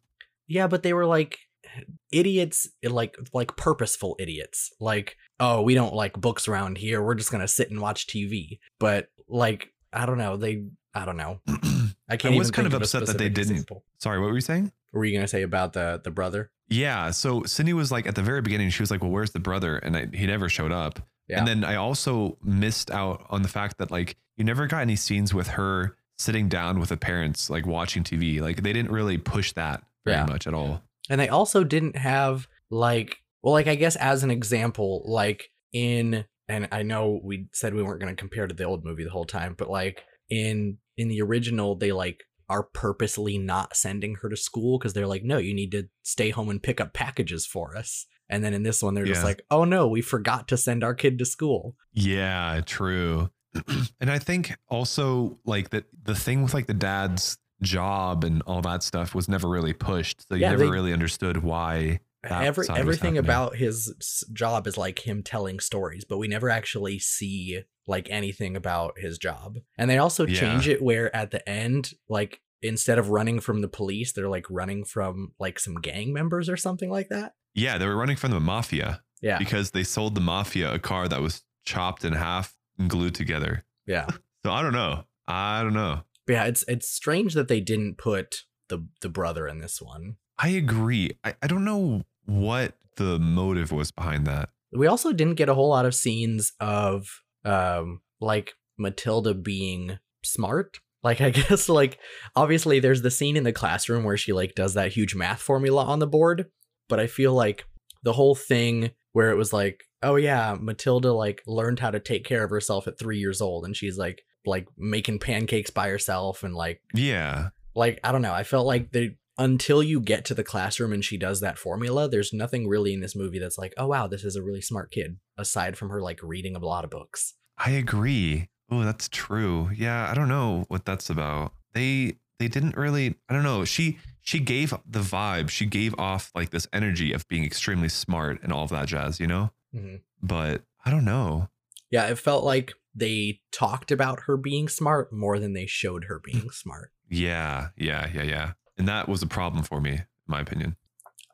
Yeah, 0.48 0.68
but 0.68 0.84
they 0.84 0.94
were 0.94 1.06
like 1.06 1.40
idiots, 2.12 2.68
like 2.84 3.16
like 3.34 3.56
purposeful 3.58 4.16
idiots. 4.20 4.70
Like, 4.80 5.16
oh, 5.40 5.62
we 5.62 5.74
don't 5.74 5.94
like 5.94 6.14
books 6.20 6.48
around 6.48 6.78
here. 6.78 7.02
We're 7.02 7.16
just 7.16 7.32
gonna 7.32 7.48
sit 7.48 7.72
and 7.72 7.80
watch 7.82 8.08
TV. 8.08 8.60
But 8.80 9.08
like, 9.28 9.70
I 9.94 10.06
don't 10.06 10.18
know. 10.18 10.38
They, 10.38 10.66
I 10.94 11.06
don't 11.06 11.18
know. 11.18 11.40
I 12.10 12.18
can't. 12.18 12.36
I 12.36 12.38
was 12.38 12.50
even 12.50 12.54
kind 12.54 12.68
of 12.68 12.74
upset 12.82 13.06
that 13.06 13.18
they 13.18 13.30
didn't- 13.30 13.52
example. 13.52 13.84
Sorry, 14.00 14.20
what 14.20 14.28
were 14.28 14.36
you 14.36 14.42
saying? 14.42 14.72
What 14.92 15.00
were 15.00 15.06
you 15.06 15.16
gonna 15.18 15.28
say 15.28 15.44
about 15.44 15.74
the 15.74 16.02
the 16.04 16.12
brother? 16.12 16.52
Yeah. 16.72 17.12
So 17.12 17.44
Cindy 17.44 17.74
was 17.74 17.92
like 17.92 18.08
at 18.08 18.16
the 18.16 18.22
very 18.24 18.42
beginning, 18.42 18.70
she 18.70 18.82
was 18.82 18.90
like, 18.90 19.02
"Well, 19.02 19.12
where's 19.12 19.32
the 19.32 19.40
brother?" 19.40 19.78
And 19.78 19.96
I, 19.96 20.08
he 20.14 20.26
never 20.26 20.50
showed 20.50 20.72
up. 20.72 21.00
Yeah. 21.28 21.40
And 21.40 21.48
then 21.48 21.64
I 21.64 21.76
also 21.76 22.38
missed 22.44 22.90
out 22.92 23.26
on 23.30 23.42
the 23.42 23.48
fact 23.48 23.78
that 23.78 23.92
like 23.92 24.16
you 24.38 24.44
never 24.44 24.68
got 24.68 24.80
any 24.82 24.96
scenes 24.96 25.34
with 25.34 25.50
her 25.50 25.96
sitting 26.18 26.50
down 26.50 26.80
with 26.80 26.90
the 26.90 26.98
parents, 26.98 27.50
like 27.50 27.66
watching 27.66 28.04
TV. 28.04 28.42
Like 28.42 28.64
they 28.64 28.74
didn't 28.74 28.92
really 28.92 29.18
push 29.18 29.52
that 29.54 29.84
very 30.06 30.18
Yeah. 30.18 30.26
much 30.26 30.48
at 30.48 30.54
all. 30.54 30.82
And 31.10 31.20
they 31.20 31.30
also 31.30 31.64
didn't 31.64 31.98
have 31.98 32.48
like 32.70 33.18
well 33.44 33.54
like 33.54 33.68
I 33.68 33.76
guess 33.76 33.96
as 33.98 34.24
an 34.24 34.32
example 34.32 35.04
like 35.06 35.52
in 35.74 36.26
and 36.48 36.68
I 36.72 36.84
know 36.84 37.20
we 37.24 37.48
said 37.54 37.74
we 37.74 37.84
weren't 37.84 38.02
going 38.02 38.16
to 38.16 38.20
compare 38.20 38.48
to 38.48 38.54
the 38.56 38.64
old 38.64 38.84
movie 38.86 39.04
the 39.04 39.10
whole 39.10 39.26
time 39.26 39.56
but 39.58 39.70
like 39.70 40.04
in 40.30 40.78
in 40.98 41.08
the 41.10 41.22
original 41.22 41.76
they 41.76 41.92
like 41.92 42.22
are 42.52 42.64
purposely 42.64 43.38
not 43.38 43.76
sending 43.76 44.16
her 44.22 44.30
to 44.30 44.38
school 44.38 44.78
cuz 44.80 44.94
they're 44.94 45.08
like 45.08 45.24
no 45.24 45.38
you 45.38 45.54
need 45.54 45.72
to 45.72 45.84
stay 46.04 46.30
home 46.30 46.50
and 46.50 46.62
pick 46.62 46.80
up 46.82 46.94
packages 46.94 47.46
for 47.46 47.76
us. 47.78 48.06
And 48.30 48.44
then 48.44 48.54
in 48.54 48.64
this 48.64 48.82
one 48.84 48.94
they're 48.94 49.06
just 49.14 49.24
like 49.24 49.42
oh 49.50 49.64
no 49.66 49.88
we 49.88 50.02
forgot 50.02 50.48
to 50.50 50.58
send 50.58 50.84
our 50.84 50.94
kid 50.94 51.18
to 51.20 51.26
school. 51.26 51.76
Yeah, 51.94 52.62
true. 52.66 53.30
and 54.00 54.10
I 54.12 54.20
think 54.20 54.56
also 54.70 55.40
like 55.46 55.72
that 55.72 55.86
the 56.04 56.16
thing 56.16 56.42
with 56.44 56.54
like 56.54 56.68
the 56.68 56.74
dad's 56.74 57.38
job 57.62 58.24
and 58.24 58.42
all 58.48 58.62
that 58.62 58.82
stuff 58.84 59.14
was 59.14 59.28
never 59.28 59.48
really 59.48 59.74
pushed. 59.74 60.28
So 60.28 60.36
you 60.36 60.42
Yeah, 60.42 60.52
never 60.52 60.66
they- 60.66 60.72
really 60.72 60.94
understood 60.94 61.38
why 61.44 62.00
Every 62.24 62.68
everything 62.70 63.18
about 63.18 63.56
his 63.56 64.24
job 64.32 64.68
is 64.68 64.78
like 64.78 65.00
him 65.08 65.24
telling 65.24 65.60
stories, 65.60 66.06
but 66.06 66.20
we 66.20 66.28
never 66.28 66.50
actually 66.52 67.00
see 67.00 67.64
like 67.88 68.10
anything 68.10 68.56
about 68.56 69.00
his 69.00 69.18
job. 69.18 69.58
And 69.78 69.90
they 69.90 69.98
also 69.98 70.26
Yeah. 70.28 70.40
change 70.40 70.68
it 70.68 70.82
where 70.82 71.14
at 71.16 71.32
the 71.32 71.48
end, 71.50 71.94
like 72.10 72.42
instead 72.62 72.98
of 73.00 73.10
running 73.10 73.40
from 73.40 73.62
the 73.62 73.68
police, 73.68 74.12
they're 74.14 74.30
like 74.30 74.46
running 74.50 74.86
from 74.86 75.34
like 75.40 75.60
some 75.60 75.76
gang 75.76 76.14
members 76.14 76.48
or 76.50 76.58
something 76.58 76.90
like 76.92 77.10
that. 77.10 77.34
Yeah, 77.56 77.78
they 77.78 77.86
were 77.88 77.96
running 77.98 78.16
from 78.18 78.32
the 78.32 78.40
mafia 78.40 79.02
Yeah, 79.22 79.38
because 79.40 79.72
they 79.72 79.84
sold 79.84 80.16
the 80.16 80.22
mafia 80.22 80.74
a 80.74 80.80
car 80.80 81.08
that 81.08 81.22
was 81.22 81.44
chopped 81.66 82.06
in 82.06 82.14
half 82.14 82.56
and 82.78 82.90
glued 82.90 83.16
together. 83.16 83.66
yeah, 83.88 84.08
So 84.46 84.52
I 84.52 84.62
don't 84.62 84.74
know. 84.74 85.04
I 85.28 85.62
don't 85.64 85.74
know. 85.74 86.02
but 86.28 86.34
yeah. 86.34 86.46
It's 86.46 86.64
it's 86.68 86.88
strange 86.90 87.34
that 87.34 87.48
they 87.48 87.62
didn't 87.62 87.98
put 87.98 88.44
the 88.70 88.88
the 89.02 89.10
brother 89.10 89.48
in 89.48 89.60
this 89.60 89.82
one. 89.82 90.16
I 90.38 90.50
agree. 90.50 91.12
I, 91.24 91.36
I 91.42 91.48
don't 91.48 91.66
know 91.66 92.04
what 92.26 92.76
the 92.98 93.20
motive 93.20 93.72
was 93.72 93.92
behind 93.92 94.26
that. 94.28 94.50
We 94.72 94.88
also 94.88 95.12
didn't 95.14 95.36
get 95.36 95.50
a 95.50 95.54
whole 95.54 95.70
lot 95.70 95.86
of 95.86 95.94
scenes 95.94 96.54
of 96.60 97.22
um 97.46 98.02
like 98.20 98.54
Matilda 98.78 99.34
being 99.34 100.00
smart. 100.24 100.80
Like 101.04 101.22
I 101.22 101.30
guess 101.32 101.68
like 101.70 102.00
obviously 102.36 102.80
there's 102.80 103.02
the 103.02 103.12
scene 103.12 103.38
in 103.38 103.44
the 103.44 103.52
classroom 103.54 104.04
where 104.04 104.18
she 104.18 104.34
like 104.34 104.56
does 104.56 104.74
that 104.76 104.92
huge 104.94 105.16
math 105.16 105.42
formula 105.42 105.84
on 105.84 106.00
the 106.00 106.08
board, 106.08 106.48
but 106.90 107.00
I 107.00 107.08
feel 107.08 107.34
like 107.34 107.66
the 108.04 108.14
whole 108.14 108.36
thing 108.36 108.92
where 109.14 109.30
it 109.32 109.36
was 109.38 109.52
like, 109.54 109.84
oh 110.04 110.16
yeah, 110.16 110.56
Matilda 110.60 111.14
like 111.14 111.42
learned 111.46 111.80
how 111.80 111.92
to 111.92 112.00
take 112.00 112.24
care 112.26 112.44
of 112.44 112.50
herself 112.50 112.88
at 112.88 112.98
3 113.00 113.18
years 113.18 113.42
old 113.42 113.66
and 113.66 113.76
she's 113.76 113.98
like 113.98 114.24
like 114.46 114.68
making 114.78 115.20
pancakes 115.20 115.70
by 115.70 115.88
herself 115.90 116.44
and 116.44 116.56
like 116.56 116.82
Yeah. 116.96 117.50
like 117.76 118.00
I 118.04 118.12
don't 118.12 118.22
know, 118.24 118.34
I 118.34 118.44
felt 118.44 118.66
like 118.66 118.92
they 118.92 119.18
until 119.42 119.82
you 119.82 120.00
get 120.00 120.24
to 120.26 120.36
the 120.36 120.44
classroom 120.44 120.94
and 120.94 121.04
she 121.04 121.18
does 121.18 121.40
that 121.40 121.58
formula, 121.58 122.08
there's 122.08 122.32
nothing 122.32 122.68
really 122.68 122.94
in 122.94 123.02
this 123.02 123.16
movie 123.16 123.40
that's 123.40 123.58
like, 123.58 123.74
oh 123.76 123.88
wow, 123.88 124.06
this 124.06 124.24
is 124.24 124.36
a 124.36 124.44
really 124.44 124.62
smart 124.62 124.92
kid, 124.92 125.18
aside 125.36 125.76
from 125.76 125.90
her 125.90 126.00
like 126.00 126.20
reading 126.22 126.56
a 126.56 126.60
lot 126.60 126.84
of 126.84 126.92
books. 126.92 127.34
I 127.58 127.72
agree. 127.72 128.50
Oh, 128.70 128.84
that's 128.84 129.10
true. 129.10 129.72
Yeah, 129.76 130.08
I 130.10 130.14
don't 130.14 130.30
know 130.30 130.66
what 130.68 130.86
that's 130.86 131.10
about. 131.10 131.54
They 131.74 132.18
they 132.38 132.48
didn't 132.48 132.78
really 132.78 133.16
I 133.28 133.34
don't 133.34 133.44
know. 133.44 133.66
She 133.66 133.98
she 134.22 134.40
gave 134.40 134.76
the 134.88 135.00
vibe. 135.00 135.50
She 135.50 135.66
gave 135.66 135.96
off 135.98 136.32
like 136.36 136.52
this 136.52 136.68
energy 136.72 137.12
of 137.12 137.28
being 137.28 137.44
extremely 137.44 137.90
smart 137.90 138.44
and 138.44 138.54
all 138.54 138.64
of 138.64 138.70
that 138.70 138.88
jazz, 138.88 139.20
you 139.20 139.26
know? 139.26 139.50
Mm-hmm. 139.76 139.96
But 140.22 140.62
I 140.86 140.92
don't 140.92 141.06
know. 141.06 141.50
Yeah, 141.90 142.08
it 142.10 142.20
felt 142.20 142.44
like 142.44 142.74
they 142.94 143.42
talked 143.52 143.92
about 143.92 144.22
her 144.28 144.38
being 144.38 144.70
smart 144.70 145.12
more 145.12 145.40
than 145.40 145.54
they 145.54 145.66
showed 145.66 146.06
her 146.06 146.22
being 146.24 146.44
mm. 146.44 146.54
smart. 146.54 146.92
Yeah, 147.10 147.70
yeah, 147.76 148.08
yeah, 148.14 148.24
yeah. 148.24 148.52
And 148.82 148.88
that 148.88 149.08
was 149.08 149.22
a 149.22 149.28
problem 149.28 149.64
for 149.64 149.80
me, 149.80 149.92
in 149.92 150.02
my 150.26 150.40
opinion. 150.40 150.76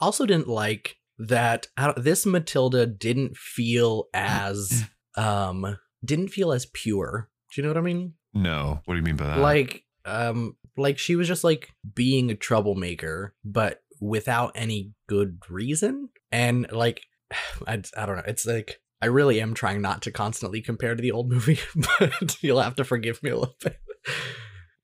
Also, 0.01 0.25
didn't 0.25 0.49
like 0.49 0.97
that 1.17 1.67
this 1.95 2.25
Matilda 2.25 2.85
didn't 2.85 3.37
feel 3.37 4.09
as 4.13 4.83
um 5.15 5.77
didn't 6.03 6.27
feel 6.27 6.51
as 6.51 6.65
pure. 6.65 7.29
Do 7.49 7.61
you 7.61 7.63
know 7.63 7.69
what 7.69 7.77
I 7.77 7.81
mean? 7.81 8.15
No. 8.33 8.81
What 8.83 8.95
do 8.95 8.97
you 8.99 9.03
mean 9.05 9.15
by 9.15 9.27
that? 9.27 9.39
like 9.39 9.85
um 10.03 10.57
like 10.75 10.97
she 10.97 11.15
was 11.15 11.25
just 11.25 11.45
like 11.45 11.69
being 11.95 12.29
a 12.31 12.35
troublemaker 12.35 13.33
but 13.45 13.79
without 14.01 14.51
any 14.53 14.91
good 15.07 15.39
reason 15.49 16.09
and 16.33 16.69
like 16.73 17.01
I, 17.65 17.81
I 17.95 18.05
don't 18.05 18.17
know 18.17 18.23
it's 18.27 18.45
like 18.45 18.79
i 19.01 19.05
really 19.07 19.41
am 19.41 19.53
trying 19.53 19.81
not 19.81 20.01
to 20.03 20.11
constantly 20.11 20.61
compare 20.61 20.95
to 20.95 21.01
the 21.01 21.11
old 21.11 21.29
movie 21.31 21.59
but 21.99 22.41
you'll 22.43 22.61
have 22.61 22.75
to 22.75 22.83
forgive 22.83 23.23
me 23.23 23.29
a 23.31 23.37
little 23.37 23.55
bit 23.63 23.77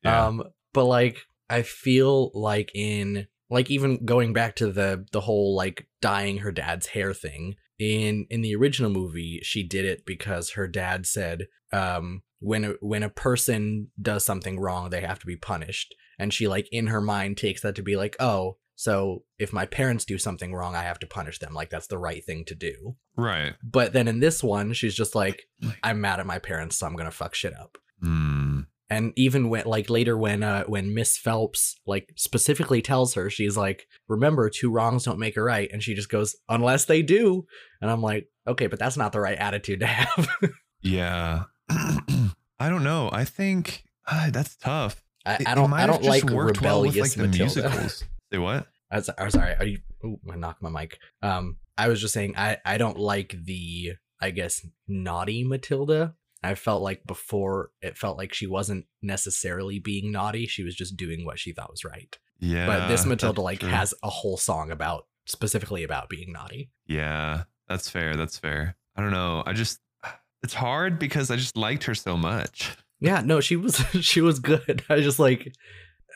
Yeah. 0.03 0.25
um 0.27 0.43
but 0.73 0.85
like 0.85 1.19
i 1.53 1.61
feel 1.61 2.31
like 2.33 2.71
in 2.73 3.27
like 3.49 3.69
even 3.69 4.03
going 4.03 4.33
back 4.33 4.55
to 4.55 4.71
the 4.71 5.05
the 5.11 5.21
whole 5.21 5.55
like 5.55 5.87
dyeing 6.01 6.39
her 6.39 6.51
dad's 6.51 6.87
hair 6.87 7.13
thing 7.13 7.55
in 7.79 8.25
in 8.29 8.41
the 8.41 8.55
original 8.55 8.89
movie 8.89 9.39
she 9.43 9.63
did 9.63 9.85
it 9.85 10.05
because 10.05 10.51
her 10.51 10.67
dad 10.67 11.05
said 11.05 11.47
um 11.71 12.21
when 12.39 12.65
a, 12.65 12.69
when 12.81 13.03
a 13.03 13.09
person 13.09 13.87
does 14.01 14.25
something 14.25 14.59
wrong 14.59 14.89
they 14.89 15.01
have 15.01 15.19
to 15.19 15.27
be 15.27 15.37
punished 15.37 15.95
and 16.19 16.33
she 16.33 16.47
like 16.47 16.67
in 16.71 16.87
her 16.87 17.01
mind 17.01 17.37
takes 17.37 17.61
that 17.61 17.75
to 17.75 17.83
be 17.83 17.95
like 17.95 18.15
oh 18.19 18.57
so 18.75 19.23
if 19.37 19.53
my 19.53 19.65
parents 19.65 20.03
do 20.03 20.17
something 20.17 20.53
wrong 20.53 20.75
i 20.75 20.83
have 20.83 20.99
to 20.99 21.07
punish 21.07 21.39
them 21.39 21.53
like 21.53 21.69
that's 21.69 21.87
the 21.87 21.97
right 21.97 22.25
thing 22.25 22.43
to 22.45 22.55
do 22.55 22.95
right. 23.15 23.53
but 23.63 23.93
then 23.93 24.07
in 24.07 24.19
this 24.19 24.43
one 24.43 24.73
she's 24.73 24.95
just 24.95 25.15
like 25.15 25.43
i'm 25.83 26.01
mad 26.01 26.19
at 26.19 26.25
my 26.25 26.39
parents 26.39 26.77
so 26.77 26.87
i'm 26.87 26.95
gonna 26.95 27.11
fuck 27.11 27.35
shit 27.35 27.53
up 27.55 27.77
Hmm. 28.03 28.42
And 28.93 29.13
even 29.15 29.49
when 29.49 29.65
like 29.65 29.89
later 29.89 30.17
when 30.17 30.43
uh 30.43 30.63
when 30.65 30.93
miss 30.93 31.17
phelps 31.17 31.75
like 31.85 32.13
specifically 32.15 32.81
tells 32.81 33.13
her 33.13 33.29
she's 33.29 33.57
like 33.57 33.87
remember 34.07 34.49
two 34.49 34.71
wrongs 34.71 35.03
don't 35.03 35.19
make 35.19 35.37
a 35.37 35.41
right 35.41 35.69
and 35.71 35.83
she 35.83 35.93
just 35.93 36.09
goes 36.09 36.35
unless 36.49 36.85
they 36.85 37.01
do 37.01 37.45
and 37.81 37.89
i'm 37.91 38.01
like 38.01 38.27
okay 38.47 38.67
but 38.67 38.79
that's 38.79 38.97
not 38.97 39.11
the 39.11 39.19
right 39.19 39.37
attitude 39.37 39.79
to 39.79 39.85
have 39.85 40.29
Yeah. 40.83 41.43
I 41.69 42.69
don't 42.69 42.83
know. 42.83 43.09
I 43.11 43.23
think 43.23 43.83
uh, 44.05 44.29
that's 44.29 44.55
tough. 44.57 45.01
I, 45.25 45.39
I 45.47 45.55
don't 45.55 45.71
i 45.71 45.87
don't 45.87 46.03
like 46.03 46.23
worked 46.25 46.61
well 46.61 46.81
with, 46.81 46.95
rebellious 46.95 47.17
like, 47.17 47.31
the 47.31 47.39
Matilda. 47.39 47.61
musicals. 47.69 48.03
Say 48.31 48.37
what? 48.37 48.67
I 48.91 48.97
was, 48.97 49.09
I'm 49.17 49.31
sorry. 49.31 49.55
Are 49.55 49.65
you? 49.65 49.79
Oh, 50.03 50.19
I 50.29 50.35
knocked 50.35 50.61
my 50.61 50.69
mic. 50.69 50.99
Um, 51.21 51.57
I 51.77 51.87
was 51.87 52.01
just 52.01 52.13
saying 52.13 52.35
I 52.37 52.57
I 52.65 52.77
don't 52.77 52.99
like 52.99 53.35
the 53.45 53.93
I 54.21 54.31
guess 54.31 54.65
naughty 54.87 55.43
Matilda. 55.45 56.15
I 56.43 56.55
felt 56.55 56.81
like 56.81 57.05
before 57.05 57.71
it 57.81 57.97
felt 57.97 58.17
like 58.17 58.33
she 58.33 58.47
wasn't 58.47 58.85
necessarily 59.01 59.79
being 59.79 60.11
naughty. 60.11 60.45
She 60.47 60.63
was 60.63 60.75
just 60.75 60.97
doing 60.97 61.25
what 61.25 61.39
she 61.39 61.53
thought 61.53 61.71
was 61.71 61.85
right. 61.85 62.17
Yeah. 62.39 62.67
but 62.67 62.87
this 62.89 63.05
Matilda 63.05 63.41
like 63.41 63.59
true. 63.59 63.69
has 63.69 63.93
a 64.03 64.09
whole 64.09 64.37
song 64.37 64.69
about 64.71 65.05
specifically 65.25 65.83
about 65.83 66.09
being 66.09 66.33
naughty. 66.33 66.71
Yeah, 66.85 67.43
that's 67.67 67.89
fair. 67.89 68.15
That's 68.15 68.37
fair. 68.37 68.75
I 68.95 69.01
don't 69.01 69.11
know. 69.11 69.43
I 69.45 69.53
just 69.53 69.79
it's 70.43 70.53
hard 70.53 70.99
because 70.99 71.31
I 71.31 71.37
just 71.37 71.55
liked 71.55 71.85
her 71.85 71.95
so 71.95 72.17
much. 72.17 72.75
Yeah, 72.99 73.21
no, 73.21 73.39
she 73.39 73.55
was 73.55 73.77
she 74.01 74.21
was 74.21 74.39
good. 74.39 74.83
I 74.89 74.99
just 74.99 75.19
like 75.19 75.53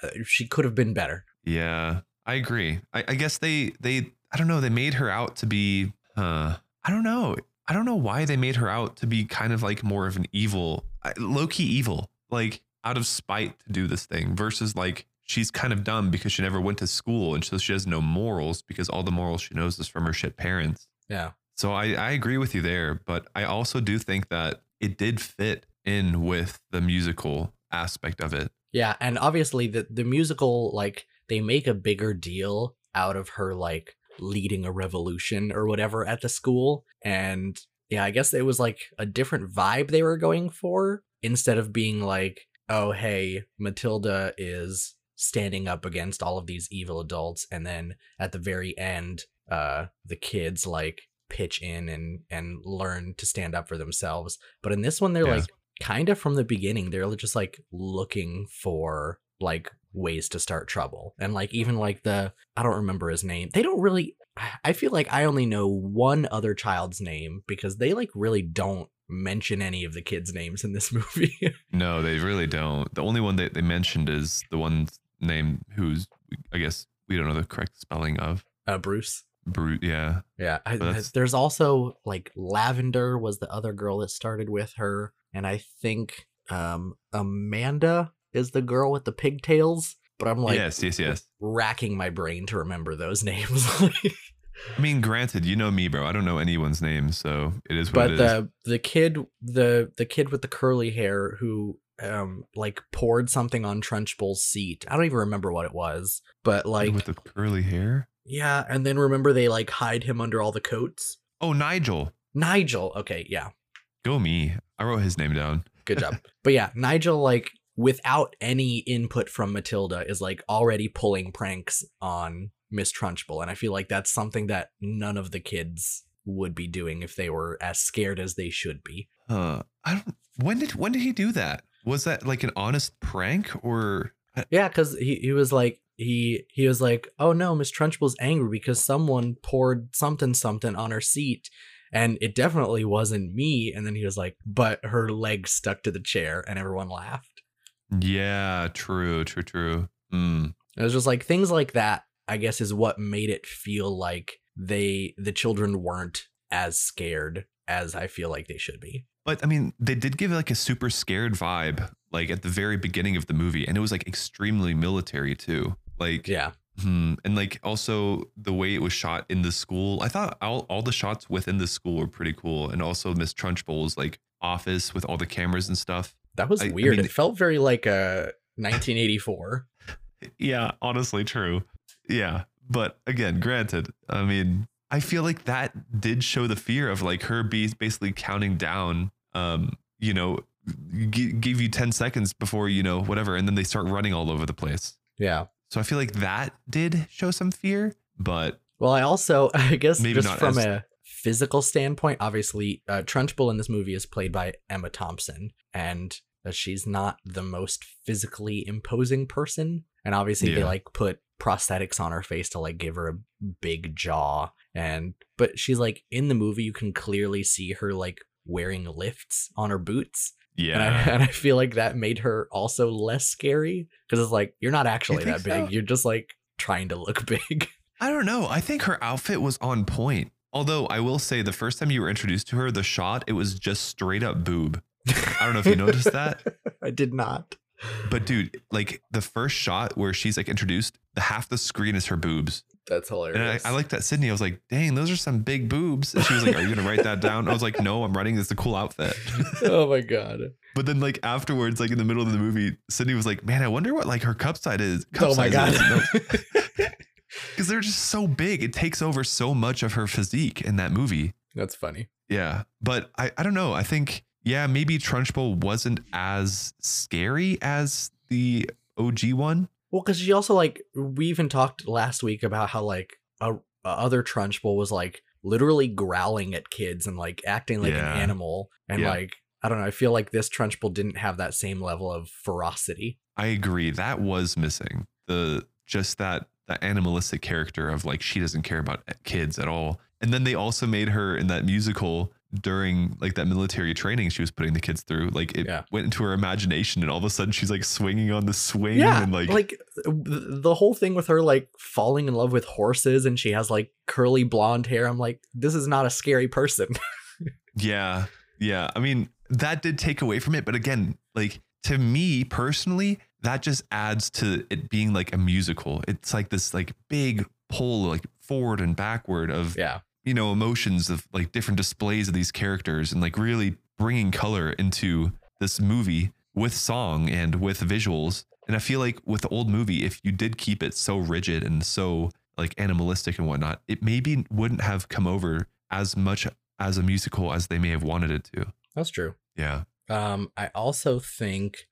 uh, 0.03 0.09
she 0.25 0.47
could 0.47 0.65
have 0.65 0.75
been 0.75 0.93
better. 0.93 1.25
Yeah, 1.43 2.01
I 2.25 2.35
agree. 2.35 2.81
I, 2.93 3.05
I 3.07 3.15
guess 3.15 3.37
they 3.37 3.73
they 3.79 4.11
I 4.31 4.37
don't 4.37 4.47
know. 4.47 4.61
They 4.61 4.69
made 4.69 4.95
her 4.95 5.09
out 5.09 5.37
to 5.37 5.45
be. 5.45 5.93
Uh, 6.15 6.55
I 6.83 6.89
don't 6.89 7.03
know. 7.03 7.35
I 7.67 7.73
don't 7.73 7.85
know 7.85 7.95
why 7.95 8.25
they 8.25 8.37
made 8.37 8.55
her 8.57 8.69
out 8.69 8.95
to 8.97 9.07
be 9.07 9.25
kind 9.25 9.51
of 9.51 9.61
like 9.61 9.83
more 9.83 10.07
of 10.07 10.15
an 10.15 10.25
evil, 10.31 10.85
low 11.17 11.47
key 11.47 11.65
evil, 11.65 12.09
like 12.29 12.61
out 12.83 12.97
of 12.97 13.05
spite 13.05 13.59
to 13.59 13.71
do 13.71 13.87
this 13.87 14.05
thing 14.05 14.35
versus 14.35 14.75
like 14.75 15.05
she's 15.23 15.51
kind 15.51 15.73
of 15.73 15.83
dumb 15.83 16.09
because 16.09 16.31
she 16.31 16.41
never 16.41 16.61
went 16.61 16.77
to 16.77 16.87
school 16.87 17.35
and 17.35 17.43
so 17.43 17.57
she 17.57 17.73
has 17.73 17.85
no 17.85 18.01
morals 18.01 18.61
because 18.61 18.87
all 18.87 19.03
the 19.03 19.11
morals 19.11 19.41
she 19.41 19.53
knows 19.53 19.77
is 19.77 19.87
from 19.87 20.05
her 20.05 20.13
shit 20.13 20.37
parents. 20.37 20.87
Yeah. 21.09 21.31
So 21.55 21.73
I, 21.73 21.93
I 21.93 22.11
agree 22.11 22.37
with 22.37 22.55
you 22.55 22.61
there, 22.61 23.01
but 23.05 23.27
I 23.35 23.43
also 23.43 23.81
do 23.81 23.99
think 23.99 24.29
that 24.29 24.61
it 24.79 24.97
did 24.97 25.19
fit 25.19 25.65
in 25.83 26.23
with 26.23 26.61
the 26.71 26.79
musical 26.79 27.53
aspect 27.71 28.21
of 28.21 28.33
it. 28.33 28.51
Yeah, 28.71 28.95
and 28.99 29.17
obviously 29.17 29.67
the 29.67 29.87
the 29.89 30.03
musical 30.03 30.71
like 30.73 31.07
they 31.29 31.41
make 31.41 31.67
a 31.67 31.73
bigger 31.73 32.13
deal 32.13 32.75
out 32.93 33.15
of 33.15 33.29
her 33.29 33.55
like 33.55 33.96
leading 34.19 34.65
a 34.65 34.71
revolution 34.71 35.51
or 35.51 35.67
whatever 35.67 36.05
at 36.05 36.21
the 36.21 36.29
school 36.29 36.85
and 37.03 37.59
yeah, 37.89 38.03
I 38.03 38.11
guess 38.11 38.33
it 38.33 38.45
was 38.45 38.59
like 38.59 38.79
a 38.99 39.05
different 39.05 39.53
vibe 39.53 39.91
they 39.91 40.03
were 40.03 40.17
going 40.17 40.49
for 40.49 41.03
instead 41.23 41.57
of 41.57 41.71
being 41.71 42.01
like, 42.01 42.41
"Oh, 42.67 42.91
hey, 42.91 43.43
Matilda 43.57 44.33
is 44.37 44.95
standing 45.15 45.69
up 45.69 45.85
against 45.85 46.21
all 46.21 46.37
of 46.37 46.47
these 46.47 46.67
evil 46.69 46.99
adults." 46.99 47.47
And 47.49 47.65
then 47.65 47.95
at 48.19 48.33
the 48.33 48.39
very 48.39 48.77
end, 48.77 49.23
uh 49.49 49.85
the 50.05 50.17
kids 50.17 50.67
like 50.67 51.03
pitch 51.29 51.61
in 51.61 51.87
and 51.87 52.23
and 52.29 52.59
learn 52.65 53.13
to 53.19 53.25
stand 53.25 53.55
up 53.55 53.69
for 53.69 53.77
themselves. 53.77 54.37
But 54.61 54.73
in 54.73 54.81
this 54.81 54.99
one 54.99 55.13
they're 55.13 55.25
Yeah. 55.25 55.35
like 55.35 55.49
kind 55.81 56.09
of 56.09 56.19
from 56.19 56.35
the 56.35 56.43
beginning 56.43 56.89
they're 56.89 57.15
just 57.15 57.35
like 57.37 57.61
looking 57.71 58.47
for 58.63 59.19
like 59.39 59.71
ways 59.97 60.29
to 60.29 60.39
start 60.39 60.67
trouble 60.67 61.15
and 61.19 61.33
like 61.33 61.53
even 61.53 61.75
like 61.77 62.03
the 62.03 62.31
i 62.55 62.63
don't 62.63 62.75
remember 62.75 63.09
his 63.09 63.23
name 63.23 63.49
they 63.53 63.61
don't 63.63 63.81
really 63.81 64.15
i 64.63 64.71
feel 64.73 64.91
like 64.91 65.11
i 65.11 65.23
only 65.25 65.45
know 65.45 65.67
one 65.67 66.27
other 66.31 66.53
child's 66.53 67.01
name 67.01 67.41
because 67.47 67.77
they 67.77 67.93
like 67.93 68.09
really 68.13 68.41
don't 68.41 68.89
mention 69.09 69.61
any 69.61 69.83
of 69.85 69.93
the 69.93 70.01
kids 70.01 70.33
names 70.33 70.63
in 70.63 70.73
this 70.73 70.91
movie 70.99 71.53
No, 71.71 72.01
they 72.01 72.19
really 72.19 72.47
don't. 72.47 72.93
The 72.93 73.01
only 73.03 73.21
one 73.21 73.37
that 73.37 73.53
they 73.53 73.61
mentioned 73.61 74.09
is 74.09 74.43
the 74.51 74.57
one 74.57 74.89
name 75.21 75.61
who's, 75.77 76.07
I 76.51 76.57
guess, 76.57 76.87
we 77.07 77.15
don't 77.15 77.27
know 77.27 77.33
the 77.33 77.45
correct 77.45 77.79
spelling 77.79 78.19
of. 78.19 78.43
uh 78.67 78.77
bruce 78.77 79.23
Brute. 79.45 79.81
Yeah. 79.81 80.21
yeah 80.37 80.57
I, 80.65 80.75
there's 81.13 81.33
also 81.33 81.97
like 82.03 82.33
lavender 82.35 83.17
was 83.17 83.39
the 83.39 83.49
other 83.49 83.71
girl 83.71 83.99
that 83.99 84.09
started 84.09 84.49
with 84.49 84.73
her 84.75 85.13
and 85.33 85.47
i 85.47 85.57
think 85.81 86.27
um 86.49 86.95
amanda 87.13 88.11
is 88.33 88.51
the 88.51 88.61
girl 88.61 88.91
with 88.91 89.05
the 89.05 89.11
pigtails 89.11 89.95
but 90.19 90.27
i'm 90.27 90.39
like 90.39 90.55
yes, 90.57 90.81
yes, 90.81 90.99
yes. 90.99 91.23
racking 91.39 91.95
my 91.95 92.09
brain 92.09 92.45
to 92.45 92.57
remember 92.57 92.95
those 92.95 93.23
names 93.33 93.67
I 94.75 94.81
mean, 94.81 95.01
granted, 95.01 95.45
you 95.45 95.55
know 95.55 95.69
me, 95.69 95.87
bro. 95.87 96.07
I 96.07 96.11
don't 96.11 96.25
know 96.25 96.39
anyone's 96.39 96.81
name, 96.81 97.11
so 97.11 97.53
it 97.69 97.77
is 97.77 97.93
what 97.93 97.93
but 97.93 98.11
it 98.11 98.13
is. 98.13 98.17
the 98.19 98.49
the 98.65 98.79
kid 98.79 99.19
the 99.39 99.91
the 99.97 100.05
kid 100.05 100.29
with 100.29 100.41
the 100.41 100.47
curly 100.47 100.89
hair 100.89 101.37
who 101.39 101.77
um 102.01 102.43
like 102.55 102.81
poured 102.91 103.29
something 103.29 103.65
on 103.65 103.81
Trunchbull's 103.81 104.43
seat. 104.43 104.83
I 104.87 104.95
don't 104.95 105.05
even 105.05 105.19
remember 105.19 105.51
what 105.53 105.65
it 105.65 105.73
was, 105.75 106.23
but 106.43 106.65
like 106.65 106.91
with 106.91 107.05
the 107.05 107.13
curly 107.13 107.61
hair. 107.61 108.09
yeah, 108.25 108.65
and 108.67 108.83
then 108.83 108.97
remember 108.97 109.31
they 109.31 109.47
like 109.47 109.69
hide 109.69 110.05
him 110.05 110.19
under 110.19 110.41
all 110.41 110.51
the 110.51 110.59
coats. 110.59 111.17
Oh, 111.39 111.53
Nigel. 111.53 112.11
Nigel, 112.33 112.93
okay, 112.95 113.27
yeah, 113.29 113.49
Go 114.03 114.19
me. 114.19 114.55
I 114.79 114.85
wrote 114.85 115.01
his 115.01 115.17
name 115.17 115.33
down. 115.33 115.65
good 115.85 115.99
job. 115.99 116.15
but 116.43 116.53
yeah, 116.53 116.69
Nigel 116.75 117.21
like 117.21 117.51
without 117.77 118.35
any 118.41 118.79
input 118.79 119.29
from 119.29 119.53
Matilda 119.53 120.03
is 120.09 120.19
like 120.19 120.43
already 120.49 120.89
pulling 120.89 121.31
pranks 121.31 121.85
on 122.01 122.51
Miss 122.69 122.91
Trunchbull, 122.91 123.41
and 123.41 123.49
I 123.49 123.55
feel 123.55 123.71
like 123.71 123.87
that's 123.87 124.11
something 124.11 124.47
that 124.47 124.71
none 124.81 125.15
of 125.15 125.31
the 125.31 125.39
kids 125.39 126.03
would 126.25 126.53
be 126.53 126.67
doing 126.67 127.03
if 127.03 127.15
they 127.15 127.29
were 127.29 127.57
as 127.61 127.79
scared 127.79 128.19
as 128.19 128.35
they 128.35 128.49
should 128.49 128.83
be. 128.83 129.07
Uh, 129.29 129.61
I 129.85 129.93
don't. 129.93 130.15
When 130.37 130.59
did 130.59 130.75
when 130.75 130.91
did 130.91 131.03
he 131.03 131.13
do 131.13 131.31
that? 131.31 131.63
Was 131.85 132.03
that 132.03 132.25
like 132.25 132.43
an 132.43 132.51
honest 132.55 132.99
prank 132.99 133.51
or? 133.63 134.13
Yeah, 134.49 134.67
because 134.67 134.97
he, 134.97 135.15
he 135.15 135.31
was 135.31 135.53
like 135.53 135.79
he 135.95 136.43
he 136.49 136.67
was 136.67 136.81
like, 136.81 137.07
oh 137.19 137.31
no, 137.31 137.55
Miss 137.55 137.71
Trunchbull's 137.71 138.17
angry 138.19 138.49
because 138.49 138.83
someone 138.83 139.35
poured 139.41 139.95
something 139.95 140.33
something 140.33 140.75
on 140.75 140.91
her 140.91 141.01
seat, 141.01 141.49
and 141.93 142.17
it 142.21 142.35
definitely 142.35 142.85
wasn't 142.85 143.33
me. 143.33 143.71
And 143.73 143.85
then 143.85 143.95
he 143.95 144.03
was 144.03 144.17
like, 144.17 144.35
but 144.45 144.83
her 144.83 145.09
leg 145.09 145.47
stuck 145.47 145.83
to 145.83 145.91
the 145.91 146.01
chair, 146.01 146.43
and 146.47 146.59
everyone 146.59 146.89
laughed. 146.89 147.36
Yeah, 147.99 148.67
true, 148.73 149.23
true, 149.23 149.43
true. 149.43 149.89
Mm. 150.13 150.53
It 150.77 150.83
was 150.83 150.93
just 150.93 151.07
like 151.07 151.25
things 151.25 151.51
like 151.51 151.73
that. 151.73 152.03
I 152.27 152.37
guess 152.37 152.59
is 152.59 152.73
what 152.73 152.99
made 152.99 153.29
it 153.29 153.45
feel 153.45 153.97
like 153.97 154.39
they 154.55 155.13
the 155.17 155.31
children 155.31 155.81
weren't 155.81 156.27
as 156.51 156.79
scared 156.79 157.45
as 157.67 157.95
I 157.95 158.07
feel 158.07 158.29
like 158.29 158.47
they 158.47 158.57
should 158.57 158.79
be. 158.79 159.05
But 159.25 159.43
I 159.43 159.47
mean, 159.47 159.73
they 159.79 159.95
did 159.95 160.17
give 160.17 160.31
like 160.31 160.51
a 160.51 160.55
super 160.55 160.89
scared 160.89 161.33
vibe, 161.33 161.91
like 162.11 162.29
at 162.29 162.41
the 162.41 162.49
very 162.49 162.77
beginning 162.77 163.17
of 163.17 163.27
the 163.27 163.33
movie, 163.33 163.67
and 163.67 163.77
it 163.77 163.81
was 163.81 163.91
like 163.91 164.07
extremely 164.07 164.73
military 164.73 165.35
too. 165.35 165.75
Like, 165.99 166.27
Yeah, 166.27 166.51
hmm, 166.81 167.15
and 167.25 167.35
like 167.35 167.59
also 167.63 168.23
the 168.37 168.53
way 168.53 168.73
it 168.73 168.81
was 168.81 168.93
shot 168.93 169.25
in 169.29 169.41
the 169.41 169.51
school. 169.51 170.01
I 170.01 170.07
thought 170.07 170.37
all, 170.41 170.65
all 170.69 170.81
the 170.81 170.91
shots 170.91 171.29
within 171.29 171.57
the 171.57 171.67
school 171.67 171.97
were 171.97 172.07
pretty 172.07 172.33
cool, 172.33 172.69
and 172.69 172.81
also 172.81 173.13
Miss 173.13 173.33
Trunchbull's 173.33 173.97
like 173.97 174.19
office 174.41 174.93
with 174.93 175.03
all 175.05 175.17
the 175.17 175.25
cameras 175.25 175.67
and 175.67 175.77
stuff. 175.77 176.15
That 176.37 176.49
was 176.49 176.61
I- 176.61 176.67
I 176.67 176.69
weird. 176.69 176.97
mean- 176.97 177.05
it 177.05 177.11
felt 177.11 177.37
very 177.37 177.57
like 177.59 177.85
a 177.85 178.31
1984. 178.55 179.67
Yeah, 180.39 180.71
honestly, 180.81 181.23
true. 181.23 181.61
Yeah, 182.09 182.45
but 182.67 182.99
again, 183.05 183.39
granted, 183.39 183.93
I 184.09 184.23
mean, 184.23 184.67
I 184.89 184.99
feel 184.99 185.21
like 185.21 185.43
that 185.43 185.99
did 186.01 186.23
show 186.23 186.47
the 186.47 186.55
fear 186.55 186.89
of 186.89 187.03
like 187.03 187.21
her 187.23 187.43
be 187.43 187.71
basically 187.77 188.13
counting 188.13 188.57
down. 188.57 189.11
Um, 189.35 189.73
you 189.99 190.15
know, 190.15 190.39
g- 191.11 191.33
give 191.33 191.61
you 191.61 191.69
ten 191.69 191.91
seconds 191.91 192.33
before 192.33 192.67
you 192.67 192.81
know 192.81 192.99
whatever, 193.03 193.35
and 193.35 193.47
then 193.47 193.53
they 193.53 193.63
start 193.63 193.87
running 193.87 194.11
all 194.11 194.31
over 194.31 194.47
the 194.47 194.55
place. 194.55 194.97
Yeah. 195.19 195.45
So 195.69 195.79
I 195.79 195.83
feel 195.83 195.99
like 195.99 196.13
that 196.13 196.55
did 196.67 197.05
show 197.11 197.29
some 197.29 197.51
fear, 197.51 197.93
but 198.17 198.59
Well, 198.79 198.93
I 198.93 199.01
also, 199.03 199.51
I 199.53 199.75
guess, 199.75 199.99
Maybe 200.01 200.15
just 200.21 200.33
from 200.39 200.57
as- 200.57 200.65
a 200.65 200.85
physical 201.03 201.61
standpoint, 201.61 202.17
obviously, 202.21 202.81
uh, 202.87 203.03
Trunchbull 203.03 203.51
in 203.51 203.57
this 203.57 203.69
movie 203.69 203.93
is 203.93 204.07
played 204.07 204.31
by 204.31 204.53
Emma 204.67 204.89
Thompson, 204.89 205.51
and 205.75 206.19
uh, 206.47 206.51
she's 206.51 206.87
not 206.87 207.17
the 207.25 207.43
most 207.43 207.83
physically 207.83 208.65
imposing 208.67 209.27
person. 209.27 209.83
And 210.05 210.15
obviously, 210.15 210.53
they 210.55 210.63
like 210.63 210.85
put 210.93 211.19
prosthetics 211.39 211.99
on 211.99 212.11
her 212.11 212.23
face 212.23 212.49
to 212.49 212.59
like 212.59 212.77
give 212.77 212.95
her 212.95 213.09
a 213.09 213.45
big 213.61 213.95
jaw 213.95 214.49
and 214.73 215.13
but 215.37 215.59
she's 215.59 215.77
like 215.77 216.03
in 216.09 216.29
the 216.29 216.33
movie 216.33 216.63
you 216.63 216.73
can 216.73 216.91
clearly 216.91 217.43
see 217.43 217.73
her 217.73 217.93
like 217.93 218.21
wearing 218.43 218.85
lifts 218.85 219.51
on 219.55 219.69
her 219.69 219.77
boots 219.77 220.33
and, 220.73 220.81
I, 220.81 220.87
Yeah. 220.87 221.09
and 221.13 221.21
I 221.21 221.27
feel 221.27 221.55
like 221.55 221.75
that 221.75 221.95
made 221.95 222.19
her 222.19 222.47
also 222.51 222.89
less 222.89 223.27
scary 223.27 223.87
because 224.07 224.23
it's 224.23 224.31
like 224.31 224.55
you're 224.59 224.71
not 224.71 224.87
actually 224.87 225.23
think 225.23 225.37
that 225.37 225.43
big 225.43 225.65
so? 225.65 225.71
you're 225.71 225.83
just 225.83 226.05
like 226.05 226.33
trying 226.57 226.89
to 226.89 226.95
look 226.95 227.23
big 227.49 227.69
I 227.99 228.09
don't 228.09 228.25
know. 228.25 228.47
I 228.47 228.59
think 228.59 228.83
her 228.83 229.03
outfit 229.03 229.41
was 229.41 229.57
on 229.59 229.85
point. 229.85 230.31
Although 230.53 230.85
I 230.87 230.99
will 230.99 231.19
say 231.19 231.41
the 231.41 231.51
first 231.51 231.79
time 231.79 231.91
you 231.91 232.01
were 232.01 232.09
introduced 232.09 232.47
to 232.49 232.55
her, 232.55 232.71
the 232.71 232.83
shot, 232.83 233.23
it 233.27 233.33
was 233.33 233.59
just 233.59 233.85
straight 233.85 234.23
up 234.23 234.43
boob. 234.43 234.81
I 235.39 235.45
don't 235.45 235.53
know 235.53 235.59
if 235.59 235.65
you 235.65 235.75
noticed 235.75 236.11
that. 236.11 236.41
i 236.81 236.89
did 236.89 237.13
not 237.13 237.55
But 238.09 238.25
dude, 238.25 238.61
like 238.71 239.01
the 239.11 239.21
first 239.21 239.55
shot 239.55 239.97
where 239.97 240.13
she's 240.13 240.37
like 240.37 240.49
introduced, 240.49 240.97
the 241.13 241.21
half 241.21 241.47
the 241.49 241.57
screen 241.57 241.95
is 241.95 242.07
her 242.07 242.15
boobs. 242.15 242.63
that's 242.87 243.09
hilarious. 243.09 243.35
And 243.35 243.43
I, 243.43 243.45
hilarious 243.45 243.65
I 243.65 243.71
looked 243.71 243.93
at 243.93 244.03
Sydney. 244.03 244.29
I 244.29 244.31
was 244.31 244.41
like, 244.41 244.61
dang, 244.69 244.95
those 244.95 245.11
are 245.11 245.15
some 245.15 245.39
big 245.39 245.69
boobs. 245.69 246.15
And 246.15 246.23
she 246.23 246.33
was 246.33 246.45
like, 246.45 246.55
Are 246.55 246.61
you 246.61 246.73
gonna 246.73 246.87
write 246.87 247.03
that 247.03 247.19
down? 247.21 247.47
I 247.47 247.53
was 247.53 247.61
like, 247.61 247.79
No, 247.81 248.03
I'm 248.03 248.15
writing 248.17 248.35
this. 248.35 248.45
It's 248.45 248.51
a 248.51 248.55
cool 248.55 248.75
outfit. 248.75 249.15
oh 249.63 249.87
my 249.87 250.01
god 250.01 250.39
But 250.73 250.85
then 250.85 250.99
like 250.99 251.19
afterwards, 251.23 251.79
like 251.79 251.91
in 251.91 251.97
the 251.97 252.05
middle 252.05 252.23
of 252.23 252.31
the 252.31 252.37
movie, 252.39 252.77
Sydney 252.89 253.13
was 253.13 253.25
like, 253.25 253.45
Man, 253.45 253.61
I 253.61 253.67
wonder 253.67 253.93
what 253.93 254.07
like 254.07 254.23
her 254.23 254.33
cup 254.33 254.57
side 254.57 254.81
is. 254.81 255.05
Cup 255.13 255.29
oh 255.29 255.35
my 255.35 255.49
god 255.49 255.73
is." 255.73 256.09
Because 257.51 257.67
they're 257.67 257.81
just 257.81 258.05
so 258.05 258.27
big. 258.27 258.63
It 258.63 258.73
takes 258.73 259.01
over 259.01 259.23
so 259.23 259.53
much 259.53 259.83
of 259.83 259.93
her 259.93 260.07
physique 260.07 260.61
in 260.61 260.77
that 260.77 260.91
movie. 260.91 261.33
that's 261.53 261.75
funny 261.75 262.07
Yeah. 262.29 262.63
But 262.81 263.11
I, 263.17 263.31
I 263.37 263.43
don't 263.43 263.53
know. 263.53 263.73
I 263.73 263.83
think, 263.83 264.23
yeah, 264.47 264.67
maybe 264.67 264.97
Trunchbull 264.97 265.63
wasn't 265.63 265.99
as 266.13 266.73
scary 266.79 267.57
as 267.61 268.11
the 268.29 268.69
OG 268.97 269.33
one. 269.33 269.69
Well, 269.91 270.01
because 270.01 270.19
she 270.19 270.31
also 270.31 270.53
like 270.53 270.81
we 270.95 271.27
even 271.27 271.49
talked 271.49 271.87
last 271.87 272.23
week 272.23 272.43
about 272.43 272.69
how 272.69 272.83
like 272.83 273.17
a, 273.41 273.53
a 273.53 273.59
other 273.83 274.23
Trunchbull 274.23 274.75
was 274.75 274.91
like 274.91 275.21
literally 275.43 275.87
growling 275.87 276.53
at 276.53 276.69
kids 276.69 277.07
and 277.07 277.17
like 277.17 277.41
acting 277.45 277.81
like 277.81 277.93
Yeah. 277.93 278.13
an 278.15 278.21
animal, 278.21 278.69
and 278.89 279.01
Yeah. 279.01 279.09
like 279.09 279.35
I 279.63 279.69
don't 279.69 279.79
know. 279.79 279.85
I 279.85 279.91
feel 279.91 280.11
like 280.11 280.31
this 280.31 280.49
Trunchbull 280.49 280.93
didn't 280.93 281.17
have 281.17 281.37
that 281.37 281.53
same 281.53 281.81
level 281.81 282.11
of 282.11 282.29
ferocity. 282.29 283.19
I 283.35 283.47
agree. 283.47 283.91
That 283.91 284.19
was 284.21 284.55
missing. 284.57 285.05
The 285.27 285.65
just 285.85 286.17
that 286.17 286.47
that 286.67 286.83
animalistic 286.83 287.41
character 287.41 287.89
of 287.89 288.03
like 288.05 288.21
she 288.21 288.39
doesn't 288.39 288.63
care 288.63 288.79
about 288.79 289.03
eh, 289.07 289.13
kids 289.23 289.57
at 289.57 289.67
all. 289.67 289.99
And 290.19 290.33
then 290.33 290.43
they 290.43 290.53
also 290.55 290.85
made 290.87 291.09
her 291.09 291.37
in 291.37 291.47
that 291.47 291.63
musical 291.63 292.33
during 292.53 293.17
like 293.19 293.33
that 293.35 293.45
military 293.47 293.93
training 293.93 294.29
she 294.29 294.41
was 294.41 294.51
putting 294.51 294.73
the 294.73 294.79
kids 294.79 295.01
through. 295.01 295.29
Like 295.29 295.57
it 295.57 295.65
Yeah. 295.67 295.83
went 295.91 296.05
into 296.05 296.23
her 296.23 296.33
imagination, 296.33 297.01
and 297.01 297.11
all 297.11 297.17
of 297.17 297.23
a 297.23 297.29
sudden 297.29 297.51
she's 297.51 297.69
like 297.69 297.83
swinging 297.83 298.31
on 298.31 298.45
the 298.45 298.53
swing 298.53 298.97
Yeah, 298.99 299.21
and 299.23 299.31
like, 299.33 299.49
like 299.49 299.79
the 300.05 300.75
whole 300.75 300.93
thing 300.93 301.13
with 301.15 301.27
her 301.27 301.41
like 301.41 301.69
falling 301.77 302.27
in 302.27 302.33
love 302.33 302.51
with 302.51 302.65
horses 302.65 303.25
and 303.25 303.39
she 303.39 303.51
has 303.51 303.69
like 303.69 303.91
curly 304.05 304.43
blonde 304.43 304.87
hair. 304.87 305.07
I'm 305.07 305.17
like, 305.17 305.41
this 305.53 305.75
is 305.75 305.87
not 305.87 306.05
a 306.05 306.09
scary 306.09 306.47
person. 306.47 306.87
Yeah. 307.79 308.25
Yeah. 308.59 308.89
I 308.95 308.99
mean, 308.99 309.29
that 309.51 309.83
did 309.83 309.99
take 309.99 310.23
away 310.23 310.39
from 310.39 310.55
it. 310.55 310.65
But 310.65 310.73
again, 310.73 311.17
like 311.35 311.61
to 311.83 311.97
me 311.99 312.43
personally, 312.43 313.19
that 313.43 313.61
just 313.61 313.83
adds 313.91 314.31
to 314.31 314.65
it 314.71 314.89
being 314.89 315.13
like 315.13 315.31
a 315.33 315.37
musical. 315.37 316.01
It's 316.07 316.33
like 316.33 316.49
this 316.49 316.73
like 316.73 316.93
big 317.07 317.45
pull 317.69 318.05
like 318.05 318.25
forward 318.41 318.81
and 318.81 318.95
backward 318.95 319.51
of, 319.51 319.77
yeah, 319.77 319.99
you 320.27 320.33
know, 320.33 320.51
emotions 320.51 321.09
of 321.09 321.25
like 321.31 321.53
different 321.53 321.77
displays 321.77 322.27
of 322.27 322.33
these 322.33 322.51
characters 322.51 323.13
and 323.13 323.21
like 323.21 323.37
really 323.37 323.77
bringing 323.97 324.29
color 324.29 324.71
into 324.71 325.31
this 325.61 325.79
movie 325.79 326.33
with 326.53 326.73
song 326.73 327.29
and 327.29 327.61
with 327.61 327.79
visuals. 327.79 328.43
And 328.67 328.75
I 328.75 328.79
feel 328.79 328.99
like 328.99 329.21
with 329.25 329.43
the 329.43 329.47
old 329.47 329.69
movie, 329.69 330.03
if 330.03 330.19
you 330.23 330.33
did 330.33 330.57
keep 330.57 330.83
it 330.83 330.93
so 330.93 331.17
rigid 331.17 331.63
and 331.63 331.81
so 331.81 332.31
like 332.57 332.73
animalistic 332.77 333.39
and 333.39 333.47
whatnot, 333.47 333.81
it 333.87 334.03
maybe 334.03 334.45
wouldn't 334.51 334.81
have 334.81 335.07
come 335.07 335.27
over 335.27 335.67
as 335.89 336.17
much 336.17 336.45
as 336.77 336.97
a 336.97 337.03
musical 337.03 337.53
as 337.53 337.67
they 337.67 337.79
may 337.79 337.89
have 337.91 338.03
wanted 338.03 338.29
it 338.29 338.49
to. 338.53 338.73
that's 338.93 339.09
true. 339.09 339.35
Yeah. 339.55 339.83
Um, 340.09 340.51
I 340.57 340.71
also 340.75 341.19
think 341.19 341.87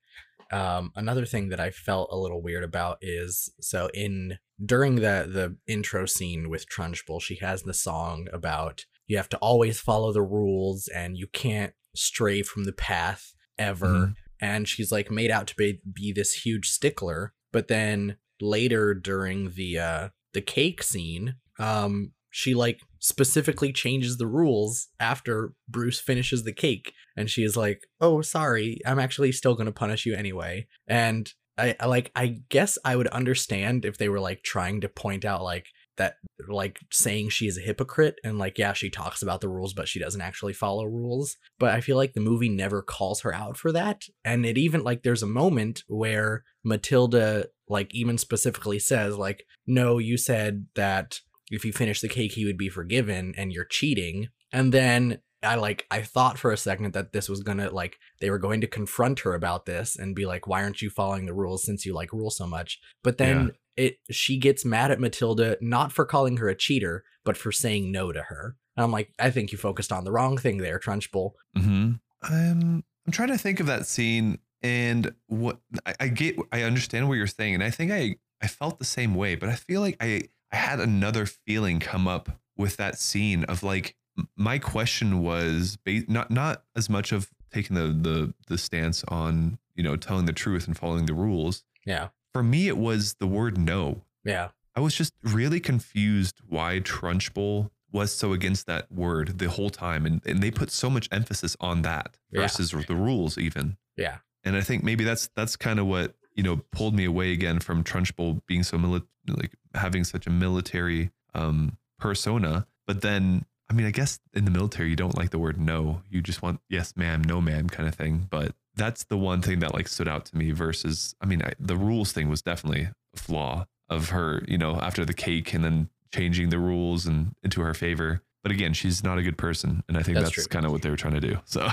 um, 0.55 0.91
another 0.95 1.25
thing 1.25 1.49
that 1.49 1.59
I 1.59 1.69
felt 1.69 2.09
a 2.11 2.17
little 2.17 2.41
weird 2.41 2.63
about 2.63 2.97
is 3.01 3.49
so 3.59 3.89
in 3.93 4.37
during 4.63 4.95
the 4.95 5.27
the 5.29 5.57
intro 5.67 6.05
scene 6.05 6.49
with 6.49 6.69
Trunchbull, 6.69 7.21
she 7.21 7.35
has 7.41 7.63
the 7.63 7.73
song 7.73 8.27
about 8.31 8.85
you 9.07 9.17
have 9.17 9.29
to 9.29 9.37
always 9.37 9.79
follow 9.81 10.13
the 10.13 10.21
rules 10.21 10.87
and 10.87 11.17
you 11.17 11.27
can't 11.27 11.73
stray 11.93 12.41
from 12.41 12.63
the 12.63 12.73
path 12.73 13.33
ever. 13.59 13.87
Mhm. 13.87 14.15
And 14.39 14.67
she's 14.67 14.91
like 14.91 15.11
made 15.11 15.29
out 15.29 15.47
to 15.47 15.55
be, 15.55 15.81
be 15.91 16.11
this 16.13 16.45
huge 16.45 16.69
stickler, 16.69 17.33
but 17.51 17.67
then 17.67 18.17
later 18.39 18.93
during 18.93 19.51
the 19.51 19.79
uh 19.79 20.09
the 20.33 20.41
cake 20.41 20.83
scene, 20.83 21.35
um, 21.59 22.11
she 22.35 22.53
like 22.53 22.81
specifically 22.99 23.71
changes 23.71 24.17
the 24.17 24.27
rules 24.27 24.89
after 24.99 25.53
Bruce 25.69 26.01
finishes 26.01 26.43
the 26.43 26.51
cake 26.51 26.91
and 27.15 27.29
she 27.29 27.43
is 27.43 27.55
like, 27.55 27.87
"Oh, 28.01 28.21
sorry, 28.21 28.81
I'm 28.85 28.99
actually 28.99 29.31
still 29.31 29.55
going 29.55 29.67
to 29.67 29.71
punish 29.71 30.05
you 30.05 30.13
anyway." 30.13 30.67
And 30.85 31.31
I, 31.57 31.77
I 31.79 31.85
like 31.85 32.11
I 32.13 32.41
guess 32.49 32.77
I 32.83 32.97
would 32.97 33.07
understand 33.07 33.85
if 33.85 33.97
they 33.97 34.09
were 34.09 34.19
like 34.19 34.43
trying 34.43 34.81
to 34.81 34.89
point 34.89 35.23
out 35.23 35.43
like 35.43 35.67
that 35.95 36.15
like 36.49 36.79
saying 36.91 37.29
she 37.29 37.47
is 37.47 37.57
a 37.57 37.61
hypocrite 37.61 38.19
and 38.21 38.37
like 38.37 38.57
yeah, 38.57 38.73
she 38.73 38.89
talks 38.89 39.21
about 39.21 39.39
the 39.39 39.47
rules 39.47 39.73
but 39.73 39.87
she 39.87 39.99
doesn't 39.99 40.19
actually 40.19 40.51
follow 40.51 40.83
rules. 40.83 41.37
But 41.57 41.69
I 41.69 41.79
feel 41.79 41.95
like 41.95 42.15
the 42.15 42.19
movie 42.19 42.49
never 42.49 42.81
calls 42.81 43.21
her 43.21 43.33
out 43.33 43.55
for 43.55 43.71
that. 43.71 44.01
And 44.25 44.45
it 44.45 44.57
even 44.57 44.83
like 44.83 45.03
there's 45.03 45.23
a 45.23 45.37
moment 45.41 45.85
where 45.87 46.43
Matilda 46.65 47.45
like 47.69 47.95
even 47.95 48.17
specifically 48.17 48.77
says 48.77 49.17
like, 49.17 49.45
"No, 49.65 49.99
you 49.99 50.17
said 50.17 50.65
that 50.75 51.21
if 51.51 51.65
you 51.65 51.71
finish 51.73 52.01
the 52.01 52.09
cake 52.09 52.33
he 52.33 52.45
would 52.45 52.57
be 52.57 52.69
forgiven 52.69 53.33
and 53.37 53.51
you're 53.51 53.65
cheating." 53.65 54.29
And 54.51 54.73
then 54.73 55.19
I 55.43 55.55
like 55.55 55.85
I 55.91 56.01
thought 56.01 56.37
for 56.37 56.51
a 56.51 56.57
second 56.57 56.93
that 56.93 57.13
this 57.13 57.29
was 57.29 57.41
gonna 57.41 57.69
like 57.69 57.97
they 58.19 58.29
were 58.29 58.39
going 58.39 58.61
to 58.61 58.67
confront 58.67 59.19
her 59.19 59.33
about 59.33 59.65
this 59.65 59.95
and 59.95 60.15
be 60.15 60.25
like, 60.25 60.47
why 60.47 60.63
aren't 60.63 60.81
you 60.81 60.89
following 60.89 61.25
the 61.25 61.33
rules 61.33 61.63
since 61.63 61.85
you 61.85 61.93
like 61.93 62.11
rule 62.11 62.31
so 62.31 62.47
much? 62.47 62.79
But 63.03 63.17
then 63.17 63.51
it 63.77 63.97
she 64.09 64.37
gets 64.37 64.65
mad 64.65 64.91
at 64.91 64.99
Matilda 64.99 65.57
not 65.61 65.91
for 65.91 66.05
calling 66.05 66.37
her 66.37 66.49
a 66.49 66.55
cheater, 66.55 67.03
but 67.23 67.37
for 67.37 67.51
saying 67.51 67.91
no 67.91 68.11
to 68.11 68.23
her. 68.23 68.55
And 68.75 68.83
I'm 68.83 68.91
like, 68.91 69.13
I 69.19 69.31
think 69.31 69.51
you 69.51 69.57
focused 69.57 69.91
on 69.91 70.03
the 70.03 70.11
wrong 70.11 70.37
thing 70.37 70.57
there, 70.57 70.79
Trunchbull. 70.79 71.31
hmm 71.55 71.93
I'm 72.21 72.83
I'm 73.05 73.11
trying 73.11 73.29
to 73.29 73.37
think 73.37 73.59
of 73.59 73.67
that 73.67 73.85
scene 73.85 74.39
and 74.63 75.13
what 75.27 75.59
I, 75.85 75.93
I 75.99 76.07
get. 76.07 76.37
I 76.51 76.63
understand 76.63 77.07
what 77.07 77.15
you're 77.15 77.27
saying, 77.27 77.53
and 77.53 77.63
I 77.63 77.69
think 77.69 77.91
I 77.91 78.15
I 78.41 78.47
felt 78.47 78.79
the 78.79 78.85
same 78.85 79.13
way. 79.15 79.35
But 79.35 79.49
I 79.49 79.55
feel 79.55 79.81
like 79.81 79.97
I 79.99 80.23
I 80.55 80.57
had 80.57 80.79
another 80.79 81.25
feeling 81.25 81.79
come 81.81 82.07
up 82.07 82.29
with 82.57 82.77
that 82.77 82.97
scene 82.97 83.43
of 83.43 83.61
like 83.61 83.95
my 84.37 84.57
question 84.59 85.21
was 85.21 85.77
ba- 85.85 86.03
not 86.07 86.31
not 86.31 86.63
as 86.75 86.89
much 86.89 87.11
of 87.11 87.29
taking 87.51 87.75
the 87.75 87.87
the 87.87 88.33
the 88.47 88.57
stance 88.57 89.03
on 89.09 89.57
you 89.75 89.83
know 89.83 89.97
telling 89.97 90.25
the 90.25 90.33
truth 90.33 90.65
and 90.67 90.77
following 90.77 91.05
the 91.07 91.13
rules. 91.13 91.63
Yeah. 91.85 92.07
For 92.33 92.41
me, 92.41 92.67
it 92.69 92.77
was 92.77 93.15
the 93.15 93.27
word 93.27 93.57
no. 93.57 94.03
Yeah. 94.23 94.49
I 94.75 94.79
was 94.79 94.95
just 94.95 95.13
really 95.23 95.59
confused 95.59 96.39
why 96.47 96.79
Trunchbull 96.79 97.69
was 97.91 98.13
so 98.13 98.33
against 98.33 98.65
that 98.67 98.91
word 98.91 99.39
the 99.39 99.49
whole 99.49 99.69
time. 99.69 100.05
And, 100.05 100.21
and 100.25 100.41
they 100.41 100.51
put 100.51 100.69
so 100.71 100.89
much 100.89 101.07
emphasis 101.11 101.55
on 101.61 101.81
that 101.83 102.17
Yeah. 102.31 102.41
versus 102.41 102.71
the 102.71 102.95
rules 102.95 103.37
even. 103.37 103.77
Yeah. 103.97 104.17
And 104.43 104.55
I 104.57 104.61
think 104.61 104.83
maybe 104.83 105.03
that's 105.03 105.29
that's 105.35 105.55
kind 105.55 105.79
of 105.79 105.85
what, 105.87 106.15
you 106.35 106.43
know, 106.43 106.61
pulled 106.71 106.95
me 106.95 107.05
away 107.05 107.31
again 107.31 107.59
from 107.59 107.83
Trunchbull 107.83 108.41
being 108.47 108.63
so 108.63 108.77
mili- 108.77 109.07
like 109.27 109.53
having 109.73 110.03
such 110.03 110.27
a 110.27 110.29
military 110.29 111.11
um 111.33 111.77
persona. 111.99 112.67
But 112.87 113.01
then 113.01 113.45
I 113.69 113.73
mean, 113.73 113.87
I 113.87 113.91
guess 113.91 114.19
in 114.33 114.45
the 114.45 114.51
military 114.51 114.89
you 114.89 114.95
don't 114.95 115.17
like 115.17 115.31
the 115.31 115.39
word 115.39 115.59
no. 115.59 116.01
You 116.09 116.21
just 116.21 116.41
want 116.41 116.59
yes 116.69 116.93
ma'am, 116.95 117.23
no 117.23 117.41
ma'am 117.41 117.69
kind 117.69 117.89
of 117.89 117.95
thing. 117.95 118.27
But 118.29 118.53
that's 118.75 119.05
the 119.05 119.17
one 119.17 119.41
thing 119.41 119.59
that 119.59 119.73
like 119.73 119.87
stood 119.87 120.07
out 120.07 120.25
to 120.25 120.37
me 120.37 120.51
versus 120.51 121.15
I 121.21 121.25
mean, 121.25 121.41
I, 121.41 121.53
the 121.59 121.77
rules 121.77 122.11
thing 122.11 122.29
was 122.29 122.41
definitely 122.41 122.89
a 123.15 123.19
flaw 123.19 123.65
of 123.89 124.09
her, 124.09 124.43
you 124.47 124.57
know, 124.57 124.75
after 124.79 125.05
the 125.05 125.13
cake 125.13 125.53
and 125.53 125.63
then 125.63 125.89
changing 126.13 126.49
the 126.49 126.59
rules 126.59 127.05
and 127.05 127.35
into 127.43 127.61
her 127.61 127.73
favor. 127.73 128.21
But 128.43 128.51
again, 128.51 128.73
she's 128.73 129.03
not 129.03 129.17
a 129.17 129.23
good 129.23 129.37
person, 129.37 129.83
and 129.87 129.97
I 129.97 130.03
think 130.03 130.17
That's 130.19 130.35
that's, 130.35 130.47
kind 130.47 130.65
of 130.65 130.71
what 130.71 130.83
they 130.83 130.89
were 130.89 130.95
trying 130.97 131.15
to 131.15 131.19
do. 131.19 131.39
So 131.45 131.67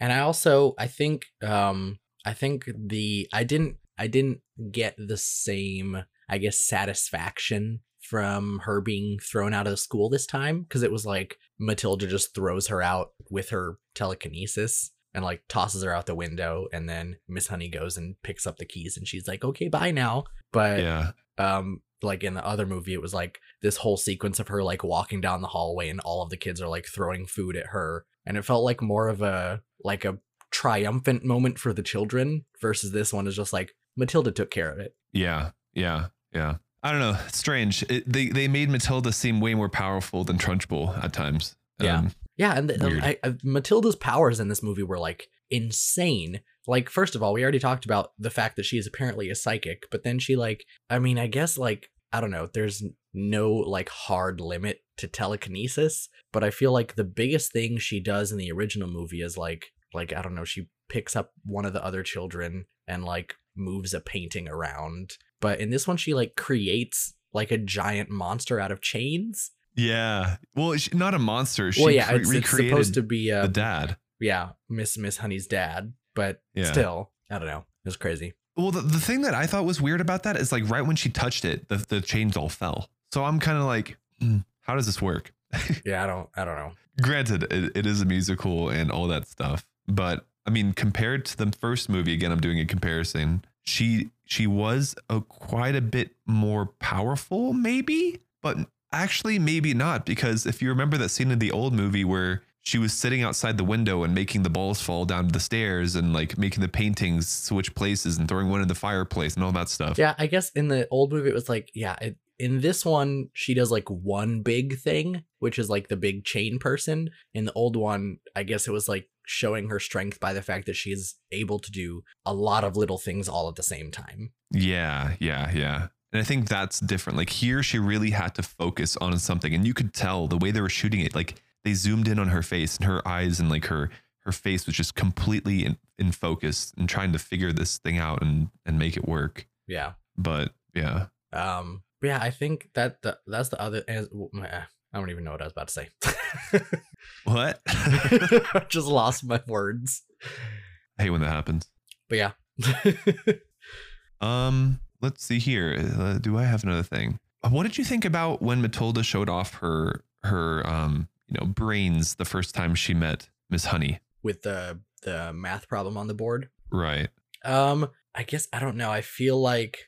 And 0.00 0.12
I 0.12 0.20
also 0.20 0.74
I 0.78 0.86
think 0.86 1.26
um 1.42 1.98
I 2.24 2.32
think 2.32 2.70
the 2.76 3.28
I 3.32 3.44
didn't 3.44 3.78
I 3.98 4.06
didn't 4.06 4.40
get 4.70 4.94
the 4.98 5.16
same 5.16 6.04
I 6.28 6.38
guess 6.38 6.64
satisfaction 6.64 7.80
from 8.00 8.60
her 8.64 8.80
being 8.80 9.18
thrown 9.18 9.52
out 9.52 9.66
of 9.66 9.78
school 9.78 10.08
this 10.08 10.26
time 10.26 10.62
because 10.62 10.82
it 10.82 10.92
was 10.92 11.04
like 11.04 11.38
Matilda 11.58 12.06
just 12.06 12.34
throws 12.34 12.68
her 12.68 12.82
out 12.82 13.10
with 13.30 13.50
her 13.50 13.78
telekinesis 13.94 14.92
and 15.14 15.24
like 15.24 15.42
tosses 15.48 15.82
her 15.82 15.94
out 15.94 16.06
the 16.06 16.14
window 16.14 16.68
and 16.72 16.88
then 16.88 17.16
Miss 17.28 17.48
Honey 17.48 17.68
goes 17.68 17.96
and 17.96 18.14
picks 18.22 18.46
up 18.46 18.56
the 18.58 18.64
keys 18.64 18.96
and 18.96 19.06
she's 19.06 19.28
like 19.28 19.44
okay 19.44 19.68
bye 19.68 19.90
now. 19.90 20.24
But 20.52 20.80
yeah, 20.80 21.10
um 21.36 21.82
like 22.02 22.22
in 22.22 22.34
the 22.34 22.46
other 22.46 22.66
movie 22.66 22.94
it 22.94 23.02
was 23.02 23.12
like 23.12 23.40
this 23.60 23.78
whole 23.78 23.96
sequence 23.96 24.38
of 24.38 24.48
her 24.48 24.62
like 24.62 24.84
walking 24.84 25.20
down 25.20 25.42
the 25.42 25.48
hallway 25.48 25.88
and 25.88 26.00
all 26.00 26.22
of 26.22 26.30
the 26.30 26.36
kids 26.36 26.60
are 26.60 26.68
like 26.68 26.86
throwing 26.86 27.26
food 27.26 27.56
at 27.56 27.66
her 27.66 28.06
and 28.24 28.36
it 28.36 28.44
felt 28.44 28.64
like 28.64 28.80
more 28.80 29.08
of 29.08 29.20
a 29.20 29.60
like 29.82 30.04
a 30.04 30.18
triumphant 30.50 31.24
moment 31.24 31.58
for 31.58 31.72
the 31.72 31.82
children 31.82 32.44
versus 32.60 32.92
this 32.92 33.12
one 33.12 33.26
is 33.26 33.36
just 33.36 33.52
like 33.52 33.74
matilda 33.98 34.30
took 34.30 34.50
care 34.50 34.70
of 34.70 34.78
it 34.78 34.94
yeah, 35.12 35.50
yeah, 35.74 36.06
yeah. 36.32 36.56
I 36.82 36.92
don't 36.92 37.00
know. 37.00 37.16
It's 37.26 37.38
strange. 37.38 37.82
It, 37.84 38.10
they 38.10 38.28
they 38.28 38.48
made 38.48 38.70
Matilda 38.70 39.12
seem 39.12 39.40
way 39.40 39.54
more 39.54 39.68
powerful 39.68 40.24
than 40.24 40.38
Trunchbull 40.38 41.02
at 41.02 41.12
times. 41.12 41.56
Yeah. 41.80 41.98
Um, 41.98 42.12
Yeah, 42.36 42.56
and 42.56 42.70
the. 42.70 43.00
I, 43.02 43.18
I, 43.24 43.34
Matilda's 43.42 43.96
powers 43.96 44.40
in 44.40 44.48
this 44.48 44.62
movie 44.62 44.82
were 44.82 44.98
like 44.98 45.28
insane. 45.50 46.40
Like, 46.66 46.88
first 46.88 47.14
of 47.14 47.22
all, 47.22 47.32
we 47.32 47.42
already 47.42 47.58
talked 47.58 47.84
about 47.84 48.12
the 48.18 48.30
fact 48.30 48.56
that 48.56 48.64
she 48.64 48.78
is 48.78 48.86
apparently 48.86 49.30
a 49.30 49.34
psychic, 49.34 49.86
but 49.90 50.04
then 50.04 50.18
she 50.18 50.36
like, 50.36 50.64
I 50.90 50.98
mean, 50.98 51.18
I 51.18 51.26
guess 51.26 51.58
like 51.58 51.90
I 52.12 52.20
don't 52.20 52.30
know. 52.30 52.48
There's 52.52 52.82
no 53.12 53.52
like 53.52 53.88
hard 53.88 54.40
limit 54.40 54.80
to 54.98 55.08
telekinesis, 55.08 56.08
but 56.32 56.44
I 56.44 56.50
feel 56.50 56.72
like 56.72 56.94
the 56.94 57.04
biggest 57.04 57.52
thing 57.52 57.78
she 57.78 58.00
does 58.00 58.30
in 58.30 58.38
the 58.38 58.52
original 58.52 58.88
movie 58.88 59.22
is 59.22 59.36
like, 59.36 59.72
like 59.92 60.12
I 60.12 60.22
don't 60.22 60.34
know, 60.34 60.44
she 60.44 60.68
picks 60.88 61.16
up 61.16 61.32
one 61.44 61.64
of 61.64 61.72
the 61.72 61.84
other 61.84 62.02
children 62.02 62.66
and 62.86 63.04
like 63.04 63.34
moves 63.58 63.92
a 63.94 64.00
painting 64.00 64.48
around. 64.48 65.18
But 65.40 65.60
in 65.60 65.70
this 65.70 65.86
one, 65.86 65.96
she 65.96 66.14
like 66.14 66.36
creates 66.36 67.14
like 67.32 67.50
a 67.50 67.58
giant 67.58 68.10
monster 68.10 68.58
out 68.60 68.72
of 68.72 68.80
chains. 68.80 69.50
yeah. 69.76 70.36
Well, 70.54 70.76
she, 70.76 70.96
not 70.96 71.14
a 71.14 71.18
monster. 71.18 71.70
She 71.72 71.82
well, 71.82 71.90
yeah, 71.92 72.10
it's, 72.12 72.30
it's 72.30 72.50
supposed 72.50 72.94
to 72.94 73.02
be 73.02 73.30
uh, 73.30 73.42
the 73.42 73.48
dad. 73.48 73.96
yeah, 74.20 74.50
Miss 74.68 74.96
Miss 74.98 75.18
Honey's 75.18 75.46
dad, 75.46 75.92
but 76.14 76.42
Yeah. 76.54 76.64
still, 76.72 77.10
I 77.30 77.38
don't 77.38 77.46
know. 77.48 77.58
It 77.84 77.88
was 77.88 77.96
crazy. 77.96 78.34
Well, 78.56 78.70
the, 78.72 78.80
the 78.80 78.98
thing 78.98 79.20
that 79.22 79.34
I 79.34 79.46
thought 79.46 79.64
was 79.64 79.80
weird 79.80 80.00
about 80.00 80.24
that 80.24 80.36
is 80.36 80.50
like 80.50 80.68
right 80.68 80.84
when 80.84 80.96
she 80.96 81.10
touched 81.10 81.44
it, 81.44 81.68
the, 81.68 81.76
the 81.76 82.00
chains 82.00 82.36
all 82.36 82.48
fell. 82.48 82.88
So 83.12 83.24
I'm 83.24 83.38
kind 83.38 83.56
of 83.58 83.64
like, 83.64 83.96
hmm, 84.20 84.38
how 84.62 84.74
does 84.74 84.86
this 84.86 85.00
work? 85.00 85.32
Yeah, 85.86 86.02
I 86.02 86.06
don't 86.06 86.28
I 86.36 86.44
don't 86.44 86.56
know. 86.56 86.72
Granted, 87.00 87.44
it, 87.52 87.76
it 87.76 87.86
is 87.86 88.00
a 88.00 88.04
musical 88.04 88.68
and 88.70 88.90
all 88.90 89.06
that 89.08 89.28
stuff, 89.28 89.64
but 89.86 90.26
I 90.48 90.50
mean, 90.50 90.72
compared 90.72 91.26
to 91.26 91.36
the 91.36 91.52
first 91.60 91.90
movie, 91.90 92.14
again, 92.14 92.32
I'm 92.32 92.40
doing 92.40 92.58
a 92.58 92.64
comparison. 92.64 93.44
She 93.64 94.08
she 94.24 94.46
was 94.46 94.94
a 95.10 95.20
quite 95.20 95.76
a 95.76 95.82
bit 95.82 96.12
more 96.24 96.70
powerful, 96.78 97.52
maybe, 97.52 98.22
but 98.40 98.56
actually 98.90 99.38
maybe 99.38 99.74
not 99.74 100.06
because 100.06 100.46
if 100.46 100.62
you 100.62 100.70
remember 100.70 100.96
that 100.96 101.10
scene 101.10 101.30
in 101.30 101.38
the 101.38 101.52
old 101.52 101.74
movie 101.74 102.02
where 102.02 102.44
she 102.62 102.78
was 102.78 102.94
sitting 102.94 103.22
outside 103.22 103.58
the 103.58 103.64
window 103.64 104.04
and 104.04 104.14
making 104.14 104.42
the 104.42 104.48
balls 104.48 104.80
fall 104.80 105.04
down 105.04 105.28
the 105.28 105.38
stairs 105.38 105.94
and 105.94 106.14
like 106.14 106.38
making 106.38 106.62
the 106.62 106.68
paintings 106.68 107.28
switch 107.28 107.74
places 107.74 108.16
and 108.16 108.26
throwing 108.26 108.48
one 108.48 108.62
in 108.62 108.68
the 108.68 108.74
fireplace 108.74 109.34
and 109.34 109.44
all 109.44 109.52
that 109.52 109.68
stuff. 109.68 109.98
Yeah, 109.98 110.14
I 110.16 110.28
guess 110.28 110.48
in 110.52 110.68
the 110.68 110.88
old 110.90 111.12
movie 111.12 111.28
it 111.28 111.34
was 111.34 111.50
like, 111.50 111.70
yeah, 111.74 111.96
it, 112.00 112.16
in 112.38 112.62
this 112.62 112.86
one 112.86 113.28
she 113.34 113.52
does 113.52 113.70
like 113.70 113.90
one 113.90 114.40
big 114.40 114.78
thing, 114.78 115.24
which 115.40 115.58
is 115.58 115.68
like 115.68 115.88
the 115.88 115.96
big 115.96 116.24
chain 116.24 116.58
person. 116.58 117.10
In 117.34 117.44
the 117.44 117.52
old 117.52 117.76
one, 117.76 118.20
I 118.34 118.44
guess 118.44 118.66
it 118.66 118.72
was 118.72 118.88
like 118.88 119.10
showing 119.28 119.68
her 119.68 119.78
strength 119.78 120.18
by 120.20 120.32
the 120.32 120.42
fact 120.42 120.66
that 120.66 120.76
she's 120.76 121.16
able 121.30 121.58
to 121.58 121.70
do 121.70 122.02
a 122.24 122.32
lot 122.32 122.64
of 122.64 122.76
little 122.76 122.98
things 122.98 123.28
all 123.28 123.48
at 123.48 123.56
the 123.56 123.62
same 123.62 123.90
time. 123.90 124.32
Yeah, 124.50 125.14
yeah, 125.20 125.50
yeah. 125.52 125.88
And 126.12 126.22
I 126.22 126.24
think 126.24 126.48
that's 126.48 126.80
different. 126.80 127.18
Like 127.18 127.30
here, 127.30 127.62
she 127.62 127.78
really 127.78 128.10
had 128.10 128.34
to 128.36 128.42
focus 128.42 128.96
on 128.96 129.18
something, 129.18 129.54
and 129.54 129.66
you 129.66 129.74
could 129.74 129.92
tell 129.92 130.26
the 130.26 130.38
way 130.38 130.50
they 130.50 130.60
were 130.60 130.68
shooting 130.68 131.00
it. 131.00 131.14
Like 131.14 131.42
they 131.64 131.74
zoomed 131.74 132.08
in 132.08 132.18
on 132.18 132.28
her 132.28 132.42
face 132.42 132.76
and 132.76 132.86
her 132.86 133.06
eyes, 133.06 133.38
and 133.40 133.50
like 133.50 133.66
her 133.66 133.90
her 134.20 134.32
face 134.32 134.66
was 134.66 134.74
just 134.74 134.94
completely 134.94 135.64
in, 135.64 135.78
in 135.98 136.12
focus 136.12 136.72
and 136.76 136.86
trying 136.88 137.12
to 137.12 137.18
figure 137.18 137.52
this 137.52 137.78
thing 137.78 137.98
out 137.98 138.22
and 138.22 138.48
and 138.66 138.78
make 138.78 138.96
it 138.96 139.08
work. 139.08 139.46
Yeah. 139.66 139.92
But 140.16 140.52
yeah, 140.74 141.06
Um 141.32 141.82
yeah, 142.02 142.18
I 142.22 142.30
think 142.30 142.70
that 142.74 143.02
the, 143.02 143.18
that's 143.26 143.48
the 143.48 143.60
other 143.60 143.82
I 144.92 144.98
don't 144.98 145.10
even 145.10 145.24
know 145.24 145.32
what 145.32 145.42
I 145.42 145.44
was 145.44 145.52
about 145.52 145.68
to 145.68 145.72
say. 145.74 145.88
what? 147.24 147.60
Just 148.68 148.86
lost 148.88 149.24
my 149.24 149.40
words. 149.46 150.02
I 150.98 151.02
hate 151.04 151.10
when 151.10 151.20
that 151.20 151.28
happens. 151.30 151.68
But 152.08 152.18
yeah. 152.18 152.32
Um, 154.20 154.80
let's 155.00 155.24
see 155.24 155.38
here. 155.38 155.76
Uh, 155.96 156.18
do 156.18 156.36
I 156.36 156.44
have 156.44 156.64
another 156.64 156.82
thing? 156.82 157.18
Uh, 157.42 157.50
What 157.50 157.62
did 157.64 157.78
you 157.78 157.84
think 157.84 158.04
about 158.04 158.42
when 158.42 158.60
Matilda 158.60 159.02
showed 159.02 159.28
off 159.28 159.54
her 159.54 160.02
her 160.24 160.66
um 160.66 161.08
you 161.28 161.36
know 161.38 161.46
brains 161.46 162.16
the 162.16 162.24
first 162.24 162.54
time 162.54 162.74
she 162.74 162.94
met 162.94 163.28
Miss 163.48 163.66
Honey? 163.66 164.00
With 164.22 164.42
the 164.42 164.80
the 165.02 165.32
math 165.32 165.68
problem 165.68 165.96
on 165.96 166.08
the 166.08 166.14
board. 166.14 166.48
Right. 166.72 167.08
Um, 167.44 167.90
I 168.14 168.24
guess 168.24 168.48
I 168.52 168.58
don't 168.58 168.76
know. 168.76 168.90
I 168.90 169.00
feel 169.00 169.40
like 169.40 169.78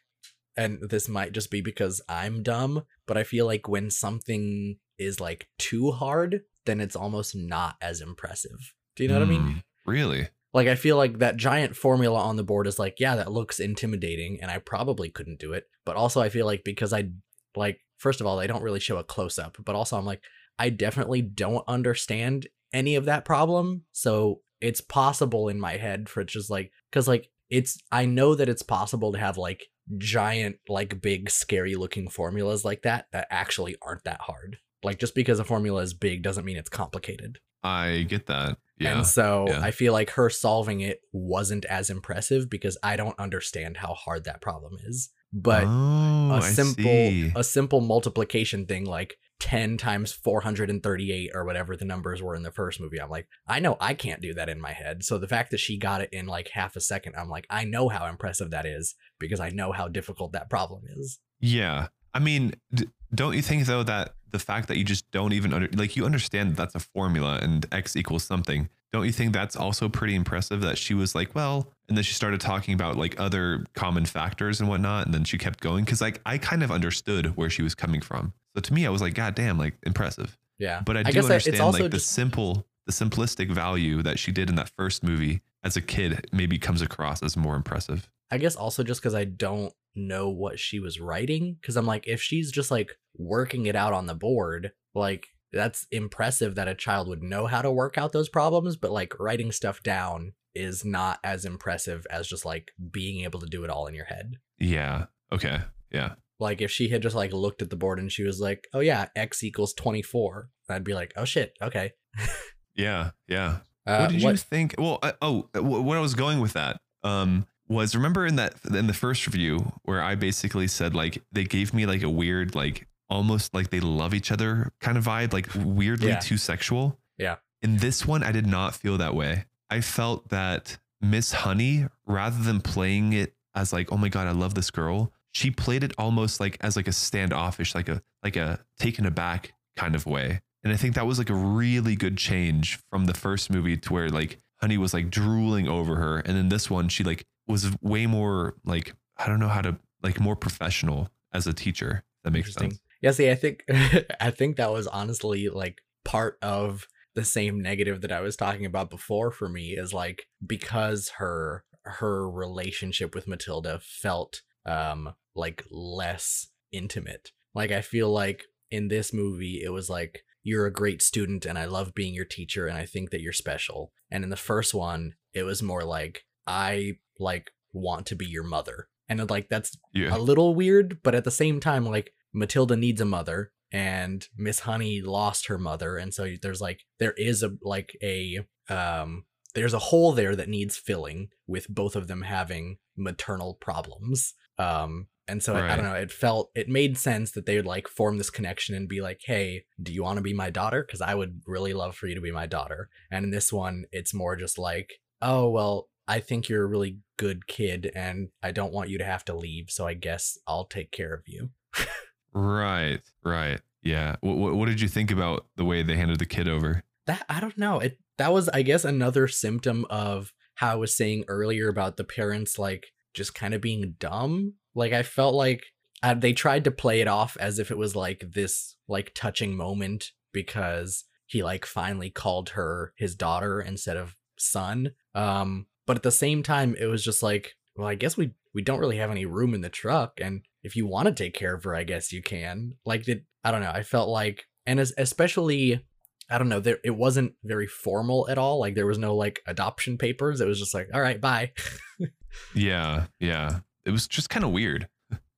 and 0.57 0.79
this 0.89 1.09
might 1.09 1.33
just 1.33 1.51
be 1.51 1.61
because 1.61 2.01
I'm 2.09 2.43
dumb, 2.45 2.85
but 3.07 3.17
I 3.17 3.25
feel 3.25 3.47
like 3.47 3.67
when 3.67 3.91
something 3.91 4.77
is 5.01 5.19
like 5.21 5.49
too 5.59 5.91
hard, 5.91 6.43
then 6.67 6.81
it's 6.81 6.95
almost 6.97 7.35
not 7.35 7.77
as 7.81 8.01
impressive. 8.01 8.75
Do 8.97 9.03
you 9.03 9.09
know 9.09 9.17
what 9.19 9.27
I 9.27 9.31
mean? 9.31 9.41
Hmm, 9.43 9.91
Really? 9.91 10.29
Like 10.53 10.67
I 10.69 10.75
feel 10.75 10.97
like 10.97 11.19
that 11.19 11.37
giant 11.37 11.77
formula 11.77 12.19
on 12.21 12.37
the 12.37 12.43
board 12.45 12.67
is 12.67 12.79
like, 12.79 12.97
yeah, 12.99 13.17
that 13.17 13.33
looks 13.33 13.61
intimidating 13.61 14.41
and 14.43 14.51
I 14.51 14.59
probably 14.59 15.09
couldn't 15.09 15.39
do 15.39 15.53
it. 15.53 15.65
But 15.85 15.97
also 15.97 16.21
I 16.21 16.29
feel 16.29 16.45
like 16.45 16.65
because 16.65 16.93
I 16.93 17.11
like 17.57 17.79
first 17.99 18.21
of 18.21 18.27
all, 18.27 18.37
they 18.37 18.47
don't 18.49 18.63
really 18.63 18.81
show 18.81 18.99
a 18.99 19.05
close 19.05 19.39
up, 19.39 19.57
but 19.65 19.75
also 19.77 19.97
I'm 19.97 20.05
like 20.05 20.23
I 20.59 20.71
definitely 20.71 21.23
don't 21.23 21.65
understand 21.69 22.49
any 22.73 22.97
of 22.97 23.05
that 23.07 23.25
problem. 23.25 23.85
So 23.93 24.41
it's 24.61 24.81
possible 24.81 25.49
in 25.49 25.59
my 25.61 25.77
head 25.77 26.09
for 26.09 26.25
just 26.25 26.51
like 26.51 26.73
cuz 26.93 27.07
like 27.09 27.29
it's 27.49 27.79
I 27.93 28.05
know 28.07 28.35
that 28.35 28.49
it's 28.49 28.63
possible 28.63 29.13
to 29.13 29.19
have 29.19 29.39
like 29.39 29.67
giant 29.99 30.57
like 30.69 31.01
big 31.01 31.31
scary 31.31 31.75
looking 31.75 32.09
formulas 32.09 32.65
like 32.65 32.83
that 32.83 33.07
that 33.13 33.29
actually 33.31 33.77
aren't 33.83 34.05
that 34.05 34.21
hard. 34.23 34.59
Like 34.83 34.99
just 34.99 35.15
because 35.15 35.39
a 35.39 35.45
formula 35.45 35.83
is 35.83 35.95
big 35.95 36.23
doesn't 36.23 36.45
mean 36.45 36.57
it's 36.57 36.69
complicated. 36.69 37.39
I 37.63 38.07
get 38.09 38.27
that. 38.27 38.59
Yeah. 38.79 38.97
And 38.97 39.07
so 39.07 39.47
yeah. 39.49 39.61
I 39.61 39.71
feel 39.71 39.93
like 39.93 40.11
her 40.11 40.31
solving 40.31 40.81
it 40.81 41.01
wasn't 41.13 41.67
as 41.67 41.91
impressive 41.91 42.49
because 42.49 42.79
I 42.83 42.97
don't 42.97 43.19
understand 43.19 43.77
how 43.77 43.93
hard 43.95 44.25
that 44.25 44.41
problem 44.41 44.77
is. 44.87 45.11
But 45.33 45.65
oh, 45.67 46.33
a 46.37 46.43
simple 46.43 47.39
a 47.39 47.45
simple 47.45 47.81
multiplication 47.81 48.67
thing 48.67 48.85
like 48.85 49.17
10 49.41 49.77
times 49.77 50.13
438 50.13 51.31
or 51.35 51.45
whatever 51.45 51.77
the 51.77 51.85
numbers 51.85 52.23
were 52.23 52.35
in 52.35 52.43
the 52.43 52.51
first 52.51 52.81
movie. 52.81 53.01
I'm 53.01 53.11
like, 53.11 53.27
I 53.47 53.59
know 53.59 53.77
I 53.81 53.95
can't 53.95 54.21
do 54.21 54.35
that 54.35 54.49
in 54.49 54.61
my 54.61 54.73
head. 54.73 55.03
So 55.05 55.19
the 55.19 55.29
fact 55.29 55.51
that 55.51 55.61
she 55.61 55.79
got 55.79 56.03
it 56.03 56.11
in 56.13 56.27
like 56.27 56.51
half 56.53 56.77
a 56.77 56.81
second, 56.81 57.15
I'm 57.17 57.29
like, 57.29 57.47
I 57.51 57.65
know 57.65 57.89
how 57.89 58.07
impressive 58.07 58.51
that 58.51 58.67
is 58.67 58.95
because 59.19 59.41
I 59.41 59.51
know 59.51 59.73
how 59.73 59.89
difficult 59.89 60.33
that 60.33 60.51
problem 60.51 60.83
is. 60.89 61.19
Yeah. 61.41 61.89
I 62.13 62.19
mean, 62.19 62.55
d- 62.73 62.89
don't 63.15 63.35
you 63.35 63.43
think 63.43 63.67
though 63.67 63.83
that 63.83 64.15
the 64.31 64.39
fact 64.39 64.69
that 64.69 64.77
you 64.77 64.85
just 64.85 65.11
don't 65.11 65.33
even 65.33 65.53
under, 65.53 65.69
like 65.75 65.97
you 65.97 66.05
understand 66.05 66.51
that 66.51 66.57
that's 66.57 66.75
a 66.75 66.81
formula 66.81 67.39
and 67.43 67.67
x 67.73 67.97
equals 67.97 68.25
something. 68.25 68.69
Don't 68.93 69.07
you 69.07 69.13
think 69.13 69.33
that's 69.33 69.55
also 69.55 69.89
pretty 69.89 70.17
impressive 70.17 70.63
that 70.63 70.77
she 70.77 70.95
was 70.95 71.15
like, 71.15 71.35
well, 71.35 71.69
and 71.89 71.97
then 71.97 72.03
she 72.03 72.15
started 72.15 72.41
talking 72.41 72.75
about 72.75 72.97
like 72.97 73.19
other 73.21 73.65
common 73.75 74.05
factors 74.05 74.61
and 74.61 74.69
whatnot, 74.69 75.07
and 75.07 75.15
then 75.15 75.25
she 75.25 75.39
kept 75.39 75.61
going 75.61 75.85
because 75.85 76.01
like 76.01 76.21
I 76.27 76.39
kind 76.39 76.63
of 76.63 76.71
understood 76.71 77.37
where 77.37 77.51
she 77.51 77.63
was 77.63 77.75
coming 77.75 78.01
from. 78.01 78.33
So 78.57 78.61
to 78.61 78.75
me, 78.75 78.87
I 78.87 78.91
was 78.91 79.01
like, 79.01 79.15
God 79.15 79.35
damn, 79.35 79.59
like 79.59 79.75
impressive. 79.85 80.37
Yeah. 80.59 80.83
But 80.85 80.97
I 80.97 81.03
do 81.05 81.13
guess 81.13 81.25
understand 81.25 81.73
like 81.73 81.91
the 81.91 82.01
simple, 82.01 82.67
the 82.87 82.93
simplistic 82.93 83.51
value 83.51 84.03
that 84.03 84.19
she 84.19 84.33
did 84.33 84.49
in 84.49 84.57
that 84.57 84.71
first 84.77 85.03
movie 85.03 85.41
as 85.63 85.77
a 85.77 85.81
kid 85.81 86.27
maybe 86.33 86.59
comes 86.59 86.83
across 86.83 87.23
as 87.23 87.37
more 87.37 87.55
impressive. 87.55 88.09
I 88.31 88.39
guess 88.39 88.57
also 88.57 88.83
just 88.83 89.01
because 89.01 89.15
I 89.15 89.25
don't 89.25 89.73
know 89.95 90.29
what 90.29 90.59
she 90.59 90.79
was 90.79 91.01
writing. 91.01 91.57
Because 91.61 91.77
I'm 91.77 91.87
like, 91.87 92.07
if 92.07 92.21
she's 92.23 92.51
just 92.51 92.71
like 92.71 92.97
working 93.17 93.67
it 93.67 93.77
out 93.77 93.93
on 93.93 94.07
the 94.07 94.15
board, 94.15 94.73
like 94.95 95.29
that's 95.53 95.87
impressive 95.91 96.55
that 96.55 96.69
a 96.69 96.75
child 96.75 97.09
would 97.09 97.23
know 97.23 97.47
how 97.47 97.63
to 97.63 97.71
work 97.71 97.99
out 97.99 98.13
those 98.13 98.29
problems. 98.29 98.77
But 98.77 98.93
like 98.93 99.19
writing 99.19 99.53
stuff 99.53 99.83
down 99.83 100.33
is 100.55 100.85
not 100.85 101.21
as 101.23 101.45
impressive 101.45 102.07
as 102.11 102.27
just 102.27 102.45
like 102.45 102.73
being 102.91 103.25
able 103.25 103.41
to 103.41 103.47
do 103.47 103.65
it 103.65 103.71
all 103.71 103.87
in 103.87 103.95
your 103.95 104.07
head. 104.07 104.35
Yeah. 104.59 105.07
Okay. 105.33 105.61
Yeah. 105.91 106.15
Like 106.39 106.61
if 106.61 106.71
she 106.71 106.89
had 106.89 107.03
just 107.03 107.17
like 107.17 107.33
looked 107.33 107.63
at 107.63 107.71
the 107.71 107.77
board 107.77 107.99
and 107.99 108.11
she 108.11 108.25
was 108.25 108.41
like, 108.41 108.67
oh 108.73 108.81
yeah, 108.81 109.09
x 109.15 109.45
equals 109.45 109.75
24, 109.75 110.49
I'd 110.69 110.85
be 110.85 110.95
like, 110.95 111.13
oh 111.17 111.25
shit, 111.25 111.55
okay. 111.63 111.93
Yeah. 112.77 113.11
Yeah. 113.29 113.59
Uh, 113.87 113.99
what 113.99 114.11
did 114.11 114.23
you 114.23 114.37
think? 114.37 114.75
Well, 114.79 114.99
I, 115.03 115.13
oh, 115.21 115.49
wh- 115.55 115.85
what 115.85 115.97
I 115.97 116.01
was 116.01 116.15
going 116.15 116.41
with 116.41 116.53
that 116.55 116.81
um, 117.03 117.47
was 117.71 117.95
remember 117.95 118.27
in 118.27 118.37
that 118.37 118.55
in 118.75 118.87
the 118.89 118.93
first 118.93 119.27
review 119.27 119.73
where 119.85 120.03
I 120.03 120.17
basically 120.17 120.67
said 120.67 120.95
like 120.95 121.23
they 121.33 121.45
gave 121.45 121.73
me 121.73 121.87
like 121.87 122.03
a 122.03 122.11
weird 122.11 122.55
like 122.55 122.87
almost 123.09 123.55
like 123.55 123.71
they 123.71 123.81
love 123.81 124.13
each 124.13 124.31
other 124.33 124.73
kind 124.81 124.99
of 124.99 125.05
vibe, 125.05 125.33
like 125.33 125.49
weirdly 125.57 126.09
Yeah. 126.09 126.19
too 126.19 126.37
sexual. 126.37 126.99
Yeah. 127.17 127.37
In 127.63 127.77
this 127.79 128.07
one, 128.07 128.23
I 128.23 128.33
did 128.33 128.47
not 128.47 128.75
feel 128.75 128.99
that 128.99 129.15
way. 129.15 129.45
I 129.71 129.81
felt 129.81 130.29
that 130.31 130.79
Miss 131.01 131.33
Honey, 131.33 131.87
rather 132.07 132.43
than 132.43 132.61
playing 132.61 133.13
it 133.13 133.35
as 133.55 133.73
like, 133.73 133.91
oh 133.93 133.97
my 133.97 134.09
god, 134.09 134.27
I 134.27 134.33
love 134.33 134.55
this 134.55 134.71
girl, 134.71 135.13
she 135.33 135.51
played 135.51 135.83
it 135.85 135.93
almost 135.99 136.41
like 136.41 136.57
as 136.61 136.77
like 136.77 136.89
a 136.89 136.93
standoffish, 136.93 137.75
like 137.75 137.89
a 137.89 138.03
like 138.23 138.37
a 138.37 138.61
taken 138.79 139.07
aback 139.07 139.53
kind 139.77 139.95
of 139.95 140.07
way. 140.07 140.41
And 140.65 140.73
I 140.73 140.77
think 140.77 140.95
that 140.97 141.07
was 141.07 141.19
like 141.19 141.31
a 141.31 141.35
really 141.35 141.97
good 141.97 142.17
change 142.19 142.79
from 142.91 143.07
the 143.07 143.15
first 143.15 143.49
movie 143.51 143.77
to 143.77 143.93
where 143.93 144.09
like 144.09 144.39
Honey 144.61 144.77
was 144.77 144.93
like 144.93 145.09
drooling 145.11 145.69
over 145.69 145.97
her. 145.97 146.19
And 146.19 146.37
then 146.37 146.49
this 146.51 146.69
one, 146.69 146.89
she 146.89 147.03
like 147.03 147.25
was 147.51 147.71
way 147.81 148.07
more 148.07 148.55
like, 148.65 148.95
I 149.17 149.27
don't 149.27 149.41
know 149.41 149.49
how 149.49 149.61
to 149.61 149.79
like 150.03 150.21
more 150.21 150.37
professional 150.37 151.11
as 151.33 151.47
a 151.47 151.53
teacher. 151.53 152.05
That 152.25 152.33
makes 152.33 152.55
sense. 152.55 152.81
Yeah, 153.01 153.13
see, 153.13 153.31
I 153.31 153.35
think 153.35 153.65
I 154.21 154.31
think 154.31 154.57
that 154.57 154.73
was 154.73 154.87
honestly 154.87 155.49
like 155.49 155.83
part 156.05 156.39
of 156.43 156.87
the 157.15 157.25
same 157.25 157.61
negative 157.61 158.03
that 158.03 158.13
I 158.13 158.21
was 158.21 158.37
talking 158.37 158.67
about 158.67 158.91
before 158.91 159.31
for 159.31 159.49
me 159.49 159.71
is 159.71 159.93
like 159.93 160.27
because 160.47 161.11
her 161.17 161.65
her 161.85 162.31
relationship 162.31 163.15
with 163.15 163.27
Matilda 163.27 163.81
felt 163.83 164.43
um 164.67 165.15
like 165.35 165.65
less 165.71 166.49
intimate. 166.73 167.33
Like 167.55 167.73
I 167.73 167.81
feel 167.81 168.11
like 168.11 168.45
in 168.71 168.89
this 168.89 169.13
movie 169.13 169.63
it 169.65 169.71
was 169.71 169.89
like 169.89 170.23
you're 170.43 170.67
a 170.67 170.73
great 170.73 171.03
student 171.03 171.45
and 171.45 171.59
I 171.59 171.67
love 171.67 171.95
being 171.95 172.15
your 172.15 172.25
teacher 172.25 172.67
and 172.67 172.77
I 172.77 172.87
think 172.87 173.11
that 173.11 173.21
you're 173.21 173.33
special. 173.33 173.93
And 174.11 174.25
in 174.25 174.31
the 174.31 174.37
first 174.37 174.73
one, 174.73 175.15
it 175.33 175.43
was 175.43 175.63
more 175.63 175.85
like 175.85 176.25
I 176.47 176.99
like 177.21 177.51
want 177.73 178.07
to 178.07 178.17
be 178.17 178.27
your 178.27 178.43
mother. 178.45 178.89
And 179.09 179.29
like 179.31 179.49
that's 179.49 179.77
Yeah. 179.93 180.17
a 180.17 180.19
little 180.19 180.55
weird, 180.55 181.03
but 181.03 181.15
at 181.15 181.25
the 181.25 181.31
same 181.31 181.61
time, 181.61 181.85
like 181.85 182.13
Matilda 182.33 182.77
needs 182.77 183.01
a 183.01 183.05
mother, 183.05 183.53
and 183.73 184.27
Miss 184.37 184.61
Honey 184.61 185.01
lost 185.01 185.47
her 185.47 185.59
mother, 185.59 185.97
and 185.97 186.13
so 186.15 186.35
there's 186.43 186.61
like 186.61 186.81
there 186.99 187.13
is 187.13 187.43
a 187.43 187.51
like 187.63 187.97
a 188.03 188.41
um 188.69 189.25
there's 189.55 189.75
a 189.75 189.81
hole 189.81 190.13
there 190.13 190.37
that 190.37 190.49
needs 190.49 190.77
filling 190.77 191.29
with 191.49 191.69
both 191.69 191.97
of 191.97 192.07
them 192.07 192.23
having 192.23 192.79
maternal 192.97 193.55
problems. 193.55 194.35
Um 194.59 195.09
and 195.27 195.43
so 195.45 195.55
I, 195.55 195.73
I 195.73 195.77
don't 195.77 195.85
know, 195.85 195.95
it 195.95 196.11
felt 196.11 196.51
it 196.57 196.69
made 196.69 196.99
sense 196.99 197.33
that 197.33 197.47
they 197.47 197.55
would 197.57 197.67
like 197.67 197.87
form 197.87 198.19
this 198.19 198.31
connection 198.31 198.75
and 198.75 198.89
be 198.89 199.01
like, 199.01 199.21
"Hey, 199.25 199.65
do 199.81 199.93
you 199.93 200.03
want 200.03 200.17
to 200.17 200.23
be 200.23 200.35
my 200.35 200.51
daughter? 200.51 200.83
Cuz 200.83 201.01
I 201.01 201.15
would 201.15 201.41
really 201.47 201.73
love 201.73 201.95
for 201.97 202.07
you 202.09 202.15
to 202.17 202.21
be 202.21 202.33
my 202.33 202.47
daughter." 202.47 202.89
And 203.13 203.25
in 203.25 203.31
this 203.31 203.53
one, 203.53 203.85
it's 203.93 204.13
more 204.15 204.35
just 204.35 204.59
like, 204.59 204.95
"Oh, 205.23 205.49
well, 205.49 205.89
I 206.11 206.21
think 206.21 206.49
you're 206.49 206.65
a 206.65 206.67
really 206.67 206.99
good 207.17 207.47
kid 207.47 207.91
and 207.95 208.29
I 208.43 208.51
don't 208.51 208.73
want 208.73 208.91
you 208.91 208.99
to 208.99 209.05
have 209.05 209.25
to 209.27 209.35
leave, 209.35 209.71
so 209.71 209.87
I 209.87 209.95
guess 209.95 210.39
I'll 210.47 210.67
take 210.67 210.91
care 210.91 211.15
of 211.15 211.23
you." 211.27 211.51
Right. 212.33 213.01
Right. 213.25 213.61
Yeah. 213.83 214.17
What, 214.21 214.55
what 214.55 214.67
did 214.67 214.81
you 214.81 214.89
think 214.89 215.11
about 215.11 215.47
the 215.57 215.65
way 215.65 215.83
they 215.83 215.97
handed 215.97 216.19
the 216.19 216.27
kid 216.27 216.49
over? 216.49 216.85
That 217.07 217.25
I 217.29 217.41
don't 217.41 217.59
know. 217.59 217.81
It 217.81 217.99
that 218.19 218.33
was 218.33 218.49
I 218.51 218.63
guess 218.63 218.85
another 218.85 219.27
symptom 219.27 219.87
of 219.89 220.33
how 220.57 220.73
I 220.73 220.77
was 220.77 220.97
saying 220.97 221.25
earlier 221.29 221.69
about 221.69 221.97
the 221.97 222.05
parents 222.05 222.59
like 222.59 222.89
just 223.15 223.35
kind 223.35 223.55
of 223.55 223.61
being 223.61 223.97
dumb. 223.99 224.55
Like 224.75 224.93
I 224.93 225.03
felt 225.03 225.35
like 225.35 225.65
uh, 226.03 226.15
they 226.15 226.33
tried 226.33 226.65
to 226.65 226.71
play 226.71 227.01
it 227.01 227.09
off 227.09 227.37
as 227.41 227.59
if 227.59 227.71
it 227.71 227.79
was 227.79 227.97
like 227.97 228.23
this 228.35 228.77
like 228.89 229.13
touching 229.15 229.57
moment 229.57 230.13
because 230.33 231.05
he 231.27 231.43
like 231.43 231.65
finally 231.65 232.11
called 232.11 232.51
her 232.51 232.93
his 232.97 233.15
daughter 233.15 233.61
instead 233.61 233.97
of 233.97 234.15
son. 234.39 234.93
Um 235.15 235.67
but 235.91 235.97
at 235.97 236.05
the 236.05 236.13
same 236.13 236.41
time 236.45 236.77
it 236.79 236.87
was 236.87 237.03
just 237.03 237.21
like 237.21 237.57
well 237.75 237.89
I 237.89 237.97
guess 237.97 238.17
we 238.17 238.31
we 238.55 238.63
don't 238.63 238.79
really 238.79 238.99
have 238.99 239.11
any 239.11 239.27
room 239.27 239.55
in 239.55 239.61
the 239.61 239.69
truck 239.69 240.21
and 240.21 240.43
if 240.63 240.77
you 240.77 240.87
want 240.87 241.09
to 241.09 241.13
take 241.13 241.35
care 241.35 241.53
of 241.53 241.65
her 241.65 241.75
I 241.75 241.83
guess 241.83 242.13
you 242.13 242.23
can. 242.23 242.75
Like 242.87 243.09
it 243.09 243.25
I 243.43 243.51
don't 243.51 243.61
know. 243.61 243.73
I 243.73 243.83
felt 243.83 244.09
like 244.09 244.45
and 244.67 244.79
as, 244.79 244.93
especially 244.97 245.85
I 246.31 246.39
don't 246.39 246.49
know, 246.49 246.61
there 246.61 246.79
it 246.85 246.95
wasn't 246.95 247.33
very 247.43 247.67
formal 247.67 248.29
at 248.29 248.39
all. 248.39 248.61
Like 248.61 248.77
there 248.77 248.87
was 248.87 248.99
no 248.99 249.17
like 249.17 249.41
adoption 249.49 249.99
papers. 249.99 250.41
It 250.41 250.47
was 250.47 250.61
just 250.61 250.75
like, 250.75 250.87
all 250.95 251.01
right, 251.01 251.21
bye. 251.21 251.51
Yeah. 252.55 253.07
Yeah. 253.19 253.59
It 253.85 253.91
was 253.91 254.07
just 254.07 254.31
kind 254.31 254.45
of 254.45 254.53
weird. 254.53 254.87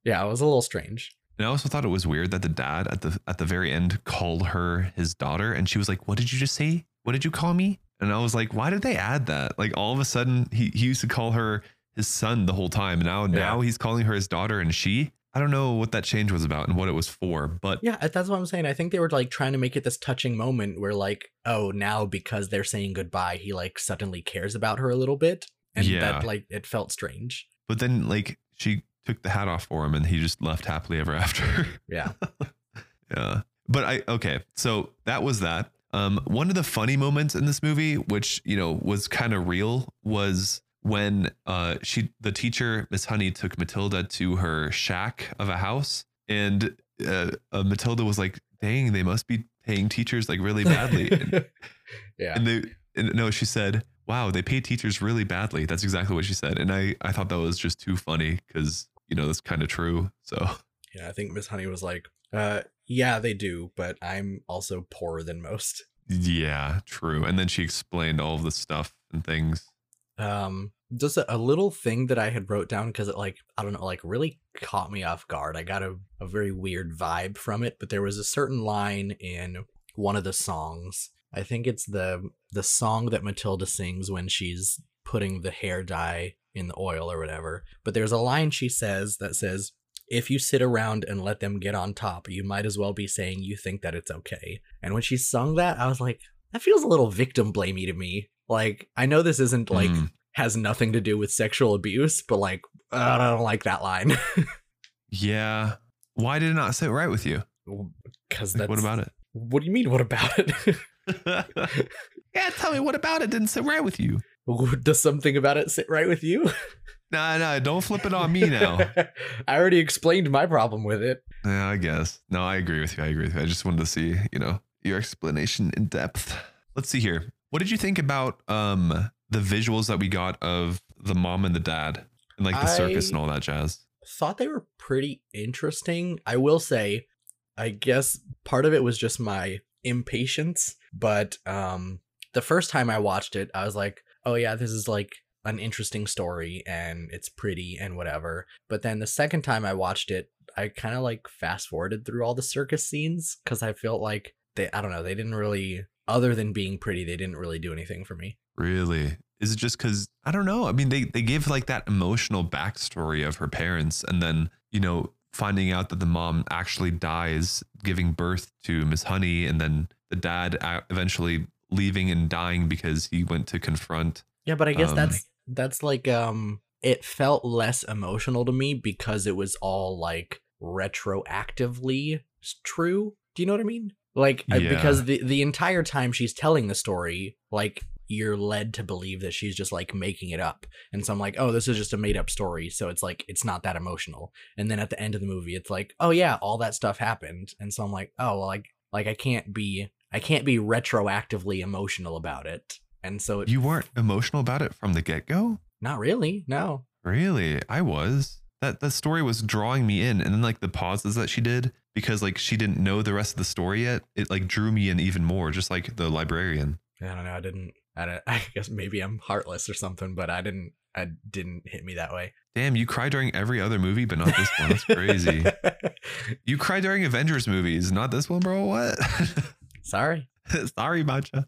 yeah, 0.05 0.23
it 0.23 0.29
was 0.29 0.43
a 0.43 0.45
little 0.45 0.61
strange. 0.61 1.17
And 1.39 1.47
I 1.47 1.51
also 1.51 1.71
thought 1.71 1.87
it 1.87 1.89
was 1.89 2.07
weird 2.07 2.31
that 2.33 2.43
the 2.43 2.51
dad 2.51 2.89
at 2.89 3.01
the 3.01 3.19
at 3.27 3.39
the 3.39 3.47
very 3.47 3.73
end 3.73 4.05
called 4.05 4.49
her 4.49 4.93
his 4.95 5.15
daughter, 5.15 5.51
and 5.55 5.67
she 5.67 5.79
was 5.79 5.89
like, 5.89 6.07
"What 6.07 6.19
did 6.19 6.31
you 6.31 6.39
just 6.39 6.55
say? 6.55 6.85
What 7.05 7.13
did 7.13 7.25
you 7.25 7.31
call 7.31 7.55
me?" 7.55 7.81
And 8.01 8.13
I 8.13 8.19
was 8.21 8.35
like, 8.35 8.55
"Why 8.55 8.71
did 8.71 8.83
they 8.83 8.97
add 8.97 9.27
that? 9.27 9.59
Like 9.59 9.73
all 9.77 9.93
of 9.93 10.01
a 10.01 10.05
sudden, 10.05 10.49
he 10.53 10.71
he 10.75 10.87
used 10.87 11.01
to 11.03 11.07
call 11.09 11.33
her 11.33 11.63
his 11.95 12.09
son 12.09 12.47
the 12.47 12.53
whole 12.55 12.69
time, 12.69 13.01
and 13.01 13.07
now 13.07 13.27
now 13.27 13.61
he's 13.61 13.79
calling 13.79 14.05
her 14.07 14.15
his 14.15 14.29
daughter, 14.29 14.61
and 14.61 14.75
she." 14.75 15.13
I 15.35 15.41
don't 15.41 15.51
know 15.51 15.73
what 15.73 15.93
that 15.93 16.05
change 16.05 16.31
was 16.31 16.45
about 16.45 16.69
and 16.69 16.77
what 16.77 16.91
it 16.91 16.93
was 16.93 17.09
for, 17.09 17.49
but 17.49 17.79
Yeah, 17.83 17.97
uh, 18.03 18.09
that's 18.09 18.29
what 18.29 18.37
I'm 18.39 18.45
saying. 18.45 18.67
I 18.67 18.75
think 18.75 18.93
they 18.93 18.99
were 18.99 19.09
like 19.09 19.31
trying 19.31 19.53
to 19.53 19.59
make 19.59 19.77
it 19.77 19.83
this 19.83 19.97
touching 19.97 20.37
moment 20.37 20.79
where 20.79 20.93
like, 20.93 21.31
oh, 21.47 21.71
now 21.71 22.05
because 22.05 22.51
they're 22.51 22.65
saying 22.65 22.93
goodbye, 22.93 23.37
he 23.39 23.55
like 23.55 23.79
suddenly 23.79 24.21
cares 24.21 24.55
about 24.55 24.79
her 24.79 24.91
a 24.91 24.95
little 24.95 25.17
bit. 25.17 25.47
And 25.75 25.87
Yeah. 25.87 26.01
that 26.01 26.25
like 26.25 26.45
it 26.51 26.67
felt 26.67 26.93
strange. 26.93 27.49
but 27.67 27.79
then 27.79 28.11
like 28.11 28.39
she 28.57 28.83
took 29.07 29.23
the 29.23 29.31
hat 29.31 29.49
off 29.49 29.65
for 29.65 29.87
him, 29.87 29.95
and 29.95 30.05
he 30.05 30.19
just 30.21 30.43
left 30.43 30.67
happily 30.67 30.99
ever 30.99 31.15
after. 31.15 31.67
Yeah. 31.89 32.13
Yeah. 33.17 33.43
But 33.69 33.85
I 33.85 34.03
okay, 34.09 34.41
so 34.55 34.91
that 35.07 35.23
was 35.23 35.41
that. 35.41 35.71
Um 35.93 36.21
one 36.25 36.49
of 36.49 36.55
the 36.55 36.63
funny 36.63 36.97
moments 36.97 37.35
in 37.35 37.45
this 37.47 37.63
movie 37.63 37.97
which, 37.97 38.41
you 38.45 38.57
know, 38.57 38.79
was 38.83 39.09
kind 39.09 39.33
of 39.33 39.49
real 39.49 39.93
was 40.03 40.63
when 40.83 41.31
uh 41.47 41.77
she 41.83 42.11
the 42.21 42.33
teacher 42.33 42.89
Miss 42.91 43.07
Honey 43.07 43.31
took 43.31 43.59
Matilda 43.59 44.03
to 44.05 44.37
her 44.37 44.71
shack 44.73 45.35
of 45.39 45.49
a 45.49 45.57
house 45.59 46.05
and 46.29 46.77
uh, 47.07 47.33
uh 47.53 47.63
Matilda 47.63 48.05
was 48.05 48.19
like, 48.19 48.39
"Dang, 48.61 48.93
they 48.93 49.03
must 49.03 49.27
be 49.27 49.45
paying 49.65 49.89
teachers 49.89 50.29
like 50.29 50.41
really 50.41 50.65
badly." 50.65 51.11
and, 51.11 51.45
yeah. 52.19 52.35
and 52.35 52.47
they 52.47 52.63
and 52.95 53.15
no, 53.15 53.31
she 53.31 53.45
said, 53.45 53.85
"Wow, 54.07 54.31
they 54.31 54.43
pay 54.43 54.61
teachers 54.61 55.03
really 55.03 55.25
badly." 55.25 55.67
That's 55.67 55.83
exactly 55.83 56.15
what 56.15 56.25
she 56.25 56.35
said. 56.35 56.59
And 56.59 56.73
I 56.73 56.95
I 57.01 57.13
thought 57.13 57.29
that 57.29 57.39
was 57.39 57.59
just 57.59 57.81
too 57.81 57.97
funny 57.97 58.39
cuz 58.53 58.89
you 59.09 59.17
know, 59.17 59.27
that's 59.27 59.41
kind 59.43 59.63
of 59.63 59.69
true. 59.69 60.11
So, 60.23 60.49
Yeah, 60.95 61.09
I 61.09 61.13
think 61.13 61.33
Miss 61.33 61.49
Honey 61.49 61.67
was 61.67 61.83
like, 61.83 62.09
uh, 62.33 62.63
yeah, 62.93 63.19
they 63.19 63.35
do, 63.35 63.71
but 63.77 63.97
I'm 64.03 64.41
also 64.49 64.87
poorer 64.91 65.23
than 65.23 65.41
most. 65.43 65.85
yeah, 66.09 66.81
true. 66.85 67.25
And 67.25 67.39
then 67.39 67.49
she 67.49 67.63
explained 67.63 68.21
all 68.21 68.35
of 68.35 68.43
the 68.43 68.51
stuff 68.51 68.95
and 69.13 69.25
things. 69.25 69.67
um 70.19 70.73
just 70.95 71.17
a, 71.17 71.35
a 71.35 71.39
little 71.39 71.71
thing 71.71 72.09
that 72.09 72.19
i 72.19 72.29
had 72.29 72.51
wrote 72.51 72.69
down 72.69 72.89
because 72.89 73.09
it 73.09 73.17
like 73.17 73.39
i 73.57 73.63
don't 73.63 73.73
know 73.73 73.85
like 73.85 74.01
really 74.05 74.39
caught 74.61 74.93
me 74.93 75.03
off 75.03 75.27
guard 75.27 75.57
i 75.57 75.63
got 75.63 75.83
a, 75.83 75.97
a 76.21 76.27
very 76.27 76.53
weird 76.53 76.93
vibe 76.93 77.39
from 77.39 77.63
it 77.63 77.79
but 77.81 77.89
there 77.89 78.03
was 78.03 78.19
a 78.19 78.25
certain 78.25 78.61
line 78.63 79.13
in 79.21 79.65
one 79.95 80.17
of 80.17 80.25
the 80.25 80.33
songs 80.35 81.11
i 81.33 81.43
think 81.43 81.67
it's 81.67 81.87
the 81.87 82.29
the 82.53 82.63
song 82.63 83.07
that 83.07 83.25
matilda 83.25 83.65
sings 83.65 84.11
when 84.11 84.29
she's 84.29 84.83
putting 85.03 85.41
the 85.41 85.51
hair 85.51 85.83
dye 85.83 86.35
in 86.55 86.69
the 86.69 86.79
oil 86.79 87.11
or 87.11 87.19
whatever 87.19 87.65
but 87.85 87.95
there's 87.95 88.13
a 88.13 88.19
line 88.19 88.51
she 88.51 88.69
says 88.69 89.17
that 89.17 89.35
says 89.35 89.73
if 90.13 90.31
you 90.31 90.39
sit 90.39 90.63
around 90.63 91.05
and 91.09 91.21
let 91.23 91.41
them 91.41 91.59
get 91.59 91.75
on 91.75 91.93
top 91.95 92.29
you 92.29 92.45
might 92.45 92.67
as 92.67 92.77
well 92.79 92.93
be 92.93 93.07
saying 93.09 93.39
you 93.41 93.57
think 93.57 93.83
that 93.83 93.95
it's 93.95 94.11
okay 94.11 94.61
and 94.83 94.93
when 94.95 95.03
she 95.03 95.17
sung 95.17 95.55
that 95.57 95.79
i 95.79 95.87
was 95.89 96.01
like 96.01 96.21
that 96.53 96.63
feels 96.63 96.83
a 96.85 96.87
little 96.89 97.11
victim 97.11 97.53
blamey 97.53 97.87
to 97.87 97.93
me 97.95 98.29
like 98.49 98.89
i 98.97 99.07
know 99.07 99.23
this 99.23 99.41
isn't 99.41 99.71
like 99.71 99.91
Mm. 99.91 100.11
has 100.35 100.57
nothing 100.57 100.93
to 100.93 101.01
do 101.01 101.19
with 101.19 101.31
sexual 101.33 101.75
abuse, 101.75 102.23
but 102.23 102.39
like 102.39 102.63
I 102.91 103.19
don't 103.19 103.41
like 103.53 103.65
that 103.65 103.83
line 103.83 104.13
Yeah. 105.11 105.77
Why 106.15 106.39
did 106.39 106.51
it 106.51 106.55
not 106.55 106.75
sit 106.75 106.91
right 106.91 107.09
with 107.09 107.25
you? 107.27 107.43
because 108.29 108.57
Like, 108.57 108.69
what 108.69 108.79
about 108.79 108.99
it? 109.01 109.11
What 109.33 109.61
do 109.61 109.67
you 109.67 109.73
mean? 109.73 109.91
What 109.91 110.01
about 110.01 110.31
it? 110.39 110.77
yeah, 112.35 112.51
tell 112.57 112.73
me 112.73 112.81
what 112.81 112.95
about 112.95 113.23
it 113.23 113.31
didn't 113.31 113.49
sit 113.49 113.65
right 113.65 113.83
with 113.85 113.99
you. 114.01 114.21
Does 114.83 115.01
something 115.01 115.37
about 115.37 115.57
it 115.57 115.71
sit 115.71 115.87
right 115.89 116.09
with 116.09 116.23
you? 116.23 116.51
Nah, 117.13 117.37
nah, 117.37 117.59
don't 117.59 117.83
flip 117.85 118.07
it 118.07 118.15
on 118.15 118.33
me 118.33 118.49
now. 118.49 118.79
I 119.47 119.57
already 119.59 119.79
explained 119.79 120.31
my 120.31 120.47
problem 120.47 120.83
with 120.83 121.03
it. 121.03 121.23
yeah, 121.45 121.69
I 121.69 121.77
guess. 121.77 122.21
No, 122.31 122.43
I 122.43 122.57
agree 122.57 122.81
with 122.81 122.97
you. 122.97 123.05
I 123.05 123.09
agree 123.09 123.25
with 123.27 123.35
you. 123.35 123.43
I 123.43 123.45
just 123.47 123.65
wanted 123.65 123.81
to 123.81 123.87
see, 123.87 124.17
you 124.33 124.39
know, 124.39 124.61
your 124.83 124.97
explanation 124.99 125.71
in 125.77 125.87
depth. 125.87 126.35
Let's 126.75 126.89
see 126.89 127.01
here. 127.01 127.33
What 127.51 127.59
did 127.59 127.71
you 127.71 127.77
think 127.77 127.99
about 127.99 128.41
um 128.49 129.11
the 129.29 129.39
visuals 129.39 129.89
that 129.89 129.99
we 129.99 130.09
got 130.09 130.43
of 130.43 130.81
the 130.99 131.15
mom 131.15 131.45
and 131.45 131.55
the 131.55 131.61
dad 131.61 132.05
and 132.39 132.47
like 132.47 132.59
the 132.61 132.67
circus 132.67 133.09
and 133.09 133.19
all 133.19 133.27
that 133.27 133.43
jazz? 133.43 133.81
Thought 134.07 134.39
they 134.39 134.49
were 134.49 134.67
pretty 134.79 135.23
interesting. 135.35 136.19
I 136.27 136.39
will 136.39 136.59
say, 136.59 137.07
I 137.59 137.69
guess 137.69 138.19
part 138.45 138.65
of 138.65 138.73
it 138.73 138.83
was 138.83 138.97
just 138.97 139.21
my 139.21 139.61
impatience, 139.85 140.77
but 140.95 141.37
um 141.45 142.01
the 142.33 142.41
first 142.41 142.71
time 142.71 142.89
I 142.89 142.99
watched 142.99 143.37
it, 143.37 143.51
I 143.55 143.67
was 143.67 143.77
like, 143.77 144.03
"Oh 144.25 144.35
yeah, 144.35 144.55
this 144.55 144.71
is 144.71 144.89
like 144.89 145.11
an 145.45 145.59
interesting 145.59 146.07
story 146.07 146.63
and 146.67 147.09
it's 147.13 147.29
pretty 147.29 147.79
and 147.81 147.97
whatever." 147.97 148.47
But 148.69 148.83
then 148.83 148.99
the 148.99 149.07
second 149.07 149.43
time 149.43 149.65
I 149.65 149.75
watched 149.75 150.11
it, 150.11 150.31
I 150.57 150.69
kind 150.69 150.95
of 150.95 151.03
like 151.03 151.29
fast 151.29 151.69
forwarded 151.69 152.05
through 152.05 152.25
all 152.25 152.35
the 152.35 152.43
circus 152.43 152.87
scenes 152.87 153.39
cuz 153.45 153.63
I 153.63 153.73
felt 153.73 154.01
like 154.01 154.35
they 154.57 154.71
I 154.73 154.81
don't 154.81 154.91
know, 154.91 155.03
they 155.03 155.15
didn't 155.15 155.35
really 155.35 155.87
other 156.09 156.35
than 156.35 156.53
being 156.53 156.79
pretty, 156.79 157.05
they 157.05 157.17
didn't 157.17 157.37
really 157.37 157.59
do 157.59 157.73
anything 157.73 158.05
for 158.05 158.17
me. 158.17 158.37
Really? 158.57 159.17
Is 159.41 159.53
it 159.53 159.57
just 159.57 159.79
because 159.79 160.09
I 160.25 160.31
don't 160.31 160.45
know? 160.45 160.67
I 160.67 160.73
mean, 160.73 160.89
they 160.89 161.05
they 161.05 161.23
give 161.23 161.49
like 161.49 161.67
that 161.67 161.87
emotional 161.89 162.45
backstory 162.45 163.27
of 163.27 163.37
her 163.37 163.49
parents, 163.49 164.05
and 164.05 164.23
then 164.23 164.51
you 164.71 164.81
know 164.81 165.13
finding 165.33 165.73
out 165.73 165.89
that 165.89 165.99
the 165.99 166.07
mom 166.07 166.45
actually 166.51 166.91
dies 166.91 167.65
giving 167.83 168.13
birth 168.13 168.53
to 168.65 168.85
Miss 168.85 169.05
Honey, 169.05 169.47
and 169.47 169.61
then 169.61 169.89
the 170.11 170.17
dad 170.17 170.59
eventually 170.91 171.47
leaving 171.71 172.11
and 172.11 172.29
dying 172.29 172.69
because 172.69 173.07
he 173.07 173.25
went 173.25 173.47
to 173.49 173.59
confront. 173.59 174.23
Yeah, 174.45 174.57
but 174.57 174.69
I 174.69 174.75
guess 174.75 174.91
Um, 174.91 174.97
that's 174.97 175.25
that's 175.47 175.83
like 175.83 176.07
um 176.09 176.61
it 176.83 177.05
felt 177.05 177.45
less 177.45 177.83
emotional 177.85 178.45
to 178.45 178.53
me 178.53 178.75
because 178.75 179.27
it 179.27 179.37
was 179.37 179.57
all 179.63 179.99
like 180.01 180.41
retroactively 180.61 182.21
true. 182.65 183.15
Do 183.35 183.43
you 183.43 183.47
know 183.47 183.53
what 183.55 183.61
I 183.61 183.65
mean? 183.65 183.93
Like 184.15 184.45
Yeah. 184.49 184.59
because 184.59 185.05
the 185.05 185.23
the 185.25 185.43
entire 185.43 185.83
time 185.83 186.13
she's 186.13 186.35
telling 186.35 186.69
the 186.69 186.75
story, 186.75 187.37
like 187.51 187.83
you're 188.09 188.37
led 188.37 188.75
to 188.75 188.85
believe 188.85 189.21
that 189.23 189.33
she's 189.33 189.55
just 189.57 189.73
like 189.73 189.95
making 189.95 190.31
it 190.31 190.41
up. 190.41 190.67
And 190.93 191.05
so 191.07 191.13
I'm 191.15 191.19
like, 191.19 191.37
"Oh, 191.39 191.51
this 191.51 191.67
is 191.67 191.79
just 191.79 191.95
a 191.95 191.97
made 191.97 192.17
up 192.17 192.29
story." 192.29 192.69
So 192.69 192.89
it's 192.89 193.03
like 193.03 193.25
it's 193.27 193.45
not 193.45 193.63
that 193.63 193.77
emotional. 193.77 194.33
And 194.59 194.71
then 194.71 194.81
at 194.81 194.91
the 194.91 195.01
end 195.01 195.15
of 195.15 195.23
the 195.23 195.27
movie, 195.27 195.55
it's 195.55 195.71
like, 195.71 195.95
"Oh 195.99 196.11
yeah, 196.11 196.37
all 196.43 196.59
that 196.59 196.75
stuff 196.75 196.99
happened." 196.99 197.55
And 197.59 197.73
so 197.73 197.85
I'm 197.85 197.93
like, 197.93 198.13
"Oh, 198.19 198.39
well 198.39 198.47
like 198.47 198.67
like 198.93 199.07
I 199.07 199.15
can't 199.15 199.55
be 199.55 199.89
I 200.13 200.19
can't 200.21 200.45
be 200.45 200.59
retroactively 200.59 201.61
emotional 201.63 202.17
about 202.17 202.47
it." 202.47 202.81
And 203.03 203.21
so 203.21 203.41
it 203.41 203.49
You 203.49 203.61
weren't 203.61 203.87
emotional 203.97 204.41
about 204.41 204.63
it 204.63 204.75
from 204.75 204.93
the 204.93 205.03
get 205.03 205.27
go. 205.27 205.59
not 205.81 205.99
really. 205.99 206.45
No. 206.47 206.85
Really, 207.05 207.61
I 207.69 207.81
was. 207.83 208.41
that 208.61 208.79
the 208.81 208.91
story 208.93 209.23
was 209.23 209.43
drawing 209.43 209.87
me 209.87 210.03
in 210.03 210.21
and 210.21 210.33
then 210.33 210.41
like 210.43 210.61
the 210.61 210.69
pauses 210.69 211.17
that 211.17 211.29
she 211.29 211.41
did 211.41 211.73
because 211.95 212.23
like 212.23 212.39
she 212.39 212.57
didn't 212.57 212.79
know 212.79 213.03
the 213.03 213.13
rest 213.13 213.33
of 213.33 213.39
the 213.39 213.45
story 213.45 213.83
yet 213.83 214.03
it 214.15 214.31
like 214.31 214.47
drew 214.47 214.71
me 214.71 214.89
in 214.89 215.01
even 215.01 215.25
more 215.25 215.51
just 215.51 215.69
like 215.71 215.97
the 215.97 216.09
librarian 216.09 216.79
I 217.01 217.07
don't 217.07 217.25
know. 217.25 217.33
I 217.35 217.41
didn't. 217.41 217.73
I 217.97 218.05
don't. 218.07 218.23
I 218.29 218.41
guess 218.55 218.71
maybe 218.71 219.01
I'm 219.01 219.19
heartless 219.19 219.69
or 219.69 219.75
something, 219.75 220.15
but 220.15 220.31
I 220.31 220.41
didn't. 220.43 220.73
I 220.95 221.09
didn't 221.29 221.63
hit 221.67 221.85
me 221.85 221.95
that 221.95 222.13
way. 222.13 222.35
damn 222.55 222.77
you 222.77 222.87
cry 222.87 223.09
during 223.09 223.35
every 223.35 223.61
other 223.61 223.79
movie 223.81 224.05
but 224.05 224.19
not 224.19 224.27
this 224.37 224.51
one 224.61 224.69
that's 224.69 224.85
crazy 224.85 225.43
you 226.45 226.59
cry 226.59 226.79
during 226.81 227.03
avengers 227.05 227.49
movies 227.49 227.91
not 227.91 228.11
this 228.11 228.29
one 228.31 228.41
bro 228.41 228.65
what 228.67 228.99
Sorry. 229.83 230.29
sorry 230.79 231.03
matcha 231.03 231.47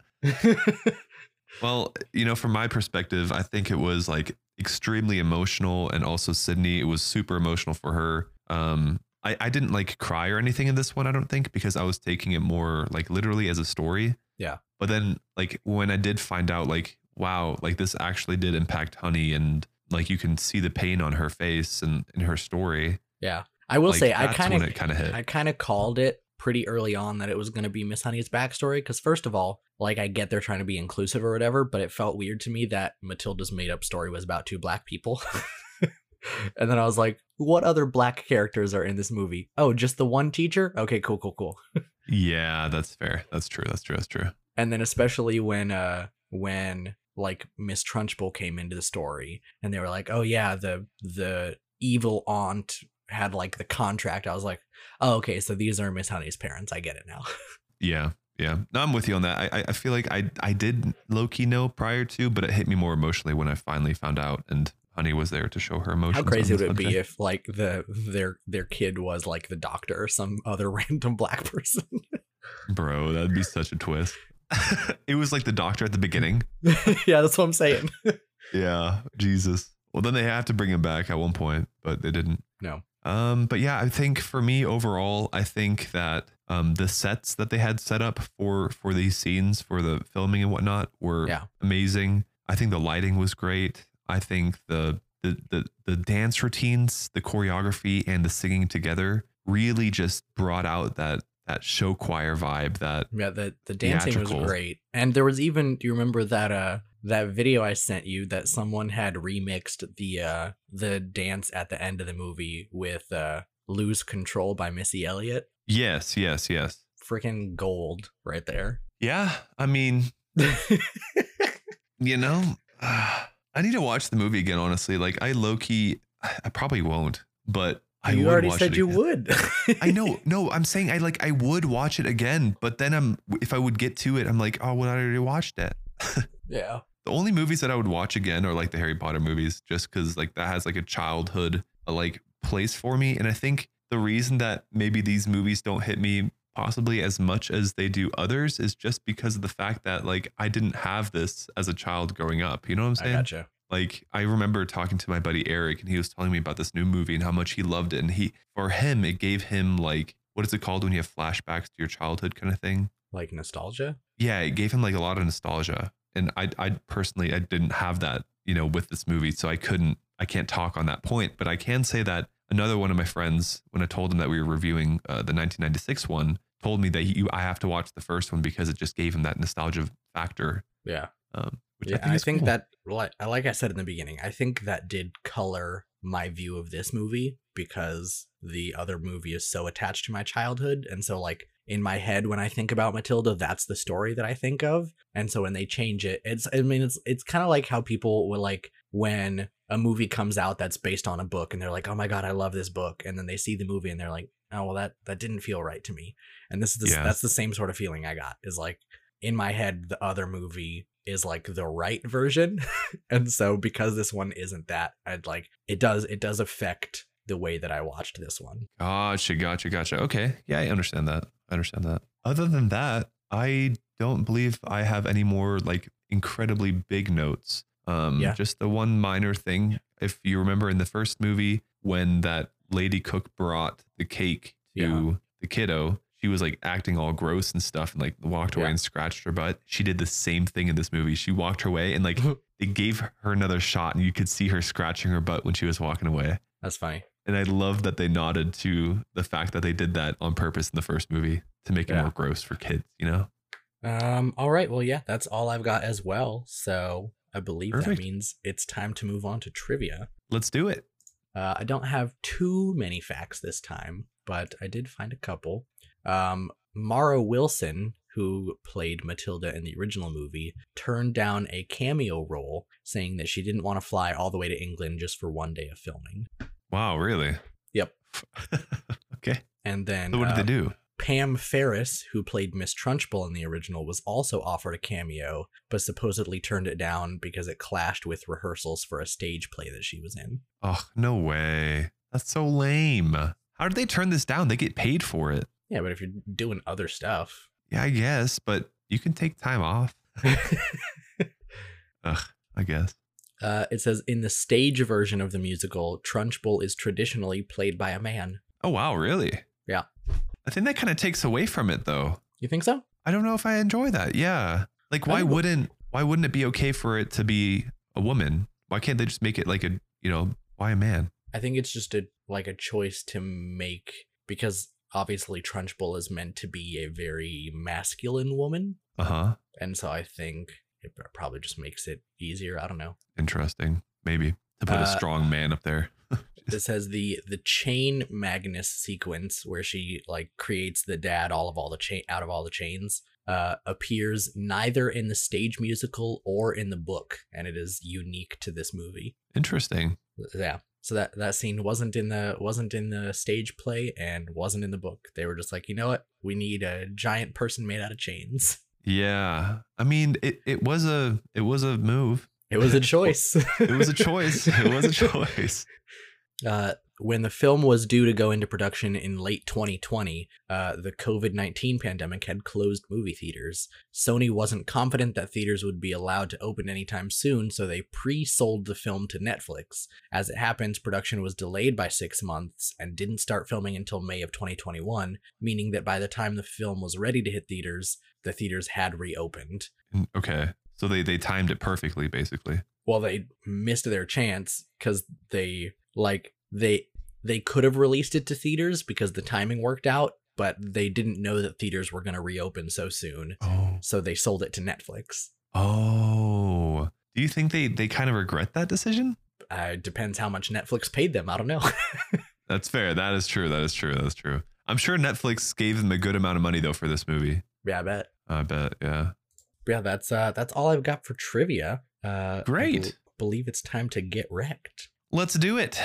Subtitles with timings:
[1.62, 6.32] well you know from my perspective i think it was like extremely emotional and also
[6.32, 10.66] sydney it was super emotional for her um I, I didn't like cry or anything
[10.66, 13.58] in this one i don't think because i was taking it more like literally as
[13.58, 14.58] a story Yeah.
[14.78, 18.96] but then like when i did find out like wow like this actually did impact
[18.96, 22.98] honey and like you can see the pain on her face and in her story
[23.20, 23.44] yeah.
[23.68, 25.98] I will like, say I kind of it kind of hit I kind of called
[25.98, 29.26] it pretty early on that it was going to be Miss Honey's backstory because first
[29.26, 32.16] of all, like I get they're trying to be inclusive or whatever, but it felt
[32.16, 35.22] weird to me that Matilda's made up story was about two black people.
[35.82, 39.50] and then I was like, what other black characters are in this movie?
[39.56, 40.74] Oh, just the one teacher?
[40.76, 41.58] Okay, cool, cool, cool.
[42.06, 44.28] yeah that's fair that's true that's true that's true
[44.58, 49.78] and then especially when uh when like Miss Trunchbull came into the story and they
[49.78, 52.78] were like, "Oh yeah, the the evil aunt
[53.08, 54.60] had like the contract." I was like,
[55.00, 56.72] "Oh okay, so these are Miss Honey's parents.
[56.72, 57.22] I get it now."
[57.80, 58.58] Yeah, yeah.
[58.72, 59.52] No, I'm with you on that.
[59.52, 62.66] I, I- feel like I, I did low key know prior to, but it hit
[62.66, 65.92] me more emotionally when I finally found out, and Honey was there to show her
[65.92, 66.24] emotions.
[66.24, 70.00] How crazy would it be if like the their their kid was like the doctor
[70.02, 71.84] or some other random black person?
[72.70, 73.12] bro?
[73.12, 74.14] That'd be such a twist.
[75.06, 76.42] it was like the doctor at the beginning.
[77.06, 77.90] yeah, that's what I'm saying.
[78.54, 79.70] Yeah, Jesus.
[79.92, 82.42] Well, then they have to bring him back at one point, but they didn't.
[82.62, 82.82] No.
[83.04, 87.50] Um, but yeah, I think for me overall, I think that um the sets that
[87.50, 91.44] they had set up for for these scenes for the filming and whatnot were Yeah.
[91.62, 92.24] amazing.
[92.48, 93.86] I think the lighting was great.
[94.08, 99.90] I think the the the the dance routines, the choreography, and the singing together really
[99.90, 104.80] just brought out that that show choir vibe that Yeah, the the dancing was great,
[104.92, 105.76] and there was even.
[105.76, 110.20] Do you remember that uh that video I sent you that someone had remixed the
[110.20, 115.04] uh the dance at the end of the movie with uh "Lose Control" by Missy
[115.04, 115.48] Elliott?
[115.66, 116.84] yes, yes, yes.
[117.02, 118.80] Freaking gold right there.
[119.00, 120.04] Yeah, I mean,
[121.98, 124.58] you know, I need to watch the movie again.
[124.58, 129.30] Honestly, like I low key, I probably won't, but I you already said you would.
[129.80, 133.18] I know, no, I'm saying I like I would watch it again, but then I'm
[133.40, 135.74] if I would get to it, I'm like, oh, well, I already watched it.
[136.48, 136.80] yeah.
[137.04, 139.90] The only movies that I would watch again are like the Harry Potter movies, just
[139.90, 143.16] because like that has like a childhood uh, like place for me.
[143.16, 147.50] And I think the reason that maybe these movies don't hit me possibly as much
[147.50, 151.12] as they do others is just because of the fact that like I didn't have
[151.12, 152.68] this as a child growing up.
[152.68, 153.14] You know what I'm saying?
[153.14, 153.48] I gotcha.
[153.70, 156.74] Like I remember talking to my buddy Eric and he was telling me about this
[156.74, 157.98] new movie and how much he loved it.
[157.98, 161.12] And he for him it gave him like what is it called when you have
[161.12, 162.90] flashbacks to your childhood kind of thing?
[163.12, 163.96] Like nostalgia.
[164.18, 165.92] yeah, it gave him like a lot of nostalgia.
[166.14, 169.30] And I I personally I didn't have that, you know, with this movie.
[169.30, 172.78] So I couldn't I can't talk on that point, but I can say that another
[172.78, 176.08] one of my friends, when I told him that we were reviewing uh, the 1996
[176.08, 178.96] one, told me that he, I have to watch the first one because it just
[178.96, 180.64] gave him that nostalgia factor.
[180.84, 181.08] Yeah.
[181.34, 182.46] Um, which yeah, I think, I think cool.
[182.46, 186.56] that like like I said in the beginning, I think that did color my view
[186.56, 191.18] of this movie because the other movie is so attached to my childhood and so
[191.18, 194.62] like in my head when I think about Matilda, that's the story that I think
[194.62, 194.92] of.
[195.14, 197.80] And so when they change it, it's I mean it's it's kind of like how
[197.80, 201.70] people will like when a movie comes out that's based on a book and they're
[201.70, 203.98] like, "Oh my god, I love this book." And then they see the movie and
[203.98, 206.14] they're like, "Oh, well that that didn't feel right to me."
[206.50, 207.02] And this is the, Yeah.
[207.02, 208.36] that's the same sort of feeling I got.
[208.44, 208.78] Is like
[209.22, 212.58] in my head the other movie is like the right version
[213.10, 217.36] and so because this one isn't that i'd like it does it does affect the
[217.36, 220.00] way that i watched this one Gotcha, gotcha, gotcha.
[220.02, 220.36] Okay.
[220.46, 221.24] Yeah, I understand that.
[221.48, 222.02] I understand that.
[222.24, 227.64] Other than that, I don't believe I have any more like incredibly big notes.
[227.86, 228.34] Um, Yeah.
[228.34, 229.78] just the one minor thing.
[230.00, 234.82] If you remember in the first movie, when that lady cook brought the cake to
[234.82, 235.12] Yeah.
[235.40, 238.70] the kiddo, she was like acting all gross and stuff and like walked away Yeah.
[238.70, 239.60] and scratched her butt.
[239.66, 241.14] She did the same thing in this movie.
[241.14, 242.18] She walked her way and like
[242.58, 245.66] they gave her another shot and you could see her scratching her butt when she
[245.66, 246.38] was walking away.
[246.62, 250.16] that's funny And I love that they nodded to the fact that they did that
[250.20, 252.02] on purpose in the first movie to make it Yeah.
[252.02, 253.28] more gross for kids, you know?
[253.82, 257.98] um all right well yeah that's all i've got as well so i believe Perfect.
[257.98, 260.86] that means it's time to move on to trivia Let's do it.
[261.36, 265.66] Uh, I don't have too many facts this time, but I did find a couple.
[266.06, 272.66] Um, Mara Wilson, who played Matilda in the original movie, turned down a cameo role,
[272.84, 275.52] saying that she didn't want to fly all the way to England just for one
[275.54, 276.26] day of filming.
[276.70, 277.36] Wow, really?
[277.72, 277.92] Yep.
[279.16, 279.40] okay.
[279.64, 280.72] And then So what did uh, they do?
[280.98, 285.82] Pam Ferris, who played Miss Trunchbull in the original, was also offered a cameo, but
[285.82, 290.00] supposedly turned it down because it clashed with rehearsals for a stage play that she
[290.00, 290.40] was in.
[290.62, 291.90] Oh, no way.
[292.12, 293.14] That's so lame.
[293.54, 294.48] How did they turn this down?
[294.48, 295.44] They get paid for it.
[295.68, 299.62] Yeah, but if you're doing other stuff, Yeah, I guess, but you can take time
[299.62, 299.94] off.
[302.04, 302.22] Ugh,
[302.56, 302.94] I guess.
[303.44, 307.90] Uh, it says in the stage version of the musical, Trunchbull is traditionally played by
[307.90, 308.40] a man.
[308.62, 309.32] Oh, wow, really?
[309.66, 309.82] Yeah.
[310.46, 312.20] I think that kind of takes away from it though.
[312.40, 312.82] You think so?
[313.06, 314.14] I don't know if I enjoy that.
[314.14, 314.64] Yeah.
[314.90, 318.48] Like why wouldn't why wouldn't it be okay for it to be a woman?
[318.68, 321.10] Why can't they just make it like a, you know, why a man?
[321.32, 323.90] I think it's just a like a choice to make
[324.26, 329.36] because obviously Trunchbull is meant to be a very masculine woman, Uh-huh.
[329.60, 330.50] and so I think
[330.84, 332.58] it probably just makes it easier.
[332.60, 332.96] I don't know.
[333.18, 333.82] Interesting.
[334.04, 335.90] Maybe to put Uh, a strong man up there.
[336.46, 341.56] This has the the chain Magnus sequence where she like creates the dad all of
[341.56, 343.00] all the chain out of all the chains.
[343.26, 348.36] Uh, appears neither in the stage musical or in the book, and it is unique
[348.40, 349.16] to this movie.
[349.34, 349.96] Interesting.
[350.34, 350.58] Yeah.
[350.82, 354.70] So that that scene wasn't in the wasn't in the stage play and wasn't in
[354.70, 355.08] the book.
[355.16, 356.04] They were just like, you know what?
[356.22, 358.58] We need a giant person made out of chains.
[358.84, 359.58] Yeah.
[359.78, 362.28] I mean, it, it was a it was a move.
[362.50, 363.36] It was a choice.
[363.58, 364.46] It was a choice.
[364.46, 365.66] it was a choice.
[366.46, 370.92] Uh, when the film was due to go into production in late 2020, uh, the
[370.92, 373.68] COVID 19 pandemic had closed movie theaters.
[373.92, 378.24] Sony wasn't confident that theaters would be allowed to open anytime soon, so they pre
[378.24, 379.86] sold the film to Netflix.
[380.12, 384.22] As it happens, production was delayed by six months and didn't start filming until May
[384.22, 388.32] of 2021, meaning that by the time the film was ready to hit theaters, the
[388.32, 389.68] theaters had reopened.
[389.94, 390.50] Mm, Okay.
[390.76, 392.62] So they they timed it perfectly basically.
[392.86, 396.86] well they missed their chance because they like they
[397.22, 401.22] they could have released it to theaters because the timing worked out but they didn't
[401.22, 403.78] know that theaters were going to reopen so soon Oh.
[403.80, 406.88] so they sold it to netflix Oh.
[407.14, 409.16] Do you think they they kind of regret that decision?
[409.50, 411.62] uh, it depends how much netflix paid them i don't know
[412.46, 412.92] That's fair.
[412.92, 413.48] That is true.
[413.48, 413.94] That is true.
[413.94, 414.42] That's true.
[414.68, 417.42] I'm sure Netflix gave them a good amount of money though for this movie.
[417.64, 418.74] Yeah i bet I bet.
[418.82, 419.10] Yeah.
[419.68, 422.82] yeah that's uh that's all i've got for trivia uh I Great.
[422.82, 425.80] bel- believe it's time to get wrecked Let's do it.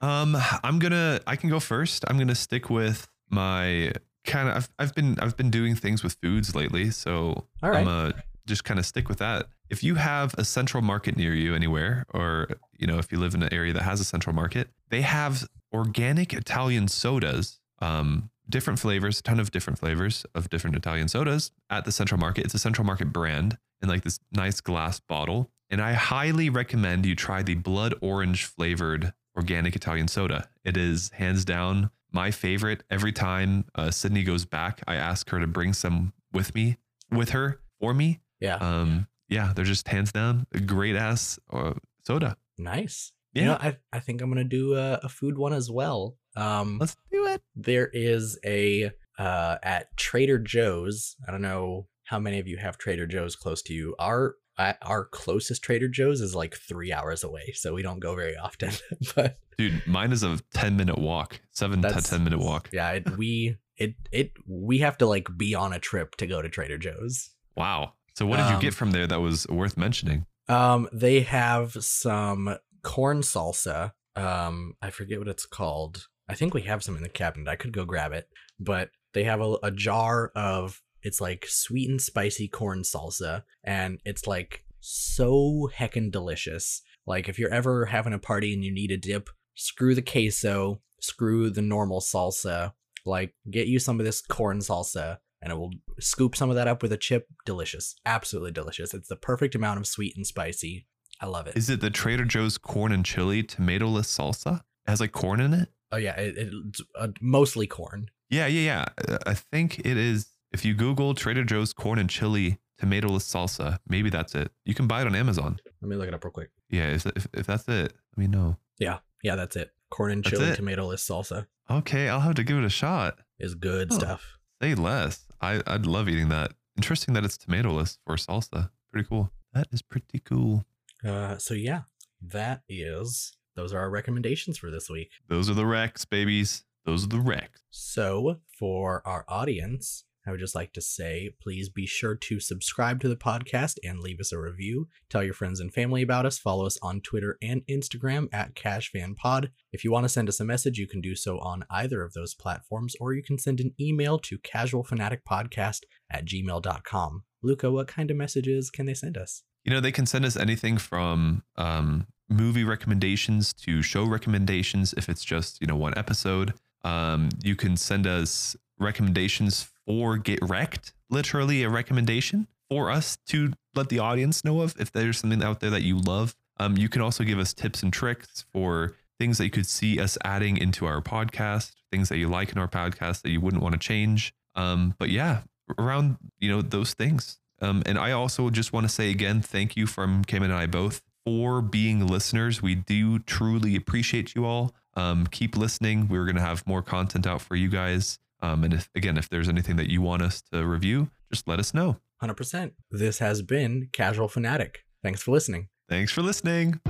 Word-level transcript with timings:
Um, 0.00 0.34
I'm 0.64 0.78
gonna. 0.78 1.20
I 1.26 1.36
can 1.36 1.50
go 1.50 1.60
first. 1.60 2.02
I'm 2.08 2.16
gonna 2.16 2.34
stick 2.34 2.70
with 2.70 3.06
my 3.28 3.92
kind 4.24 4.48
of. 4.48 4.56
I've, 4.56 4.70
I've 4.78 4.94
been 4.94 5.18
I've 5.20 5.36
been 5.36 5.50
doing 5.50 5.74
things 5.74 6.02
with 6.02 6.16
foods 6.22 6.54
lately, 6.54 6.90
so 6.90 7.46
right. 7.62 7.76
I'm 7.80 7.84
gonna 7.84 8.14
just 8.46 8.64
kind 8.64 8.80
of 8.80 8.86
stick 8.86 9.10
with 9.10 9.18
that. 9.18 9.48
If 9.68 9.84
you 9.84 9.96
have 9.96 10.34
a 10.38 10.46
central 10.46 10.82
market 10.82 11.18
near 11.18 11.34
you 11.34 11.54
anywhere, 11.54 12.06
or 12.14 12.48
you 12.78 12.86
know, 12.86 12.96
if 12.96 13.12
you 13.12 13.18
live 13.18 13.34
in 13.34 13.42
an 13.42 13.52
area 13.52 13.74
that 13.74 13.82
has 13.82 14.00
a 14.00 14.04
central 14.04 14.34
market, 14.34 14.70
they 14.88 15.02
have 15.02 15.46
organic 15.74 16.32
Italian 16.32 16.88
sodas. 16.88 17.60
Um, 17.80 18.30
different 18.50 18.78
flavors, 18.78 19.20
a 19.20 19.22
ton 19.22 19.40
of 19.40 19.50
different 19.50 19.78
flavors 19.78 20.26
of 20.34 20.50
different 20.50 20.76
Italian 20.76 21.08
sodas 21.08 21.52
at 21.70 21.84
the 21.84 21.92
Central 21.92 22.18
Market. 22.18 22.44
It's 22.44 22.54
a 22.54 22.58
Central 22.58 22.84
Market 22.86 23.12
brand 23.12 23.56
in 23.82 23.88
like 23.88 24.02
this 24.02 24.20
nice 24.32 24.60
glass 24.60 25.00
bottle. 25.00 25.50
And 25.70 25.80
I 25.80 25.92
highly 25.92 26.50
recommend 26.50 27.06
you 27.06 27.14
try 27.14 27.42
the 27.42 27.54
blood 27.54 27.94
orange 28.00 28.44
flavored 28.44 29.12
organic 29.36 29.76
Italian 29.76 30.08
soda. 30.08 30.48
It 30.64 30.76
is 30.76 31.10
hands 31.14 31.44
down 31.44 31.90
my 32.12 32.30
favorite. 32.32 32.82
Every 32.90 33.12
time 33.12 33.64
uh, 33.76 33.90
Sydney 33.90 34.24
goes 34.24 34.44
back, 34.44 34.82
I 34.88 34.96
ask 34.96 35.30
her 35.30 35.38
to 35.38 35.46
bring 35.46 35.72
some 35.72 36.12
with 36.32 36.54
me, 36.54 36.76
with 37.10 37.30
her 37.30 37.60
for 37.78 37.94
me. 37.94 38.20
yeah 38.40 38.56
Um, 38.56 39.06
yeah, 39.28 39.52
they're 39.54 39.64
just 39.64 39.86
hands 39.86 40.10
down 40.10 40.46
a 40.52 40.58
great 40.58 40.96
ass 40.96 41.38
uh, 41.52 41.74
soda. 42.04 42.36
nice 42.58 43.12
Yeah, 43.32 43.42
you 43.42 43.48
know 43.48 43.58
i, 43.60 43.76
I 43.92 44.00
think 44.00 44.20
i'm 44.20 44.28
gonna 44.28 44.42
do 44.44 44.74
a, 44.74 45.00
a 45.04 45.08
food 45.08 45.38
one 45.38 45.52
as 45.52 45.70
well 45.70 46.16
um 46.36 46.78
let's 46.78 46.96
do 47.10 47.26
it. 47.26 47.42
there 47.56 47.88
is 47.92 48.38
a 48.44 48.90
uh 49.18 49.56
at 49.62 49.96
Trader 49.96 50.38
Joe's. 50.38 51.16
I 51.26 51.30
don't 51.30 51.42
know 51.42 51.86
how 52.04 52.18
many 52.18 52.38
of 52.38 52.46
you 52.48 52.56
have 52.56 52.78
Trader 52.78 53.06
Joe's 53.06 53.36
close 53.36 53.62
to 53.62 53.74
you. 53.74 53.94
Our 53.98 54.36
uh, 54.58 54.74
our 54.82 55.04
closest 55.06 55.62
Trader 55.62 55.88
Joe's 55.88 56.20
is 56.20 56.34
like 56.34 56.54
three 56.54 56.92
hours 56.92 57.24
away, 57.24 57.52
so 57.54 57.72
we 57.72 57.82
don't 57.82 58.00
go 58.00 58.14
very 58.14 58.36
often. 58.36 58.72
but 59.14 59.38
Dude, 59.56 59.86
mine 59.86 60.12
is 60.12 60.22
a 60.22 60.38
10 60.54 60.76
minute 60.76 60.98
walk, 60.98 61.40
seven 61.50 61.80
to 61.82 61.90
10 61.90 62.24
minute 62.24 62.38
walk. 62.40 62.68
yeah, 62.72 62.92
it, 62.92 63.16
we 63.16 63.56
it 63.76 63.94
it 64.12 64.32
we 64.46 64.78
have 64.78 64.98
to 64.98 65.06
like 65.06 65.28
be 65.36 65.54
on 65.54 65.72
a 65.72 65.78
trip 65.78 66.16
to 66.16 66.26
go 66.26 66.42
to 66.42 66.48
Trader 66.48 66.78
Joe's. 66.78 67.30
Wow. 67.56 67.92
So 68.14 68.26
what 68.26 68.36
did 68.36 68.48
you 68.48 68.54
Um, 68.56 68.60
get 68.60 68.74
from 68.74 68.90
there 68.90 69.06
that 69.06 69.20
was 69.20 69.46
worth 69.48 69.76
mentioning? 69.78 70.26
Um, 70.48 70.88
they 70.92 71.20
have 71.20 71.72
some 71.82 72.56
corn 72.82 73.20
salsa. 73.22 73.92
Um, 74.16 74.74
I 74.82 74.90
forget 74.90 75.18
what 75.18 75.28
it's 75.28 75.46
called. 75.46 76.08
I 76.30 76.34
think 76.34 76.54
we 76.54 76.62
have 76.62 76.82
some 76.82 76.96
in 76.96 77.02
the 77.02 77.08
cabinet. 77.08 77.48
I 77.48 77.56
could 77.56 77.72
go 77.72 77.84
grab 77.84 78.12
it, 78.12 78.28
but 78.58 78.90
they 79.12 79.24
have 79.24 79.40
a, 79.40 79.56
a 79.62 79.70
jar 79.70 80.30
of 80.34 80.80
it's 81.02 81.20
like 81.20 81.46
sweet 81.48 81.88
and 81.88 82.00
spicy 82.00 82.48
corn 82.48 82.82
salsa, 82.82 83.42
and 83.64 84.00
it's 84.04 84.26
like 84.26 84.64
so 84.80 85.70
heckin' 85.74 86.10
delicious. 86.10 86.82
Like 87.06 87.28
if 87.28 87.38
you're 87.38 87.52
ever 87.52 87.86
having 87.86 88.12
a 88.12 88.18
party 88.18 88.52
and 88.52 88.64
you 88.64 88.72
need 88.72 88.90
a 88.90 88.96
dip, 88.96 89.30
screw 89.54 89.94
the 89.94 90.02
queso, 90.02 90.80
screw 91.00 91.50
the 91.50 91.62
normal 91.62 92.00
salsa. 92.00 92.72
Like 93.06 93.34
get 93.50 93.66
you 93.66 93.78
some 93.78 93.98
of 93.98 94.06
this 94.06 94.20
corn 94.20 94.58
salsa, 94.58 95.18
and 95.42 95.52
it 95.52 95.56
will 95.56 95.72
scoop 95.98 96.36
some 96.36 96.50
of 96.50 96.56
that 96.56 96.68
up 96.68 96.82
with 96.82 96.92
a 96.92 96.98
chip. 96.98 97.26
Delicious, 97.46 97.94
absolutely 98.04 98.52
delicious. 98.52 98.94
It's 98.94 99.08
the 99.08 99.16
perfect 99.16 99.54
amount 99.54 99.80
of 99.80 99.86
sweet 99.86 100.14
and 100.16 100.26
spicy. 100.26 100.86
I 101.20 101.26
love 101.26 101.46
it. 101.46 101.56
Is 101.56 101.68
it 101.68 101.80
the 101.80 101.90
Trader 101.90 102.24
Joe's 102.24 102.56
corn 102.58 102.92
and 102.92 103.04
chili 103.04 103.42
tomatoless 103.42 104.06
salsa? 104.06 104.60
It 104.86 104.90
has 104.90 105.00
like 105.00 105.12
corn 105.12 105.40
in 105.40 105.52
it? 105.52 105.68
Oh 105.92 105.96
yeah, 105.96 106.14
it, 106.18 106.34
it's 106.36 106.80
uh, 106.98 107.08
mostly 107.20 107.66
corn. 107.66 108.10
Yeah, 108.28 108.46
yeah, 108.46 108.60
yeah. 108.60 109.12
Uh, 109.14 109.18
I 109.26 109.34
think 109.34 109.80
it 109.80 109.96
is. 109.96 110.28
If 110.52 110.64
you 110.64 110.74
Google 110.74 111.14
Trader 111.14 111.44
Joe's 111.44 111.72
corn 111.72 111.98
and 111.98 112.10
chili 112.10 112.58
tomatoless 112.80 113.22
salsa, 113.22 113.78
maybe 113.88 114.10
that's 114.10 114.34
it. 114.34 114.50
You 114.64 114.74
can 114.74 114.86
buy 114.86 115.00
it 115.02 115.06
on 115.06 115.14
Amazon. 115.14 115.58
Let 115.80 115.88
me 115.88 115.96
look 115.96 116.08
it 116.08 116.14
up 116.14 116.24
real 116.24 116.32
quick. 116.32 116.50
Yeah, 116.70 116.88
if, 116.88 117.06
if, 117.06 117.26
if 117.34 117.46
that's 117.46 117.68
it, 117.68 117.92
let 118.16 118.18
me 118.18 118.26
know. 118.26 118.56
Yeah, 118.78 118.98
yeah, 119.22 119.36
that's 119.36 119.56
it. 119.56 119.70
Corn 119.90 120.12
and 120.12 120.24
That's 120.24 120.36
chili 120.36 120.50
it? 120.50 120.58
tomatoless 120.60 121.00
salsa 121.08 121.46
Okay, 121.68 122.08
I'll 122.08 122.20
have 122.20 122.34
to 122.36 122.44
give 122.44 122.56
it 122.58 122.64
a 122.64 122.70
shot. 122.70 123.18
is 123.38 123.54
good 123.54 123.92
stuff. 123.92 124.38
Say 124.62 124.74
less. 124.74 125.26
I, 125.40 125.62
I'd 125.66 125.86
love 125.86 126.08
eating 126.08 126.28
that. 126.30 126.52
Interesting 126.76 127.14
that 127.14 127.24
it's 127.24 127.36
tomatoless 127.38 127.98
for 128.06 128.14
salsa. 128.16 128.70
Pretty 128.92 129.08
cool. 129.08 129.30
That 129.52 129.66
is 129.72 129.82
pretty 129.82 130.20
cool. 130.20 130.64
Uh, 131.04 131.38
so 131.38 131.54
yeah, 131.54 131.82
that 132.22 132.62
is 132.68 133.32
those 133.56 133.72
are 133.72 133.78
our 133.78 133.90
recommendations 133.90 134.58
for 134.58 134.70
this 134.70 134.88
week. 134.88 135.10
Those 135.28 135.50
are 135.50 135.54
the 135.54 135.66
Rex, 135.66 136.04
babies. 136.04 136.64
Those 136.84 137.04
are 137.04 137.08
the 137.08 137.20
Rex. 137.20 137.62
So 137.70 138.40
for 138.58 139.02
our 139.06 139.24
audience, 139.28 140.04
I 140.26 140.30
would 140.30 140.40
just 140.40 140.54
like 140.54 140.72
to 140.74 140.80
say 140.80 141.30
please 141.40 141.68
be 141.68 141.86
sure 141.86 142.14
to 142.14 142.40
subscribe 142.40 143.00
to 143.00 143.08
the 143.08 143.16
podcast 143.16 143.78
and 143.82 144.00
leave 144.00 144.20
us 144.20 144.32
a 144.32 144.38
review. 144.38 144.88
Tell 145.08 145.22
your 145.22 145.34
friends 145.34 145.60
and 145.60 145.72
family 145.72 146.02
about 146.02 146.26
us. 146.26 146.38
Follow 146.38 146.66
us 146.66 146.78
on 146.82 147.00
Twitter 147.00 147.38
and 147.42 147.62
Instagram 147.68 148.28
at 148.32 148.54
CasFanPod. 148.54 149.50
If 149.72 149.84
you 149.84 149.90
want 149.90 150.04
to 150.04 150.08
send 150.08 150.28
us 150.28 150.40
a 150.40 150.44
message, 150.44 150.78
you 150.78 150.86
can 150.86 151.00
do 151.00 151.14
so 151.14 151.38
on 151.38 151.64
either 151.70 152.02
of 152.02 152.12
those 152.12 152.34
platforms, 152.34 152.94
or 153.00 153.14
you 153.14 153.22
can 153.22 153.38
send 153.38 153.60
an 153.60 153.74
email 153.80 154.18
to 154.20 154.38
casualfanaticpodcast 154.38 155.80
at 156.10 156.26
gmail.com. 156.26 157.24
Luca, 157.42 157.70
what 157.70 157.88
kind 157.88 158.10
of 158.10 158.16
messages 158.16 158.70
can 158.70 158.86
they 158.86 158.94
send 158.94 159.16
us? 159.16 159.42
You 159.64 159.72
know, 159.72 159.80
they 159.80 159.92
can 159.92 160.06
send 160.06 160.24
us 160.24 160.36
anything 160.36 160.78
from 160.78 161.44
um, 161.56 162.06
movie 162.30 162.64
recommendations 162.64 163.52
to 163.52 163.82
show 163.82 164.04
recommendations 164.04 164.94
if 164.96 165.08
it's 165.08 165.24
just, 165.24 165.60
you 165.60 165.66
know, 165.66 165.76
one 165.76 165.92
episode. 165.96 166.54
Um, 166.82 167.28
you 167.42 167.56
can 167.56 167.76
send 167.76 168.06
us 168.06 168.56
recommendations 168.78 169.68
for 169.84 170.16
Get 170.16 170.38
Wrecked, 170.42 170.92
literally 171.10 171.62
a 171.62 171.68
recommendation 171.68 172.46
for 172.68 172.90
us 172.90 173.18
to 173.26 173.52
let 173.74 173.88
the 173.88 173.98
audience 173.98 174.44
know 174.44 174.62
of 174.62 174.74
if 174.80 174.92
there's 174.92 175.18
something 175.18 175.42
out 175.42 175.60
there 175.60 175.70
that 175.70 175.82
you 175.82 175.98
love. 175.98 176.36
Um, 176.58 176.76
you 176.76 176.88
can 176.88 177.02
also 177.02 177.24
give 177.24 177.38
us 177.38 177.52
tips 177.52 177.82
and 177.82 177.92
tricks 177.92 178.44
for 178.52 178.94
things 179.18 179.38
that 179.38 179.44
you 179.44 179.50
could 179.50 179.66
see 179.66 180.00
us 180.00 180.16
adding 180.24 180.56
into 180.56 180.86
our 180.86 181.02
podcast, 181.02 181.72
things 181.90 182.08
that 182.08 182.18
you 182.18 182.28
like 182.28 182.52
in 182.52 182.58
our 182.58 182.68
podcast 182.68 183.22
that 183.22 183.30
you 183.30 183.40
wouldn't 183.40 183.62
want 183.62 183.74
to 183.74 183.78
change. 183.78 184.32
Um, 184.54 184.94
but 184.98 185.10
yeah, 185.10 185.40
around 185.78 186.16
you 186.38 186.50
know 186.50 186.62
those 186.62 186.94
things. 186.94 187.38
Um, 187.62 187.82
and 187.84 187.98
I 187.98 188.12
also 188.12 188.48
just 188.48 188.72
want 188.72 188.84
to 188.84 188.88
say 188.88 189.10
again, 189.10 189.42
thank 189.42 189.76
you 189.76 189.86
from 189.86 190.24
Kim 190.24 190.42
and 190.42 190.52
I 190.52 190.66
both 190.66 191.02
for 191.24 191.62
being 191.62 192.06
listeners. 192.06 192.62
We 192.62 192.74
do 192.74 193.18
truly 193.20 193.76
appreciate 193.76 194.34
you 194.34 194.44
all. 194.44 194.74
Um, 194.94 195.26
keep 195.26 195.56
listening. 195.56 196.08
We're 196.08 196.24
going 196.24 196.36
to 196.36 196.42
have 196.42 196.66
more 196.66 196.82
content 196.82 197.26
out 197.26 197.40
for 197.40 197.54
you 197.54 197.68
guys. 197.68 198.18
Um, 198.40 198.64
and 198.64 198.74
if, 198.74 198.88
again, 198.94 199.16
if 199.16 199.28
there's 199.28 199.48
anything 199.48 199.76
that 199.76 199.90
you 199.90 200.02
want 200.02 200.22
us 200.22 200.42
to 200.52 200.66
review, 200.66 201.10
just 201.30 201.46
let 201.46 201.58
us 201.58 201.74
know. 201.74 201.98
100%. 202.22 202.72
This 202.90 203.18
has 203.18 203.42
been 203.42 203.88
Casual 203.92 204.28
Fanatic. 204.28 204.84
Thanks 205.02 205.22
for 205.22 205.30
listening. 205.30 205.68
Thanks 205.88 206.12
for 206.12 206.22
listening. 206.22 206.80